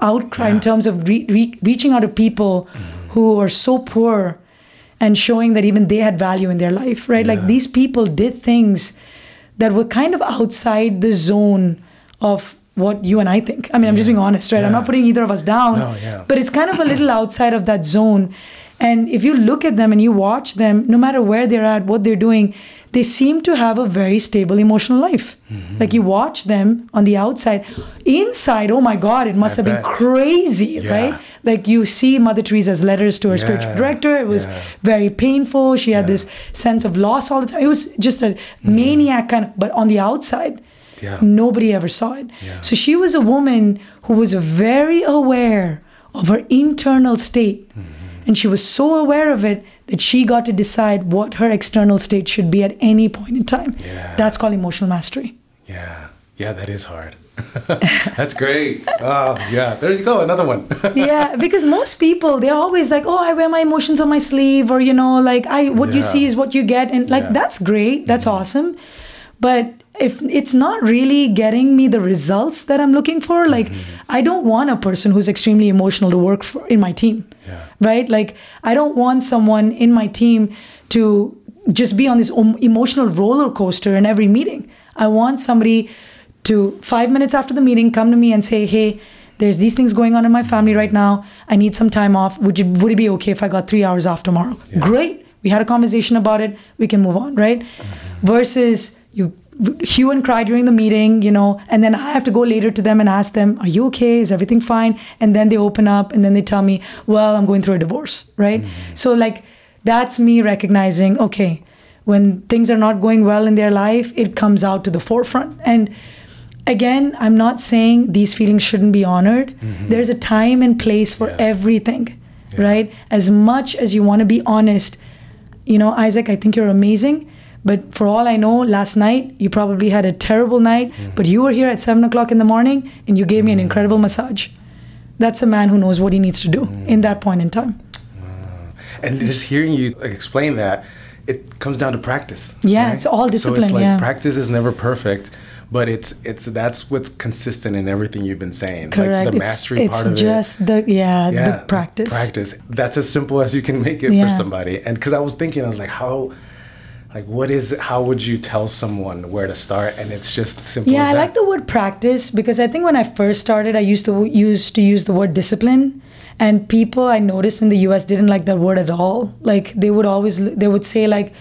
outcry 0.00 0.48
in 0.48 0.60
terms 0.60 0.86
of 0.86 1.08
re- 1.08 1.26
re- 1.28 1.58
reaching 1.62 1.92
out 1.92 2.00
to 2.00 2.08
people 2.08 2.68
mm-hmm. 2.72 3.08
who 3.10 3.40
are 3.40 3.48
so 3.48 3.80
poor 3.80 4.38
and 5.00 5.18
showing 5.18 5.54
that 5.54 5.64
even 5.64 5.88
they 5.88 5.96
had 5.96 6.16
value 6.16 6.48
in 6.48 6.58
their 6.58 6.70
life, 6.70 7.08
right? 7.08 7.26
Like 7.26 7.48
these 7.48 7.66
people 7.66 8.06
did 8.06 8.34
things 8.34 8.96
that 9.58 9.72
were 9.72 9.84
kind 9.84 10.14
of 10.14 10.22
outside 10.22 11.00
the 11.00 11.12
zone 11.12 11.82
of 12.20 12.56
what 12.74 13.04
you 13.04 13.20
and 13.20 13.28
I 13.28 13.40
think. 13.40 13.70
I 13.74 13.78
mean, 13.78 13.88
I'm 13.88 13.96
just 13.96 14.06
being 14.06 14.18
honest, 14.18 14.50
right? 14.52 14.64
I'm 14.64 14.72
not 14.72 14.86
putting 14.86 15.04
either 15.04 15.22
of 15.22 15.30
us 15.30 15.42
down, 15.42 15.78
No, 15.78 15.94
yeah. 15.94 16.24
but 16.26 16.38
it's 16.38 16.48
kind 16.50 16.70
of 16.70 16.80
a 16.80 16.84
little 16.92 17.10
outside 17.10 17.52
of 17.52 17.66
that 17.66 17.84
zone. 17.84 18.34
And 18.80 19.08
if 19.08 19.22
you 19.24 19.34
look 19.34 19.64
at 19.64 19.76
them 19.76 19.92
and 19.92 20.00
you 20.00 20.10
watch 20.10 20.54
them, 20.54 20.86
no 20.88 20.96
matter 20.98 21.20
where 21.22 21.46
they're 21.46 21.64
at, 21.64 21.84
what 21.84 22.02
they're 22.02 22.16
doing, 22.16 22.54
they 22.92 23.02
seem 23.02 23.40
to 23.42 23.56
have 23.56 23.78
a 23.78 23.86
very 23.86 24.18
stable 24.18 24.58
emotional 24.58 24.98
life. 25.00 25.36
Mm-hmm. 25.50 25.78
Like 25.80 25.92
you 25.94 26.02
watch 26.02 26.44
them 26.44 26.88
on 26.92 27.04
the 27.04 27.16
outside. 27.16 27.64
Inside, 28.04 28.70
oh 28.70 28.80
my 28.80 28.96
God, 28.96 29.26
it 29.26 29.36
must 29.36 29.58
I 29.58 29.62
have 29.62 29.66
been 29.72 29.82
crazy, 29.82 30.66
Yeah. 30.80 30.90
right? 30.92 31.20
Like 31.42 31.66
you 31.66 31.86
see 31.86 32.18
Mother 32.18 32.42
Teresa's 32.42 32.82
letters 32.84 33.18
to 33.20 33.28
her 33.28 33.36
Yeah, 33.36 33.44
spiritual 33.44 33.74
director. 33.74 34.16
It 34.16 34.28
was 34.28 34.46
yeah. 34.46 34.62
very 34.82 35.08
painful. 35.10 35.76
She 35.76 35.92
had 35.92 36.06
this 36.06 36.28
sense 36.52 36.84
of 36.84 36.96
loss 36.96 37.30
all 37.30 37.40
the 37.40 37.46
time. 37.46 37.62
It 37.62 37.66
was 37.68 37.96
just 37.96 38.22
a 38.22 38.36
maniac 38.62 39.28
kind 39.28 39.44
of, 39.46 39.50
but 39.56 39.70
on 39.72 39.88
the 39.88 39.98
outside, 39.98 40.60
Yeah. 41.00 41.18
nobody 41.20 41.72
ever 41.72 41.88
saw 41.88 42.12
it. 42.14 42.26
So 42.60 42.76
she 42.76 42.94
was 42.96 43.14
a 43.14 43.20
woman 43.20 43.78
who 44.02 44.14
was 44.14 44.32
very 44.34 45.02
aware 45.02 45.82
of 46.14 46.28
her 46.28 46.44
internal 46.48 47.16
state. 47.16 47.68
Mm-hmm. 47.70 48.26
And 48.26 48.38
she 48.38 48.46
was 48.48 48.62
so 48.64 48.94
aware 49.04 49.32
of 49.32 49.44
it 49.44 49.64
that 49.92 50.00
she 50.00 50.24
got 50.24 50.44
to 50.50 50.52
decide 50.64 51.00
what 51.12 51.34
her 51.40 51.50
external 51.58 51.98
state 52.08 52.26
should 52.34 52.50
be 52.50 52.62
at 52.68 52.76
any 52.80 53.08
point 53.18 53.36
in 53.40 53.44
time. 53.44 53.74
Yeah. 53.78 54.16
That's 54.16 54.36
called 54.40 54.54
emotional 54.54 54.88
mastery. 54.96 55.28
Yeah. 55.68 56.08
Yeah, 56.42 56.52
that 56.54 56.68
is 56.76 56.84
hard. 56.92 57.14
That's 58.18 58.34
great. 58.34 58.82
Oh, 59.00 59.36
yeah. 59.50 59.74
There 59.80 59.92
you 59.92 60.04
go. 60.04 60.20
Another 60.20 60.44
one. 60.52 60.60
yeah, 60.94 61.36
because 61.36 61.64
most 61.64 61.92
people 62.06 62.40
they're 62.40 62.60
always 62.66 62.90
like, 62.90 63.04
"Oh, 63.06 63.20
I 63.30 63.32
wear 63.38 63.48
my 63.48 63.60
emotions 63.60 64.00
on 64.00 64.08
my 64.08 64.18
sleeve," 64.30 64.70
or 64.70 64.80
you 64.88 64.92
know, 65.00 65.12
like, 65.20 65.46
"I 65.46 65.60
what 65.80 65.92
you 65.94 66.02
see 66.02 66.24
is 66.28 66.34
what 66.40 66.54
you 66.56 66.62
get," 66.76 66.90
and 66.90 67.08
like 67.14 67.22
Yeah. 67.22 67.24
Mm-hmm. 67.28 67.40
that's 67.40 67.58
great, 67.70 68.06
that's 68.10 68.26
awesome, 68.26 68.76
but 69.40 69.64
if 70.00 70.20
it's 70.40 70.54
not 70.54 70.82
really 70.94 71.28
getting 71.28 71.76
me 71.76 71.88
the 71.88 72.00
results 72.00 72.64
that 72.68 72.80
I'm 72.80 72.92
looking 72.92 73.20
for, 73.20 73.38
like, 73.48 73.68
Mm-hmm. 73.68 74.16
I 74.18 74.20
don't 74.28 74.44
want 74.44 74.68
a 74.70 74.76
person 74.76 75.12
who's 75.12 75.28
extremely 75.28 75.68
emotional 75.68 76.10
to 76.10 76.18
work 76.18 76.42
for 76.42 76.66
in 76.68 76.80
my 76.80 76.92
team, 76.92 77.16
Yeah. 77.48 77.60
Right? 77.82 78.08
Like, 78.08 78.36
I 78.62 78.74
don't 78.74 78.96
want 78.96 79.22
someone 79.22 79.72
in 79.72 79.92
my 79.92 80.06
team 80.06 80.54
to 80.90 81.36
just 81.72 81.96
be 81.96 82.08
on 82.08 82.18
this 82.18 82.30
emotional 82.30 83.06
roller 83.06 83.50
coaster 83.50 83.94
in 83.96 84.06
every 84.06 84.28
meeting. 84.28 84.70
I 84.96 85.06
want 85.08 85.40
somebody 85.40 85.90
to 86.44 86.78
five 86.82 87.10
minutes 87.10 87.34
after 87.34 87.54
the 87.54 87.60
meeting 87.60 87.92
come 87.92 88.10
to 88.10 88.16
me 88.16 88.32
and 88.32 88.44
say, 88.44 88.66
"Hey, 88.66 89.00
there's 89.38 89.58
these 89.58 89.74
things 89.74 89.92
going 89.92 90.14
on 90.16 90.24
in 90.24 90.32
my 90.32 90.42
family 90.42 90.74
right 90.74 90.92
now. 90.92 91.24
I 91.48 91.56
need 91.56 91.74
some 91.74 91.90
time 91.90 92.16
off. 92.16 92.38
Would 92.38 92.58
you 92.58 92.66
would 92.66 92.92
it 92.92 92.96
be 92.96 93.08
okay 93.10 93.32
if 93.32 93.42
I 93.42 93.48
got 93.48 93.68
three 93.68 93.84
hours 93.84 94.06
off 94.06 94.22
tomorrow? 94.22 94.56
Great. 94.78 95.26
We 95.42 95.50
had 95.50 95.60
a 95.60 95.64
conversation 95.64 96.16
about 96.16 96.40
it. 96.40 96.56
We 96.78 96.86
can 96.86 97.02
move 97.02 97.16
on, 97.16 97.34
right? 97.34 97.60
Mm-hmm. 97.60 98.26
Versus 98.26 99.04
you 99.12 99.32
hue 99.80 100.10
and 100.10 100.24
cry 100.24 100.44
during 100.44 100.64
the 100.64 100.72
meeting, 100.72 101.22
you 101.22 101.30
know, 101.30 101.60
and 101.68 101.82
then 101.84 101.94
I 101.94 102.10
have 102.10 102.24
to 102.24 102.30
go 102.30 102.40
later 102.40 102.70
to 102.70 102.82
them 102.82 103.00
and 103.00 103.08
ask 103.08 103.32
them, 103.34 103.58
"Are 103.60 103.68
you 103.68 103.86
okay? 103.86 104.18
Is 104.20 104.32
everything 104.32 104.60
fine?" 104.60 104.98
And 105.20 105.34
then 105.36 105.48
they 105.48 105.56
open 105.56 105.86
up 105.88 106.12
and 106.12 106.24
then 106.24 106.34
they 106.34 106.42
tell 106.42 106.62
me, 106.62 106.80
"Well, 107.06 107.36
I'm 107.36 107.46
going 107.46 107.62
through 107.62 107.74
a 107.74 107.78
divorce," 107.78 108.30
right? 108.36 108.60
Mm-hmm. 108.62 108.94
So 108.94 109.12
like 109.14 109.42
that's 109.84 110.18
me 110.18 110.42
recognizing, 110.42 111.18
okay, 111.18 111.62
when 112.04 112.40
things 112.42 112.70
are 112.70 112.78
not 112.78 113.00
going 113.00 113.24
well 113.24 113.46
in 113.46 113.54
their 113.56 113.70
life, 113.70 114.12
it 114.16 114.34
comes 114.36 114.62
out 114.64 114.84
to 114.84 114.90
the 114.90 115.00
forefront. 115.00 115.58
And 115.64 115.90
again, 116.66 117.14
I'm 117.18 117.36
not 117.36 117.60
saying 117.60 118.12
these 118.12 118.34
feelings 118.34 118.62
shouldn't 118.62 118.92
be 118.92 119.04
honored. 119.04 119.54
Mm-hmm. 119.60 119.88
There's 119.88 120.08
a 120.08 120.14
time 120.14 120.62
and 120.62 120.78
place 120.78 121.14
for 121.14 121.28
Yes. 121.28 121.36
everything, 121.38 122.08
Yeah. 122.52 122.62
right? 122.68 122.92
As 123.10 123.30
much 123.30 123.74
as 123.76 123.94
you 123.94 124.02
want 124.02 124.20
to 124.20 124.26
be 124.26 124.40
honest, 124.46 124.96
you 125.66 125.78
know, 125.78 125.92
Isaac, 125.92 126.28
I 126.28 126.36
think 126.36 126.56
you're 126.56 126.68
amazing. 126.68 127.26
But 127.64 127.94
for 127.94 128.06
all 128.06 128.26
I 128.26 128.36
know, 128.36 128.60
last 128.60 128.96
night 128.96 129.34
you 129.38 129.48
probably 129.48 129.90
had 129.90 130.04
a 130.04 130.12
terrible 130.12 130.60
night, 130.60 130.92
mm-hmm. 130.92 131.10
but 131.14 131.26
you 131.26 131.42
were 131.42 131.52
here 131.52 131.68
at 131.68 131.80
seven 131.80 132.02
o'clock 132.04 132.32
in 132.32 132.38
the 132.38 132.44
morning 132.44 132.90
and 133.06 133.16
you 133.16 133.24
gave 133.24 133.44
me 133.44 133.52
an 133.52 133.58
mm-hmm. 133.58 133.64
incredible 133.64 133.98
massage. 133.98 134.48
That's 135.18 135.42
a 135.42 135.46
man 135.46 135.68
who 135.68 135.78
knows 135.78 136.00
what 136.00 136.12
he 136.12 136.18
needs 136.18 136.40
to 136.40 136.48
do 136.48 136.62
mm-hmm. 136.62 136.86
in 136.86 137.02
that 137.02 137.20
point 137.20 137.40
in 137.40 137.50
time. 137.50 137.80
and 139.02 139.20
just 139.20 139.44
hearing 139.44 139.72
you 139.72 139.96
explain 140.00 140.56
that, 140.56 140.84
it 141.26 141.60
comes 141.60 141.76
down 141.76 141.92
to 141.92 141.98
practice. 141.98 142.56
Yeah, 142.62 142.92
it's 142.92 143.06
all 143.06 143.26
So 143.26 143.30
discipline, 143.30 143.62
it's 143.62 143.72
like 143.72 143.82
yeah. 143.82 143.98
practice 143.98 144.36
is 144.36 144.48
never 144.48 144.72
perfect, 144.72 145.30
but 145.70 145.88
it's 145.88 146.20
it's 146.24 146.46
that's 146.46 146.90
what's 146.90 147.08
consistent 147.08 147.76
in 147.76 147.88
everything 147.88 148.24
you've 148.24 148.38
been 148.38 148.52
saying. 148.52 148.90
Correct. 148.90 149.12
Like 149.12 149.30
the 149.30 149.36
it's 149.36 149.38
mastery 149.38 149.84
it's 149.84 149.94
part 149.94 150.06
of 150.06 150.12
it. 150.14 150.16
just 150.16 150.66
the 150.66 150.84
yeah, 150.86 151.30
yeah, 151.30 151.50
the 151.50 151.64
practice. 151.66 152.08
Practice. 152.08 152.58
That's 152.68 152.96
as 152.96 153.08
simple 153.08 153.40
as 153.40 153.54
you 153.54 153.62
can 153.62 153.80
make 153.80 154.02
it 154.02 154.12
Yeah. 154.12 154.28
for 154.28 154.34
somebody. 154.34 154.82
And 154.82 154.96
because 154.96 155.12
I 155.12 155.20
was 155.20 155.34
thinking, 155.34 155.64
I 155.64 155.68
was 155.68 155.78
like, 155.78 155.88
how, 155.88 156.32
like, 157.14 157.26
what 157.26 157.50
is 157.50 157.72
it? 157.72 157.78
How 157.78 158.02
would 158.02 158.24
you 158.24 158.38
tell 158.38 158.66
someone 158.66 159.30
where 159.30 159.46
to 159.46 159.54
start? 159.54 159.98
And 159.98 160.10
it's 160.10 160.34
just 160.34 160.64
simple. 160.64 160.92
Yeah, 160.92 161.08
I 161.08 161.12
like 161.12 161.34
the 161.34 161.44
word 161.44 161.68
practice 161.68 162.30
because 162.30 162.58
I 162.58 162.66
think 162.66 162.84
when 162.84 162.96
I 162.96 163.04
first 163.04 163.40
started, 163.40 163.76
I 163.76 163.80
used 163.80 164.06
to 164.06 164.24
used 164.24 164.74
to 164.76 164.82
use 164.82 165.04
the 165.04 165.12
word 165.12 165.34
discipline, 165.34 166.00
and 166.38 166.66
people 166.66 167.04
I 167.04 167.18
noticed 167.18 167.60
in 167.60 167.68
the 167.68 167.76
U.S. 167.88 168.06
didn't 168.06 168.28
like 168.28 168.46
that 168.46 168.58
word 168.58 168.78
at 168.78 168.88
all. 168.88 169.34
Like 169.40 169.74
they 169.74 169.90
would 169.90 170.06
always 170.06 170.38
they 170.56 170.68
would 170.68 170.86
say 170.86 171.06
like, 171.06 171.34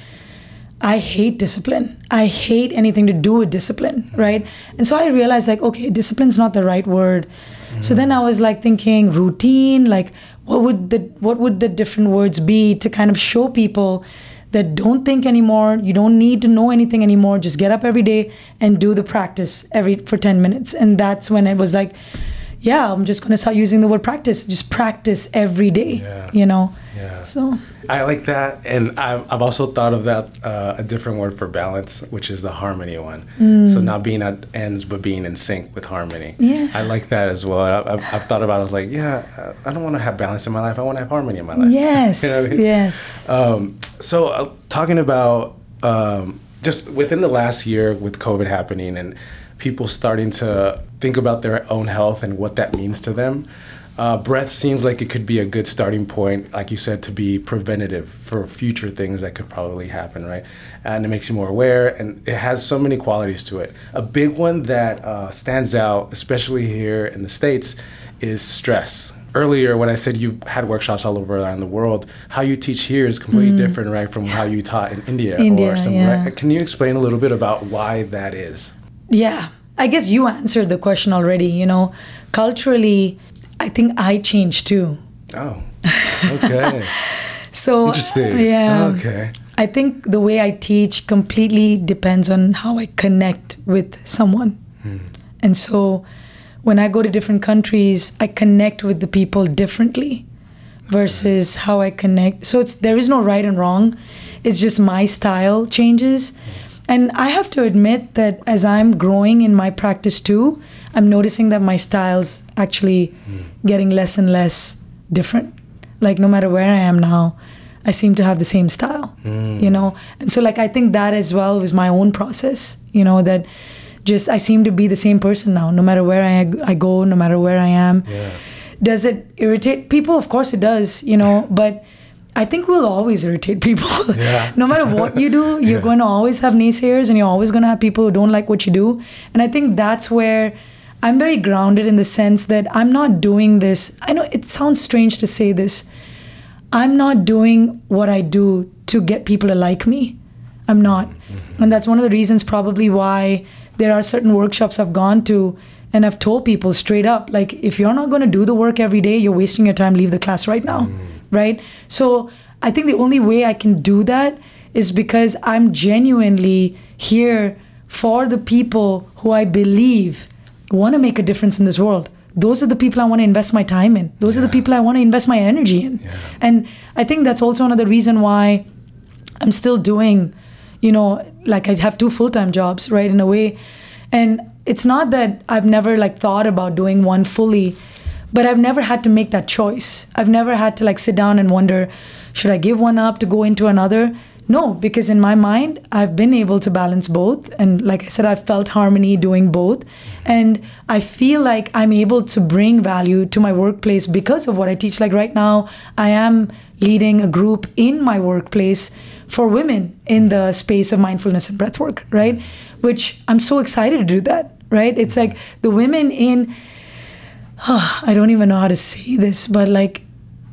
"I 0.82 0.98
hate 0.98 1.40
discipline. 1.40 1.98
I 2.12 2.26
hate 2.26 2.74
anything 2.74 3.08
to 3.08 3.14
do 3.14 3.36
with 3.36 3.50
discipline." 3.50 4.12
Right? 4.16 4.46
And 4.78 4.86
so 4.86 4.98
I 4.98 5.08
realized 5.08 5.48
like, 5.48 5.62
okay, 5.62 5.90
discipline's 5.90 6.38
not 6.38 6.54
the 6.54 6.66
right 6.66 6.86
word. 6.86 7.28
So 7.80 7.94
mm-hmm. 7.94 7.96
then 7.96 8.12
I 8.12 8.20
was 8.20 8.42
like 8.42 8.62
thinking 8.62 9.10
routine, 9.12 9.86
like 9.86 10.12
what 10.44 10.64
would 10.64 10.90
the 10.90 11.00
what 11.22 11.40
would 11.40 11.62
the 11.62 11.70
different 11.70 12.10
words 12.10 12.42
be 12.42 12.76
to 12.76 12.90
kind 12.90 13.10
of 13.10 13.18
show 13.18 13.48
people 13.48 14.04
that 14.52 14.76
don't 14.76 15.06
think 15.06 15.26
anymore 15.26 15.76
you 15.82 15.94
don't 15.94 16.18
need 16.18 16.42
to 16.42 16.48
know 16.48 16.70
anything 16.72 17.04
anymore 17.04 17.40
just 17.40 17.58
get 17.58 17.72
up 17.72 17.84
every 17.84 18.02
day 18.04 18.32
and 18.60 18.80
do 18.80 18.94
the 18.94 19.04
practice 19.04 19.66
every 19.72 19.96
for 19.96 20.18
10 20.18 20.42
minutes 20.42 20.74
and 20.74 20.98
that's 20.98 21.30
when 21.32 21.48
it 21.48 21.58
was 21.58 21.74
like 21.74 21.92
yeah 22.60 22.92
i'm 22.92 23.06
just 23.06 23.22
going 23.22 23.32
to 23.32 23.38
start 23.38 23.56
using 23.56 23.82
the 23.82 23.88
word 23.88 24.04
practice 24.04 24.46
just 24.46 24.70
practice 24.70 25.30
every 25.34 25.72
day 25.72 25.94
Yeah. 26.04 26.30
you 26.34 26.46
know 26.46 26.74
Yeah. 26.96 27.24
so 27.24 27.58
I 27.90 28.04
like 28.04 28.26
that, 28.26 28.62
and 28.64 28.98
I've, 29.00 29.26
I've 29.34 29.42
also 29.42 29.66
thought 29.66 29.94
of 29.94 30.04
that 30.06 30.30
uh, 30.46 30.76
a 30.78 30.84
different 30.84 31.18
word 31.18 31.34
for 31.38 31.48
balance, 31.48 32.02
which 32.12 32.30
is 32.30 32.44
the 32.44 32.52
harmony 32.52 32.98
one. 33.00 33.26
So 33.74 33.82
not 33.82 34.04
being 34.04 34.22
at 34.22 34.46
ends, 34.54 34.86
but 34.86 35.02
being 35.02 35.26
in 35.26 35.36
sync 35.36 35.74
with 35.76 35.86
harmony. 35.86 36.36
Mm. 36.38 36.50
Yeah. 36.52 36.80
I 36.80 36.84
like 36.84 37.10
that 37.10 37.28
as 37.30 37.44
well. 37.44 37.60
I, 37.60 37.94
I've, 37.94 38.04
I've 38.14 38.26
thought 38.30 38.44
about. 38.44 38.58
it. 38.58 38.60
I 38.60 38.62
was 38.70 38.72
like, 38.72 38.90
yeah, 38.92 39.26
I 39.66 39.74
don't 39.74 39.84
want 39.84 39.96
to 39.96 40.00
have 40.08 40.16
balance 40.16 40.46
in 40.48 40.54
my 40.54 40.62
life. 40.62 40.78
I 40.78 40.84
want 40.84 40.98
to 40.98 41.02
have 41.04 41.10
harmony 41.10 41.40
in 41.40 41.46
my 41.48 41.56
life. 41.56 41.72
yes 41.72 42.24
You 42.24 42.30
know 42.30 42.44
I 42.46 42.48
mean? 42.50 42.60
yes 42.62 42.94
Um, 43.28 43.80
so 44.02 44.28
uh, 44.28 44.52
talking 44.70 44.98
about 44.98 45.58
um, 45.84 46.40
just 46.62 46.92
within 46.92 47.22
the 47.22 47.28
last 47.28 47.66
year 47.66 47.94
with 47.94 48.20
COVID 48.20 48.48
happening 48.48 48.98
and 48.98 49.16
people 49.58 49.88
starting 49.88 50.32
to 50.32 50.82
think 51.00 51.18
about 51.18 51.42
their 51.42 51.72
own 51.72 51.88
health 51.88 52.24
and 52.24 52.38
what 52.38 52.56
that 52.56 52.76
means 52.76 53.00
to 53.02 53.14
them. 53.14 53.46
Uh, 53.98 54.18
breath 54.18 54.50
seems 54.50 54.84
like 54.84 55.02
it 55.02 55.10
could 55.10 55.26
be 55.26 55.38
a 55.38 55.46
good 55.46 55.68
starting 55.68 56.06
point, 56.06 56.52
like 56.54 56.72
you 56.72 56.78
said, 56.78 57.04
to 57.04 57.12
be 57.12 57.38
preventative 57.38 58.10
for 58.10 58.48
future 58.48 58.90
things 58.90 59.22
that 59.22 59.36
could 59.36 59.50
probably 59.50 59.88
happen, 59.88 60.26
right? 60.26 60.44
And 60.84 61.06
it 61.06 61.10
makes 61.10 61.30
you 61.30 61.36
more 61.36 61.50
aware, 61.50 61.90
and 61.90 62.28
it 62.28 62.38
has 62.38 62.66
so 62.66 62.80
many 62.80 62.98
qualities 62.98 63.44
to 63.46 63.60
it. 63.60 63.74
A 63.94 64.02
big 64.02 64.30
one 64.30 64.64
that 64.64 65.04
uh, 65.04 65.30
stands 65.30 65.76
out, 65.76 66.12
especially 66.14 66.66
here 66.66 67.06
in 67.06 67.22
the 67.22 67.30
States, 67.30 67.76
is 68.22 68.42
stress 68.42 69.14
earlier 69.36 69.78
when 69.78 69.90
I 69.90 69.96
said 69.96 70.18
you've 70.18 70.42
had 70.44 70.68
workshops 70.68 71.06
all 71.06 71.18
over 71.18 71.38
around 71.38 71.60
the 71.60 71.66
world, 71.68 72.06
how 72.30 72.42
you 72.42 72.56
teach 72.56 72.82
here 72.84 73.08
is 73.08 73.20
completely 73.20 73.56
different, 73.58 73.90
right, 73.90 74.12
from 74.12 74.26
how 74.26 74.44
you 74.44 74.62
taught 74.62 74.92
in 74.92 75.02
India, 75.08 75.38
Mm. 75.38 75.46
India, 75.46 75.74
or 75.74 75.78
something. 75.78 75.94
yeah. 75.96 76.24
Right? 76.26 76.36
Can 76.36 76.52
you 76.52 76.60
explain 76.60 76.96
a 76.96 77.00
little 77.00 77.20
bit 77.20 77.32
about 77.32 77.66
why 77.66 78.04
that 78.04 78.34
is? 78.34 78.74
yeah 79.10 79.50
I 79.78 79.88
guess 79.88 80.08
you 80.08 80.28
answered 80.28 80.70
the 80.70 80.78
question 80.78 81.12
already. 81.14 81.48
You 81.48 81.66
know, 81.66 81.92
culturally, 82.34 83.18
I 83.60 83.68
think 83.70 83.94
I 84.00 84.20
changed 84.20 84.68
too. 84.68 84.98
Oh, 85.36 85.64
okay. 86.36 86.86
So 87.54 87.88
Interesting. 87.88 88.40
Yeah. 88.40 88.86
Okay. 88.96 89.32
I 89.58 89.66
think 89.66 90.10
the 90.10 90.22
way 90.22 90.40
I 90.40 90.52
teach 90.52 91.06
completely 91.08 91.76
depends 91.84 92.30
on 92.30 92.54
how 92.54 92.78
I 92.80 92.86
connect 92.96 93.58
with 93.66 93.98
someone. 94.08 94.58
And 95.44 95.58
so 95.58 96.06
when 96.64 96.80
I 96.80 96.88
go 96.88 97.02
to 97.02 97.10
different 97.10 97.42
countries, 97.42 98.12
I 98.20 98.28
connect 98.28 98.84
with 98.84 99.00
the 99.00 99.08
people 99.08 99.46
differently 99.46 100.26
versus 100.88 101.56
how 101.56 101.82
I 101.82 101.90
connect. 101.90 102.46
So 102.46 102.60
it's 102.60 102.76
there 102.76 102.98
is 102.98 103.10
no 103.10 103.22
right 103.22 103.46
and 103.46 103.58
wrong. 103.58 103.98
It's 104.44 104.60
just 104.60 104.80
my 104.80 105.06
style 105.06 105.66
changes. 105.66 106.34
And 106.88 107.12
I 107.12 107.30
have 107.30 107.50
to 107.52 107.64
admit 107.64 108.16
that 108.16 108.42
as 108.46 108.66
I'm 108.66 108.98
growing 108.98 109.42
in 109.42 109.56
my 109.56 109.70
practice 109.70 110.20
too, 110.20 110.62
I'm 110.94 111.10
noticing 111.10 111.50
that 111.50 111.62
my 111.62 111.78
style's 111.78 112.44
actually 112.58 113.08
hmm. 113.26 113.44
getting 113.66 113.90
less 113.90 114.18
and 114.18 114.32
less 114.32 114.84
different. 115.12 115.54
Like 116.02 116.20
no 116.20 116.28
matter 116.28 116.50
where 116.50 116.70
I 116.70 116.80
am 116.80 117.00
now, 117.00 117.38
I 117.86 117.92
seem 117.92 118.14
to 118.16 118.24
have 118.24 118.40
the 118.40 118.46
same 118.46 118.70
style, 118.70 119.08
hmm. 119.24 119.58
you 119.60 119.70
know? 119.70 119.96
And 120.20 120.32
so, 120.32 120.42
like, 120.42 120.60
I 120.60 120.68
think 120.68 120.94
that 120.94 121.14
as 121.14 121.34
well 121.34 121.60
was 121.60 121.74
my 121.74 121.88
own 121.88 122.12
process, 122.12 122.78
you 122.92 123.04
know, 123.04 123.22
that 123.22 123.46
just 124.04 124.30
I 124.30 124.38
seem 124.38 124.64
to 124.64 124.72
be 124.72 124.88
the 124.88 124.96
same 124.96 125.20
person 125.20 125.54
now, 125.54 125.72
no 125.72 125.82
matter 125.82 126.04
where 126.04 126.24
I, 126.24 126.52
I 126.72 126.74
go, 126.74 127.04
no 127.04 127.16
matter 127.16 127.40
where 127.40 127.60
I 127.60 127.68
am. 127.68 128.04
Yeah. 128.08 128.32
Does 128.82 129.06
it 129.06 129.28
irritate 129.38 129.90
people? 129.90 130.18
Of 130.18 130.30
course 130.30 130.54
it 130.54 130.60
does, 130.60 131.04
you 131.04 131.16
know, 131.18 131.48
but 131.52 131.84
I 132.36 132.46
think 132.46 132.68
we'll 132.68 132.86
always 132.86 133.24
irritate 133.24 133.62
people. 133.62 133.88
Yeah. 134.16 134.52
no 134.56 134.66
matter 134.66 134.86
what 134.86 135.18
you 135.20 135.30
do, 135.30 135.60
you're 135.60 135.78
Yeah. 135.80 135.82
going 135.82 136.00
to 136.00 136.06
always 136.06 136.40
have 136.40 136.54
naysayers 136.54 137.10
and 137.10 137.18
you're 137.18 137.28
always 137.28 137.52
going 137.52 137.62
to 137.64 137.68
have 137.68 137.80
people 137.80 138.06
who 138.06 138.12
don't 138.12 138.32
like 138.32 138.50
what 138.50 138.66
you 138.66 138.72
do. 138.74 139.02
And 139.34 139.42
I 139.44 139.48
think 139.48 139.76
that's 139.76 140.10
where 140.10 140.54
I'm 141.04 141.20
very 141.20 141.38
grounded 141.38 141.86
in 141.86 141.96
the 141.98 142.06
sense 142.06 142.46
that 142.46 142.66
I'm 142.76 142.92
not 142.92 143.22
doing 143.22 143.60
this. 143.60 143.98
I 144.02 144.14
know 144.14 144.24
it 144.32 144.46
sounds 144.46 144.80
strange 144.82 145.18
to 145.20 145.28
say 145.28 145.52
this. 145.52 145.84
I'm 146.74 146.96
not 146.98 147.26
doing 147.26 147.82
what 147.88 148.10
I 148.10 148.22
do 148.22 148.72
to 148.88 149.02
get 149.02 149.26
people 149.26 149.50
to 149.50 149.56
like 149.56 149.86
me. 149.86 150.18
I'm 150.68 150.82
not. 150.82 151.08
Mm-hmm. 151.10 151.64
And 151.64 151.72
that's 151.72 151.86
one 151.88 151.98
of 151.98 152.04
the 152.04 152.10
reasons 152.10 152.44
probably 152.44 152.90
why 152.90 153.46
there 153.82 153.94
are 153.94 154.04
certain 154.04 154.36
workshops 154.36 154.80
I've 154.80 154.94
gone 154.94 155.24
to 155.24 155.58
and 155.92 156.06
I've 156.06 156.20
told 156.20 156.46
people 156.46 156.72
straight 156.72 157.06
up 157.06 157.32
like 157.32 157.54
if 157.70 157.80
you're 157.80 157.94
not 157.94 158.12
going 158.12 158.22
to 158.22 158.28
do 158.28 158.46
the 158.46 158.54
work 158.54 158.80
every 158.80 159.02
day, 159.02 159.18
you're 159.18 159.40
wasting 159.44 159.66
your 159.66 159.74
time, 159.74 159.96
leave 159.96 160.12
the 160.12 160.20
class 160.20 160.48
right 160.48 160.64
now. 160.64 160.82
Mm. 160.82 161.08
Right? 161.32 161.62
So 161.88 162.30
I 162.62 162.70
think 162.70 162.86
the 162.86 162.94
only 162.94 163.20
way 163.20 163.44
I 163.44 163.54
can 163.54 163.82
do 163.82 164.04
that 164.04 164.40
is 164.76 164.92
because 164.92 165.36
I'm 165.42 165.74
genuinely 165.74 166.78
here 166.96 167.60
for 167.88 168.28
the 168.28 168.38
people 168.38 169.10
who 169.18 169.32
I 169.32 169.46
believe 169.46 170.28
want 170.70 170.94
to 170.94 171.00
make 171.00 171.18
a 171.18 171.24
difference 171.24 171.60
in 171.60 171.66
this 171.66 171.80
world. 171.80 172.10
Those 172.36 172.62
are 172.64 172.68
the 172.68 172.76
people 172.76 173.02
I 173.02 173.06
want 173.06 173.20
to 173.20 173.24
invest 173.24 173.52
my 173.52 173.64
time 173.64 173.98
in. 173.98 174.14
Those 174.20 174.38
are 174.38 174.42
the 174.42 174.48
people 174.58 174.74
I 174.74 174.80
want 174.80 174.98
to 174.98 175.02
invest 175.02 175.28
my 175.28 175.40
energy 175.40 175.84
in. 175.84 175.98
Yeah. 175.98 176.18
And 176.40 176.68
I 176.96 177.04
think 177.04 177.24
that's 177.24 177.42
also 177.42 177.66
another 177.66 177.88
reason 177.88 178.22
why 178.22 178.66
I'm 179.42 179.52
still 179.52 179.78
doing, 179.78 180.34
you 180.82 180.92
know, 180.92 181.26
like 181.46 181.70
I 181.70 181.76
have 181.76 181.98
two 181.98 182.10
full 182.10 182.30
time 182.30 182.52
jobs, 182.52 182.92
right? 182.92 183.10
In 183.10 183.20
a 183.20 183.26
way. 183.26 183.58
And 184.12 184.42
it's 184.66 184.86
not 184.86 185.12
that 185.12 185.42
I've 185.48 185.66
never 185.66 185.98
like 185.98 186.20
thought 186.20 186.46
about 186.46 186.76
doing 186.76 187.04
one 187.04 187.24
fully, 187.24 187.76
but 188.34 188.46
I've 188.46 188.60
never 188.60 188.82
had 188.82 189.04
to 189.04 189.10
make 189.10 189.32
that 189.32 189.48
choice. 189.48 190.08
I've 190.16 190.30
never 190.30 190.56
had 190.56 190.78
to 190.78 190.84
like 190.84 191.00
sit 191.00 191.16
down 191.16 191.40
and 191.40 191.50
wonder, 191.50 191.90
should 192.34 192.52
I 192.52 192.58
give 192.58 192.80
one 192.80 192.98
up 192.98 193.20
to 193.20 193.26
go 193.26 193.44
into 193.44 193.68
another? 193.68 194.16
No, 194.48 194.74
because 194.74 195.10
in 195.10 195.22
my 195.22 195.34
mind, 195.34 195.80
I've 195.94 196.16
been 196.16 196.34
able 196.34 196.60
to 196.60 196.70
balance 196.70 197.08
both. 197.08 197.54
And 197.58 197.82
like 197.84 198.04
I 198.04 198.08
said, 198.08 198.26
I've 198.26 198.46
felt 198.46 198.70
harmony 198.70 199.16
doing 199.16 199.50
both. 199.50 199.86
And 200.26 200.62
I 200.90 201.00
feel 201.00 201.42
like 201.42 201.72
I'm 201.74 201.94
able 201.94 202.24
to 202.24 202.42
bring 202.42 202.82
value 202.82 203.26
to 203.28 203.40
my 203.40 203.54
workplace 203.54 204.08
because 204.08 204.50
of 204.50 204.58
what 204.58 204.68
I 204.68 204.76
teach. 204.76 205.00
Like 205.00 205.14
right 205.14 205.34
now, 205.34 205.70
I 205.98 206.10
am 206.10 206.52
leading 206.82 207.22
a 207.22 207.28
group 207.28 207.66
in 207.78 208.02
my 208.04 208.20
workplace 208.20 208.92
for 209.32 209.48
women 209.48 210.00
in 210.06 210.30
the 210.30 210.52
space 210.54 210.92
of 210.94 211.00
mindfulness 211.00 211.50
and 211.50 211.58
breath 211.58 211.80
work, 211.80 212.04
right? 212.12 212.42
Which 212.82 213.20
I'm 213.28 213.40
so 213.40 213.60
excited 213.60 213.98
to 213.98 214.04
do 214.16 214.22
that, 214.22 214.44
right? 214.70 214.98
It's 214.98 215.16
like 215.18 215.38
the 215.62 215.70
women 215.72 216.12
in 216.12 216.54
I 217.68 218.14
don't 218.14 218.30
even 218.32 218.50
know 218.50 218.60
how 218.60 218.68
to 218.68 218.76
say 218.76 219.18
this, 219.18 219.48
but 219.48 219.68
like 219.68 220.02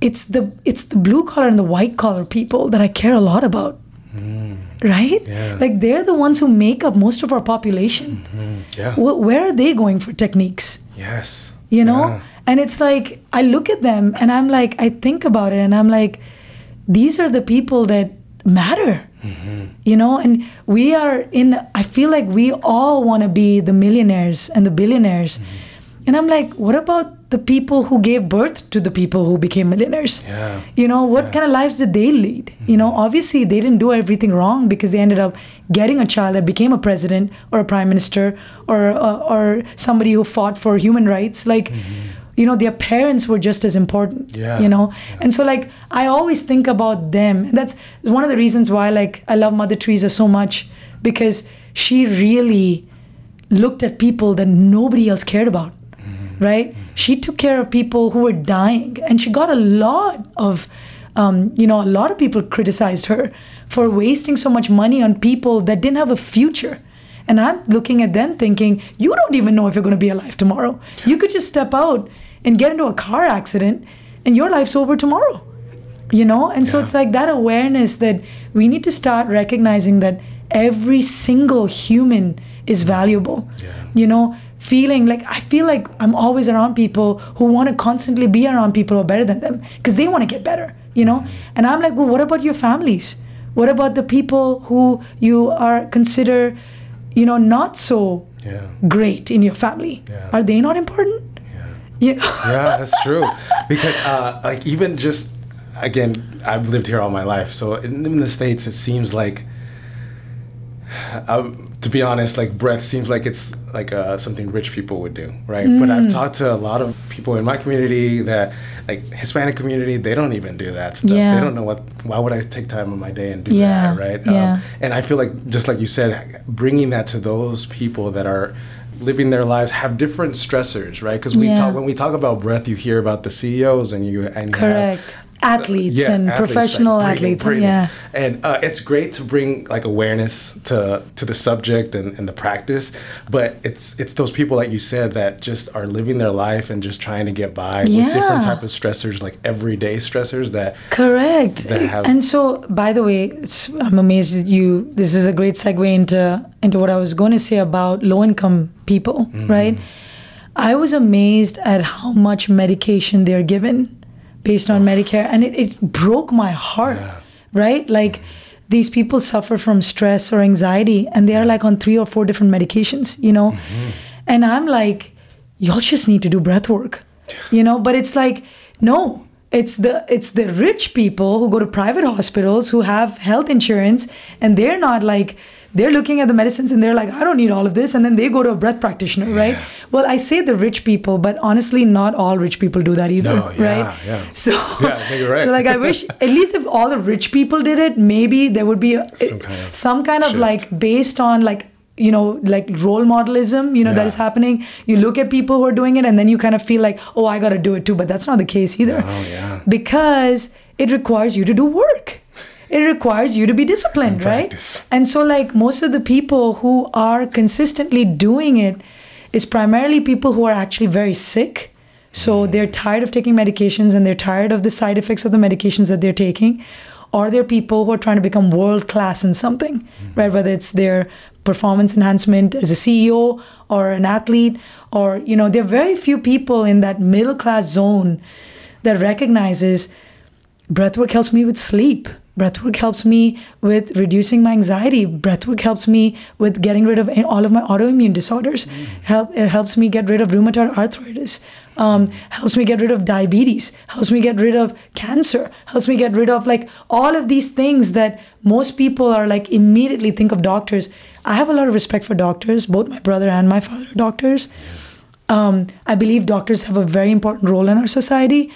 it's 0.01 0.25
the 0.25 0.43
it's 0.65 0.85
the 0.85 0.97
blue 0.97 1.25
collar 1.25 1.49
and 1.49 1.59
the 1.59 1.63
white 1.75 1.97
collar 1.97 2.25
people 2.25 2.69
that 2.71 2.81
I 2.81 2.89
care 2.89 3.15
a 3.15 3.21
lot 3.21 3.45
about. 3.45 3.79
Mm. 4.15 4.57
Right? 4.83 5.27
Yeah. 5.27 5.57
Like 5.61 5.81
they're 5.81 6.05
the 6.05 6.15
ones 6.15 6.39
who 6.41 6.47
make 6.49 6.85
up 6.85 6.95
most 6.97 7.23
of 7.25 7.33
our 7.33 7.41
population. 7.43 8.25
Mm-hmm. 8.33 8.81
Yeah. 8.81 8.95
Wh- 8.95 9.19
where 9.19 9.43
are 9.49 9.53
they 9.53 9.75
going 9.75 9.99
for 10.01 10.13
techniques? 10.13 10.79
Yes. 10.97 11.53
you 11.71 11.85
know 11.85 12.05
Yeah. 12.09 12.21
and 12.49 12.61
it's 12.61 12.79
like 12.81 13.07
i 13.39 13.43
look 13.55 13.69
at 13.73 13.81
them 13.83 14.05
and 14.21 14.33
i'm 14.33 14.47
like 14.49 14.73
i 14.85 14.89
think 15.07 15.25
about 15.31 15.53
it 15.57 15.59
and 15.65 15.75
i'm 15.79 15.91
like 15.95 16.15
these 16.97 17.19
are 17.23 17.29
the 17.35 17.43
people 17.43 17.85
that 17.91 18.09
matter. 18.49 19.09
Mm-hmm. 19.23 19.67
You 19.85 19.97
know 19.97 20.19
and 20.19 20.45
we 20.67 20.95
are 20.95 21.27
in 21.33 21.59
i 21.75 21.83
feel 21.83 22.11
like 22.11 22.27
we 22.27 22.53
all 22.63 23.03
want 23.03 23.23
to 23.25 23.29
be 23.29 23.61
the 23.61 23.73
millionaires 23.73 24.49
and 24.51 24.65
the 24.65 24.71
billionaires. 24.71 25.39
Mm-hmm. 25.39 26.07
And 26.07 26.17
i'm 26.17 26.29
like 26.29 26.55
what 26.55 26.75
about 26.75 27.31
the 27.31 27.39
people 27.39 27.85
who 27.85 28.01
gave 28.01 28.29
birth 28.29 28.71
to 28.71 28.81
the 28.81 28.91
people 28.91 29.25
who 29.25 29.37
became 29.37 29.69
millionaires? 29.71 30.23
Yeah. 30.27 30.61
you 30.77 30.87
know 30.87 31.03
what 31.05 31.33
kind 31.33 31.45
of 31.45 31.51
lives 31.51 31.77
did 31.77 31.93
they 31.93 32.13
lead? 32.13 32.55
You 32.67 32.77
know 32.77 32.91
mm-hmm. 32.91 33.07
obviously 33.07 33.45
they 33.45 33.61
didn't 33.61 33.79
do 33.79 33.93
everything 33.93 34.33
wrong 34.33 34.69
because 34.69 34.93
they 34.93 35.01
ended 35.01 35.19
up 35.19 35.35
getting 35.73 36.01
a 36.01 36.07
child 36.07 36.37
that 36.37 36.47
became 36.47 36.73
a 36.73 36.79
president 36.79 37.33
or 37.53 37.61
a 37.61 37.65
prime 37.65 37.89
minister 37.89 38.39
or 38.69 38.93
uh, 38.93 39.19
or 39.35 39.63
somebody 39.75 40.13
who 40.13 40.25
fought 40.25 40.57
for 40.57 40.79
human 40.79 41.09
rights. 41.09 41.45
Like 41.45 41.73
you 42.39 42.47
know 42.49 42.57
their 42.57 42.73
parents 42.73 43.27
were 43.31 43.39
just 43.51 43.65
as 43.69 43.75
important 43.77 44.37
Yeah. 44.37 44.61
you 44.63 44.69
know? 44.75 44.85
And 45.21 45.33
so 45.37 45.45
like 45.53 45.65
i 45.91 46.07
always 46.07 46.41
think 46.51 46.67
about 46.75 46.99
them. 47.13 47.37
And 47.39 47.55
that's 47.59 47.75
one 48.17 48.25
of 48.27 48.31
the 48.31 48.37
reasons 48.45 48.71
why 48.77 48.91
like 48.91 49.23
i 49.33 49.35
love 49.45 49.53
mother 49.63 49.77
teresa 49.85 50.09
so 50.11 50.27
much 50.39 50.69
because 51.09 51.37
she 51.85 51.97
really 52.07 52.69
looked 53.51 53.83
at 53.89 53.99
people 53.99 54.35
that 54.39 54.49
nobody 54.49 55.09
else 55.09 55.25
cared 55.25 55.49
about 55.49 55.73
right? 56.41 56.69
She 56.95 57.13
took 57.25 57.37
care 57.37 57.61
of 57.61 57.69
people 57.71 58.11
who 58.13 58.21
were 58.27 58.33
dying 58.33 58.97
and 59.09 59.21
she 59.21 59.29
got 59.39 59.51
a 59.51 59.57
lot 59.57 60.15
of 60.37 60.69
um, 61.17 61.37
you 61.63 61.67
know 61.71 61.79
a 61.83 61.91
lot 61.99 62.13
of 62.13 62.17
people 62.19 62.43
criticized 62.57 63.07
her 63.07 63.33
for 63.67 63.91
wasting 63.91 64.37
so 64.37 64.49
much 64.57 64.71
money 64.71 65.03
on 65.07 65.19
people 65.19 65.61
that 65.63 65.81
didn't 65.81 65.97
have 66.03 66.13
a 66.13 66.21
future. 66.35 66.77
And 67.31 67.41
i'm 67.47 67.59
looking 67.77 68.03
at 68.07 68.13
them 68.19 68.31
thinking 68.43 68.81
you 69.05 69.11
don't 69.21 69.35
even 69.41 69.55
know 69.57 69.67
if 69.69 69.75
you're 69.75 69.87
going 69.89 69.99
to 70.01 70.07
be 70.07 70.13
alive 70.17 70.37
tomorrow. 70.37 70.73
You 71.11 71.17
could 71.19 71.33
just 71.39 71.49
step 71.55 71.75
out 71.75 72.09
and 72.45 72.59
get 72.59 72.71
into 72.73 72.85
a 72.85 72.95
car 72.95 73.25
accident 73.25 73.85
and 74.25 74.37
your 74.37 74.51
life's 74.51 74.77
over 74.77 74.97
tomorrow 74.97 75.45
you 76.11 76.25
know? 76.25 76.51
And 76.51 76.67
so 76.67 76.79
it's 76.81 76.95
like 76.95 77.13
that 77.13 77.29
awareness 77.29 77.97
that 77.97 78.23
we 78.55 78.67
need 78.67 78.83
to 78.85 78.91
start 78.91 79.27
recognizing 79.29 80.01
that 80.01 80.21
every 80.51 81.03
single 81.03 81.67
human 81.67 82.39
is 82.67 82.85
valuable 82.85 83.47
Yeah. 83.63 83.73
you 83.95 84.07
know? 84.07 84.35
Feeling 84.59 85.05
like 85.07 85.23
i 85.35 85.39
feel 85.39 85.67
like 85.67 85.87
i'm 86.01 86.15
always 86.15 86.49
around 86.49 86.75
people 86.75 87.19
who 87.37 87.45
want 87.57 87.69
to 87.69 87.75
constantly 87.75 88.27
be 88.27 88.47
around 88.49 88.73
people 88.73 88.97
who 88.97 89.03
are 89.03 89.11
better 89.13 89.25
than 89.25 89.41
them 89.41 89.61
because 89.77 89.95
they 89.97 90.09
want 90.09 90.23
to 90.23 90.27
get 90.35 90.43
better 90.43 90.75
you 90.95 91.05
know? 91.05 91.19
Mm-hmm. 91.21 91.53
And 91.57 91.67
i'm 91.67 91.81
like 91.83 91.95
well 91.95 92.09
what 92.09 92.21
about 92.23 92.43
your 92.43 92.55
families? 92.55 93.17
What 93.55 93.69
about 93.69 93.95
the 93.95 94.03
people 94.03 94.61
who 94.71 95.01
you 95.21 95.51
are 95.51 95.85
consider 95.87 96.57
you 97.15 97.27
know 97.27 97.37
not 97.37 97.77
so 97.77 98.01
Yeah. 98.45 98.67
great 98.97 99.31
in 99.31 99.43
your 99.43 99.55
family? 99.55 100.03
Yeah. 100.11 100.31
are 100.33 100.43
they 100.43 100.61
not 100.61 100.77
important 100.77 101.23
Yeah. 102.01 102.15
yeah, 102.47 102.77
that's 102.79 102.95
true. 103.03 103.25
Because 103.69 103.95
uh, 104.07 104.41
like 104.45 104.67
even 104.67 104.97
just 104.97 105.31
again, 105.81 106.15
I've 106.47 106.69
lived 106.69 106.87
here 106.87 107.01
all 107.01 107.11
my 107.11 107.25
life, 107.25 107.53
so 107.53 107.75
in, 107.77 108.05
in 108.07 108.19
the 108.19 108.29
states, 108.29 108.67
it 108.67 108.73
seems 108.73 109.13
like. 109.15 109.45
Um, 111.29 111.71
to 111.83 111.89
be 111.91 112.03
honest, 112.03 112.37
like 112.37 112.59
breath 112.59 112.83
seems 112.83 113.09
like 113.09 113.25
it's 113.25 113.55
like 113.73 113.93
uh, 113.93 114.19
something 114.19 114.51
rich 114.51 114.73
people 114.73 115.01
would 115.03 115.15
do, 115.15 115.33
right? 115.47 115.67
But 115.67 115.89
Mm. 115.89 116.07
I've 116.07 116.11
talked 116.11 116.35
to 116.37 116.53
a 116.53 116.57
lot 116.57 116.81
of 116.81 116.97
people 117.09 117.37
in 117.37 117.45
my 117.45 117.57
community 117.57 118.23
that, 118.23 118.53
like 118.89 119.03
Hispanic 119.13 119.55
community, 119.55 119.97
they 119.97 120.15
don't 120.15 120.33
even 120.33 120.57
do 120.57 120.73
that 120.73 120.97
stuff. 120.97 121.11
Yeah. 121.17 121.35
They 121.37 121.41
don't 121.41 121.55
know 121.55 121.63
what. 121.63 121.81
Why 122.05 122.19
would 122.19 122.33
I 122.33 122.41
take 122.41 122.69
time 122.69 122.93
of 122.93 122.99
my 122.99 123.13
day 123.13 123.31
and 123.33 123.45
do 123.45 123.55
Yeah, 123.55 123.95
that, 123.95 124.01
right? 124.01 124.27
yeah. 124.27 124.61
and 124.81 124.93
I 124.93 125.03
feel 125.03 125.19
like 125.19 125.47
just 125.47 125.69
like 125.69 125.79
you 125.79 125.87
said, 125.87 126.43
bringing 126.49 126.91
that 126.91 127.07
to 127.09 127.19
those 127.21 127.67
people 127.67 128.11
that 128.13 128.27
are 128.27 128.57
living 129.01 129.31
their 129.31 129.45
lives 129.45 129.71
have 129.71 129.97
different 129.97 130.35
stressors, 130.35 131.03
right? 131.03 131.15
Because 131.19 131.37
we 131.37 131.49
Yeah. 131.49 131.57
talk 131.57 131.75
when 131.75 131.85
we 131.85 131.95
talk 131.95 132.15
about 132.15 132.41
breath, 132.41 132.67
you 132.69 132.77
hear 132.77 132.99
about 132.99 133.23
the 133.23 133.31
CEOs 133.31 133.93
and 133.93 134.07
you 134.07 134.27
and 134.27 134.49
you 134.49 134.55
Correct. 134.55 135.13
have 135.13 135.28
athletes 135.43 135.97
Yeah, 135.97 136.13
and 136.13 136.29
athletes, 136.31 136.55
like 136.55 136.55
professional 136.55 136.99
breathing, 136.99 137.15
athletes. 137.17 137.43
and- 137.43 137.49
breathing. 137.49 137.63
yeah. 137.63 137.89
and 138.15 138.45
uh, 138.45 138.59
it's 138.63 138.81
great 138.81 139.13
to 139.15 139.23
bring 139.25 139.65
like 139.65 139.85
awareness 139.85 140.53
to 140.65 141.03
to 141.17 141.25
the 141.25 141.35
subject 141.35 141.95
and, 141.95 142.19
and 142.19 142.29
the 142.29 142.33
practice. 142.33 142.93
But 143.31 143.57
it's 143.65 143.99
it's 144.01 144.15
those 144.15 144.31
people 144.31 144.57
like 144.57 144.71
you 144.71 144.79
said 144.79 145.13
that 145.15 145.41
just 145.41 145.75
are 145.77 145.87
living 145.87 146.19
their 146.19 146.33
life 146.33 146.71
and 146.71 146.83
just 146.83 147.01
trying 147.01 147.27
to 147.27 147.33
get 147.33 147.55
by 147.55 147.85
with 147.85 148.13
different 148.13 148.43
type 148.45 148.63
of 148.63 148.69
stressors, 148.71 149.23
like 149.23 149.39
everyday 149.45 149.97
stressors 149.99 150.51
that 150.53 150.77
Correct. 150.91 151.69
that 151.69 151.83
have- 151.83 152.05
and 152.07 152.25
so, 152.25 152.59
by 152.69 152.93
the 152.93 153.03
way, 153.03 153.25
it's, 153.27 153.69
I'm 153.75 153.99
amazed 153.99 154.35
that 154.37 154.47
you. 154.47 154.89
This 154.93 155.15
is 155.15 155.27
a 155.27 155.33
great 155.33 155.55
segue 155.55 155.95
into 155.95 156.45
into 156.63 156.79
what 156.79 156.91
I 156.91 156.97
was 156.97 157.15
going 157.15 157.33
to 157.33 157.39
say 157.39 157.59
about 157.59 158.03
low 158.03 158.25
income 158.25 158.71
people, 158.87 159.27
Mm-hmm. 159.27 159.51
right? 159.51 159.79
I 160.57 160.75
was 160.75 160.93
amazed 160.93 161.59
at 161.59 161.83
how 161.83 162.13
much 162.13 162.49
medication 162.49 163.25
they're 163.25 163.45
given 163.45 163.97
based 164.53 164.69
on 164.75 164.85
Medicare, 164.91 165.27
and 165.33 165.45
it, 165.45 165.55
it 165.65 165.81
broke 165.81 166.31
my 166.45 166.51
heart, 166.69 166.99
Yeah. 167.01 167.21
right? 167.65 167.85
Like 168.01 168.21
these 168.75 168.89
people 168.97 169.21
suffer 169.21 169.57
from 169.67 169.83
stress 169.83 170.33
or 170.33 170.41
anxiety, 170.51 171.01
and 171.15 171.29
they 171.29 171.37
are 171.41 171.47
like 171.53 171.65
on 171.69 171.77
three 171.85 171.99
or 172.03 172.07
four 172.15 172.25
different 172.29 172.53
medications, 172.57 173.17
you 173.27 173.33
know. 173.33 173.49
Mm-hmm. 173.53 173.91
And 174.27 174.45
I'm 174.45 174.67
like, 174.67 175.01
y'all 175.59 175.81
just 175.93 176.07
need 176.09 176.23
to 176.23 176.29
do 176.37 176.41
breath 176.41 176.69
work, 176.69 176.95
you 177.51 177.63
know. 177.65 177.79
But 177.87 177.95
it's 178.01 178.15
like, 178.23 178.37
no, 178.81 179.01
it's 179.51 179.77
the 179.85 180.05
it's 180.17 180.31
the 180.33 180.47
rich 180.67 180.93
people 181.01 181.33
who 181.41 181.49
go 181.55 181.59
to 181.59 181.67
private 181.81 182.05
hospitals 182.05 182.69
who 182.73 182.81
have 182.83 183.17
health 183.31 183.49
insurance, 183.57 184.09
and 184.43 184.57
they're 184.59 184.79
not 184.89 185.03
like 185.03 185.37
they're 185.75 185.91
looking 185.91 186.21
at 186.21 186.29
the 186.29 186.35
medicines 186.35 186.73
and 186.73 186.83
they're 186.83 186.95
like, 186.95 187.11
I 187.11 187.23
don't 187.25 187.37
need 187.37 187.51
all 187.51 187.67
of 187.67 187.75
this, 187.75 187.95
and 187.95 188.05
then 188.05 188.17
they 188.17 188.29
go 188.29 188.43
to 188.43 188.51
a 188.51 188.55
breath 188.55 188.81
practitioner, 188.81 189.27
right? 189.33 189.57
Well, 189.91 190.07
I 190.07 190.17
say 190.17 190.41
the 190.41 190.55
rich 190.55 190.85
people, 190.85 191.19
but 191.19 191.37
honestly, 191.39 191.85
not 191.85 192.15
all 192.15 192.39
rich 192.39 192.59
people 192.59 192.81
do 192.83 192.95
that 192.95 193.11
either, 193.11 193.35
No, 193.35 193.51
yeah, 193.51 193.67
right? 193.83 193.99
yeah. 194.07 194.25
So, 194.33 194.53
Yeah, 194.81 195.15
you're 195.15 195.31
right. 195.31 195.45
so 195.51 195.51
like 195.53 195.67
I 195.67 195.77
wish 195.77 196.05
at 196.09 196.29
least 196.29 196.55
if 196.55 196.67
all 196.67 196.89
the 196.89 196.99
rich 196.99 197.33
people 197.33 197.63
did 197.63 197.79
it, 197.79 197.99
maybe 197.99 198.49
there 198.49 198.65
would 198.67 198.81
be 198.81 198.95
a, 198.95 199.07
Some 199.15 199.39
kind 199.41 199.61
of 199.61 199.75
some 199.75 200.05
kind 200.05 200.25
of 200.25 200.35
like 200.37 200.79
based 200.79 201.21
on 201.21 201.43
like 201.43 201.67
you 201.97 202.13
know 202.13 202.39
like 202.45 202.69
role 202.79 203.05
modelism 203.05 203.77
you 203.77 203.83
know 203.85 203.93
that 203.93 204.03
Yeah. 204.03 204.07
is 204.07 204.15
happening 204.15 204.65
you 204.87 204.97
look 204.99 205.19
at 205.19 205.31
people 205.31 205.57
who 205.57 205.65
are 205.67 205.73
doing 205.73 205.97
it 205.97 206.05
and 206.07 206.17
then 206.17 206.29
you 206.29 206.39
kind 206.39 206.55
of 206.55 206.63
feel 206.63 206.81
like 206.81 207.01
oh 207.17 207.25
i 207.27 207.41
got 207.45 207.49
to 207.49 207.59
do 207.59 207.75
it 207.75 207.85
too 207.89 207.97
but 208.01 208.07
that's 208.07 208.29
not 208.29 208.39
the 208.39 208.45
case 208.45 208.79
either 208.79 209.03
Oh, 209.05 209.21
yeah. 209.31 209.61
because 209.69 210.55
it 210.79 210.93
requires 210.93 211.37
you 211.37 211.45
to 211.45 211.53
do 211.53 211.65
work 211.65 212.21
it 212.71 212.79
requires 212.81 213.37
you 213.37 213.47
to 213.47 213.55
be 213.55 213.65
disciplined 213.65 214.17
And 214.17 214.25
right 214.25 214.51
practice. 214.51 214.87
and 214.91 215.07
so 215.09 215.23
like 215.25 215.55
most 215.55 215.83
of 215.83 215.93
the 215.93 216.01
people 216.01 216.55
who 216.55 216.89
are 216.95 217.27
consistently 217.27 218.05
doing 218.05 218.57
it 218.59 218.81
is 219.33 219.47
primarily 219.47 220.01
people 220.01 220.33
who 220.35 220.45
are 220.45 220.53
actually 220.65 220.87
very 221.01 221.15
sick 221.15 221.75
so 222.13 222.33
Mm. 222.47 222.53
they're 222.53 222.67
tired 222.67 223.03
of 223.03 223.11
taking 223.11 223.35
medications 223.35 223.95
and 223.95 224.07
they're 224.07 224.15
tired 224.31 224.53
of 224.53 224.63
the 224.63 224.71
side 224.71 224.99
effects 224.99 225.25
of 225.27 225.33
the 225.33 225.39
medications 225.47 225.89
that 225.89 226.01
they're 226.01 226.21
taking 226.29 226.63
or 227.13 227.31
they're 227.31 227.45
people 227.59 227.85
who 227.85 227.93
are 227.93 227.99
trying 228.07 228.17
to 228.17 228.23
become 228.29 228.51
world 228.51 228.87
class 228.93 229.25
in 229.25 229.35
something 229.35 229.75
Mm-hmm. 229.81 230.21
right 230.21 230.33
whether 230.33 230.51
it's 230.59 230.73
their 230.73 231.09
performance 231.51 231.95
enhancement 231.97 232.55
as 232.55 232.71
a 232.71 232.79
ceo 232.85 233.21
or 233.77 233.83
an 233.99 234.05
athlete 234.17 234.57
or 234.93 235.09
you 235.31 235.37
know 235.41 235.49
there 235.49 235.63
are 235.67 235.73
very 235.81 235.95
few 236.07 236.19
people 236.33 236.65
in 236.73 236.81
that 236.87 237.01
middle 237.01 237.35
class 237.43 237.65
zone 237.79 238.11
that 238.83 239.01
recognizes 239.01 239.89
breathwork 240.73 241.11
helps 241.13 241.33
me 241.33 241.45
with 241.45 241.57
sleep 241.59 242.09
breathwork 242.39 242.77
helps 242.77 243.05
me 243.05 243.39
with 243.61 243.97
reducing 243.97 244.43
my 244.43 244.53
anxiety. 244.53 245.05
Breathwork 245.07 245.61
helps 245.61 245.89
me 245.89 246.17
with 246.39 246.63
getting 246.63 246.85
rid 246.87 246.99
of 246.99 247.11
all 247.27 247.45
of 247.45 247.53
my 247.53 247.63
autoimmune 247.63 248.13
disorders. 248.13 248.67
Help 249.03 249.31
it 249.35 249.49
helps 249.49 249.77
me 249.77 249.89
get 249.89 250.09
rid 250.09 250.21
of 250.21 250.31
rheumatoid 250.31 250.77
arthritis. 250.77 251.41
Um, 251.77 252.09
helps 252.31 252.57
me 252.57 252.65
get 252.65 252.81
rid 252.81 252.91
of 252.91 253.05
diabetes. 253.05 253.73
Helps 253.89 254.11
me 254.11 254.21
get 254.21 254.37
rid 254.37 254.57
of 254.57 254.77
cancer. 254.95 255.51
Helps 255.67 255.89
me 255.89 255.97
get 255.97 256.13
rid 256.13 256.31
of 256.31 256.47
like 256.47 256.69
all 256.89 257.17
of 257.17 257.29
these 257.29 257.53
things 257.53 257.93
that 257.93 258.21
most 258.43 258.79
people 258.79 259.07
are 259.07 259.27
like 259.27 259.51
immediately 259.51 260.11
think 260.11 260.33
of 260.33 260.43
doctors. 260.43 260.89
I 261.25 261.35
have 261.35 261.49
a 261.49 261.53
lot 261.53 261.69
of 261.69 261.75
respect 261.75 262.05
for 262.05 262.15
doctors 262.15 262.67
both 262.67 262.89
my 262.89 263.01
brother 263.01 263.29
and 263.29 263.49
my 263.49 263.61
father 263.61 263.87
are 263.91 263.95
doctors. 263.95 264.49
Um, 265.29 265.67
I 265.87 265.95
believe 265.95 266.25
doctors 266.27 266.63
have 266.65 266.77
a 266.77 266.85
very 266.85 267.11
important 267.11 267.51
role 267.51 267.69
in 267.69 267.77
our 267.77 267.87
society, 267.87 268.51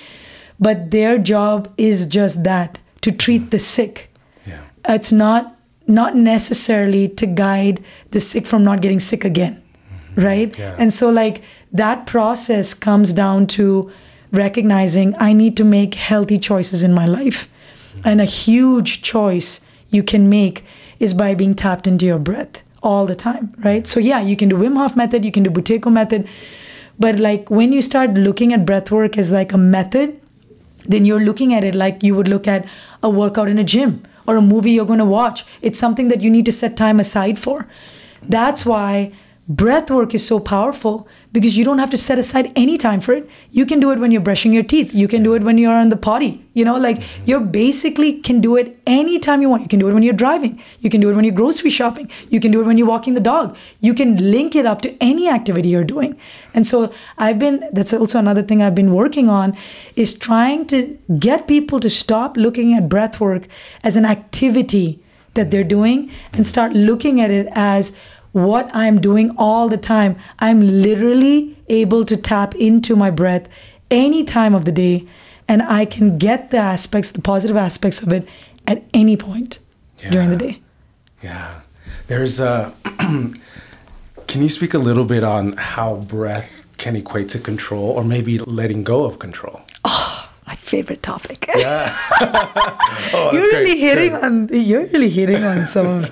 but 0.58 0.90
their 0.90 1.18
job 1.18 1.72
is 1.76 2.06
just 2.06 2.44
that 2.44 2.78
to 3.02 3.12
treat 3.12 3.50
the 3.50 3.58
sick. 3.58 4.10
yeah. 4.46 4.62
It's 4.88 5.12
not 5.12 5.56
not 5.86 6.16
necessarily 6.16 7.08
to 7.08 7.26
guide 7.26 7.84
the 8.12 8.20
sick 8.20 8.46
from 8.46 8.64
not 8.64 8.80
getting 8.80 9.00
sick 9.00 9.24
again, 9.24 9.60
mm-hmm. 9.60 10.20
right? 10.22 10.58
Yeah. 10.58 10.76
And 10.78 10.92
so 10.92 11.10
like 11.10 11.42
that 11.72 12.06
process 12.06 12.72
comes 12.74 13.12
down 13.12 13.46
to 13.48 13.90
recognizing 14.30 15.14
I 15.18 15.32
need 15.32 15.56
to 15.56 15.64
make 15.64 15.94
healthy 15.94 16.38
choices 16.38 16.82
in 16.82 16.92
my 16.92 17.06
life. 17.06 17.48
Mm-hmm. 17.48 18.08
And 18.08 18.20
a 18.20 18.24
huge 18.24 19.02
choice 19.02 19.60
you 19.90 20.02
can 20.02 20.28
make 20.28 20.64
is 20.98 21.14
by 21.14 21.34
being 21.34 21.54
tapped 21.54 21.86
into 21.86 22.06
your 22.06 22.18
breath 22.18 22.62
all 22.82 23.06
the 23.06 23.14
time, 23.14 23.54
right? 23.58 23.86
So 23.86 24.00
yeah, 24.00 24.20
you 24.20 24.36
can 24.36 24.48
do 24.48 24.56
Wim 24.56 24.76
Hof 24.76 24.96
method, 24.96 25.24
you 25.24 25.32
can 25.32 25.42
do 25.42 25.50
Buteyko 25.50 25.92
method, 25.92 26.28
but 26.98 27.18
like 27.18 27.50
when 27.50 27.72
you 27.72 27.82
start 27.82 28.14
looking 28.14 28.52
at 28.52 28.64
breath 28.64 28.90
work 28.90 29.18
as 29.18 29.32
like 29.32 29.52
a 29.52 29.58
method, 29.58 30.20
then 30.86 31.04
you're 31.04 31.20
looking 31.20 31.54
at 31.54 31.64
it 31.64 31.74
like 31.74 32.02
you 32.02 32.14
would 32.14 32.28
look 32.28 32.46
at 32.46 32.66
a 33.02 33.10
workout 33.10 33.48
in 33.48 33.58
a 33.58 33.64
gym 33.64 34.02
or 34.26 34.36
a 34.36 34.42
movie 34.42 34.72
you're 34.72 34.86
going 34.86 34.98
to 34.98 35.04
watch. 35.04 35.44
It's 35.60 35.78
something 35.78 36.08
that 36.08 36.20
you 36.20 36.30
need 36.30 36.46
to 36.46 36.52
set 36.52 36.76
time 36.76 37.00
aside 37.00 37.38
for. 37.38 37.66
That's 38.22 38.64
why 38.64 39.12
breath 39.48 39.90
work 39.90 40.14
is 40.14 40.26
so 40.26 40.38
powerful 40.38 41.08
because 41.32 41.56
you 41.56 41.64
don't 41.64 41.78
have 41.78 41.90
to 41.90 41.96
set 41.96 42.18
aside 42.18 42.52
any 42.54 42.76
time 42.76 43.00
for 43.00 43.12
it. 43.14 43.28
You 43.50 43.64
can 43.64 43.80
do 43.80 43.90
it 43.90 43.98
when 43.98 44.10
you're 44.10 44.20
brushing 44.20 44.52
your 44.52 44.62
teeth. 44.62 44.94
You 44.94 45.08
can 45.08 45.22
do 45.22 45.34
it 45.34 45.42
when 45.42 45.56
you're 45.58 45.74
on 45.74 45.88
the 45.88 45.96
potty. 45.96 46.44
You 46.52 46.64
know, 46.64 46.76
like 46.76 46.98
mm-hmm. 46.98 47.30
you 47.30 47.40
basically 47.40 48.20
can 48.20 48.40
do 48.40 48.56
it 48.56 48.78
anytime 48.86 49.40
you 49.40 49.48
want. 49.48 49.62
You 49.62 49.68
can 49.68 49.78
do 49.78 49.88
it 49.88 49.94
when 49.94 50.02
you're 50.02 50.12
driving. 50.12 50.60
You 50.80 50.90
can 50.90 51.00
do 51.00 51.08
it 51.08 51.14
when 51.14 51.24
you're 51.24 51.34
grocery 51.34 51.70
shopping. 51.70 52.10
You 52.28 52.40
can 52.40 52.50
do 52.50 52.60
it 52.60 52.64
when 52.64 52.76
you're 52.76 52.86
walking 52.86 53.14
the 53.14 53.20
dog. 53.20 53.56
You 53.80 53.94
can 53.94 54.16
link 54.30 54.54
it 54.54 54.66
up 54.66 54.82
to 54.82 54.94
any 55.02 55.28
activity 55.28 55.70
you're 55.70 55.84
doing. 55.84 56.18
And 56.52 56.66
so 56.66 56.92
I've 57.16 57.38
been 57.38 57.66
that's 57.72 57.94
also 57.94 58.18
another 58.18 58.42
thing 58.42 58.62
I've 58.62 58.74
been 58.74 58.92
working 58.92 59.28
on 59.28 59.56
is 59.96 60.14
trying 60.14 60.66
to 60.66 60.98
get 61.18 61.48
people 61.48 61.80
to 61.80 61.88
stop 61.88 62.36
looking 62.36 62.74
at 62.74 62.88
breath 62.88 63.20
work 63.20 63.48
as 63.82 63.96
an 63.96 64.04
activity 64.04 65.02
that 65.34 65.50
they're 65.50 65.64
doing 65.64 66.10
and 66.32 66.46
start 66.46 66.72
looking 66.72 67.20
at 67.20 67.30
it 67.30 67.48
as 67.52 67.96
what 68.32 68.70
I'm 68.74 69.00
doing 69.00 69.34
all 69.36 69.68
the 69.68 69.76
time. 69.76 70.16
I'm 70.38 70.82
literally 70.82 71.56
able 71.68 72.04
to 72.04 72.16
tap 72.16 72.54
into 72.54 72.96
my 72.96 73.10
breath 73.10 73.48
any 73.90 74.24
time 74.24 74.54
of 74.54 74.64
the 74.64 74.72
day 74.72 75.06
and 75.48 75.62
I 75.62 75.84
can 75.84 76.18
get 76.18 76.50
the 76.50 76.58
aspects, 76.58 77.10
the 77.10 77.20
positive 77.20 77.56
aspects 77.56 78.00
of 78.00 78.12
it 78.12 78.26
at 78.66 78.82
any 78.94 79.16
point 79.16 79.58
during 80.10 80.30
the 80.30 80.36
day. 80.36 80.60
Yeah. 81.22 81.60
There's 82.06 82.40
a. 82.40 82.72
can 82.98 84.42
you 84.42 84.48
speak 84.48 84.74
a 84.74 84.78
little 84.78 85.04
bit 85.04 85.22
on 85.22 85.52
how 85.52 85.96
breath 85.96 86.66
can 86.78 86.96
equate 86.96 87.28
to 87.30 87.38
control 87.38 87.84
or 87.84 88.04
maybe 88.04 88.38
letting 88.38 88.82
go 88.82 89.04
of 89.04 89.18
control? 89.18 89.60
My 90.52 90.56
favorite 90.56 91.02
topic. 91.02 91.46
Yeah. 91.56 91.96
oh, 93.14 93.30
you're 93.32 93.42
really 93.42 93.64
great. 93.72 93.78
hitting 93.78 94.12
Good. 94.12 94.24
on 94.24 94.48
you're 94.52 94.84
really 94.92 95.08
hitting 95.08 95.42
on 95.44 95.64
some 95.64 95.86
of 95.86 96.02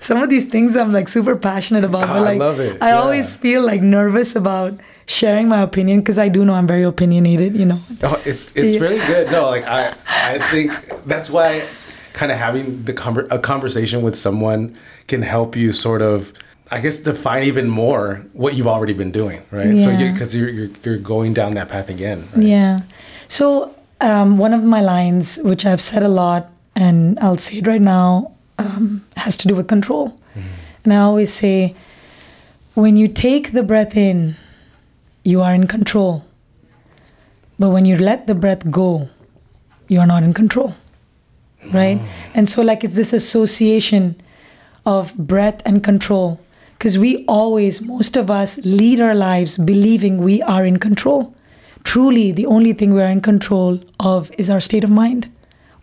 some 0.00 0.22
of 0.22 0.30
these 0.30 0.46
things 0.46 0.76
I'm 0.76 0.92
like 0.92 1.08
super 1.08 1.36
passionate 1.36 1.84
about. 1.84 2.04
Ah, 2.08 2.14
but 2.14 2.26
I 2.26 2.34
love 2.38 2.58
it. 2.58 2.80
I 2.82 2.88
Yeah. 2.88 3.00
always 3.00 3.34
feel 3.34 3.60
like 3.62 3.82
nervous 3.82 4.34
about 4.34 4.80
sharing 5.04 5.46
my 5.48 5.60
opinion 5.60 6.00
because 6.00 6.18
I 6.18 6.28
do 6.30 6.42
know 6.42 6.54
I'm 6.54 6.66
very 6.66 6.84
opinionated, 6.84 7.54
you 7.54 7.66
know. 7.66 7.80
Oh, 8.02 8.18
it, 8.24 8.40
it's 8.54 8.74
Yeah. 8.76 8.80
really 8.80 8.98
good. 9.06 9.30
No, 9.30 9.50
like 9.50 9.66
I, 9.66 9.92
I 10.08 10.38
think 10.38 10.72
that's 11.04 11.28
why 11.28 11.66
kind 12.14 12.32
of 12.32 12.38
having 12.38 12.82
the 12.84 12.94
conver- 12.94 13.28
a 13.30 13.38
conversation 13.38 14.00
with 14.00 14.16
someone 14.16 14.74
can 15.06 15.20
help 15.20 15.54
you 15.54 15.70
sort 15.70 16.00
of, 16.00 16.32
I 16.70 16.80
guess, 16.80 17.00
define 17.00 17.42
even 17.44 17.68
more 17.68 18.24
what 18.32 18.54
you've 18.54 18.66
already 18.74 18.94
been 18.94 19.12
doing, 19.12 19.42
right? 19.50 19.74
Yeah. 19.76 19.84
So 19.84 20.12
because 20.12 20.34
you're, 20.34 20.48
you're 20.48 20.70
you're 20.82 20.98
going 21.14 21.34
down 21.34 21.54
that 21.60 21.68
path 21.68 21.90
again. 21.90 22.26
Right? 22.34 22.46
Yeah. 22.46 22.80
So 23.28 23.74
um, 24.00 24.38
one 24.38 24.52
of 24.52 24.62
my 24.64 24.80
lines, 24.80 25.38
which 25.42 25.66
I've 25.66 25.80
said 25.80 26.02
a 26.02 26.08
lot, 26.08 26.50
and 26.74 27.18
I'll 27.20 27.38
say 27.38 27.58
it 27.58 27.66
right 27.66 27.80
now, 27.80 28.32
um, 28.58 29.04
has 29.16 29.36
to 29.38 29.48
do 29.48 29.54
with 29.54 29.68
control. 29.68 30.18
And 30.84 30.92
I 30.92 30.98
always 30.98 31.32
say, 31.32 31.74
when 32.74 32.96
you 32.96 33.08
take 33.08 33.52
the 33.52 33.62
breath 33.62 33.96
in, 33.96 34.36
you 35.24 35.42
are 35.42 35.52
in 35.52 35.66
control. 35.66 36.24
But 37.58 37.70
when 37.70 37.86
you 37.86 37.96
let 37.96 38.26
the 38.26 38.34
breath 38.34 38.70
go, 38.70 39.08
you 39.88 39.98
are 39.98 40.06
not 40.06 40.22
in 40.22 40.32
control. 40.32 40.76
Right? 41.72 42.00
And 42.34 42.48
so, 42.48 42.62
like, 42.62 42.84
it's 42.84 42.94
this 42.94 43.12
association 43.12 44.14
of 44.84 45.14
breath 45.16 45.60
and 45.64 45.82
control. 45.82 46.38
Because 46.78 46.98
we 46.98 47.24
always, 47.26 47.80
most 47.80 48.16
of 48.16 48.30
us, 48.30 48.58
lead 48.64 49.00
our 49.00 49.14
lives 49.14 49.56
believing 49.56 50.18
we 50.18 50.42
are 50.42 50.64
in 50.64 50.78
control. 50.78 51.34
Truly, 51.86 52.32
the 52.32 52.46
only 52.46 52.72
thing 52.72 52.92
we 52.92 53.00
are 53.00 53.06
in 53.06 53.20
control 53.20 53.78
of 54.00 54.32
is 54.36 54.50
our 54.50 54.58
state 54.58 54.82
of 54.82 54.90
mind. 54.90 55.32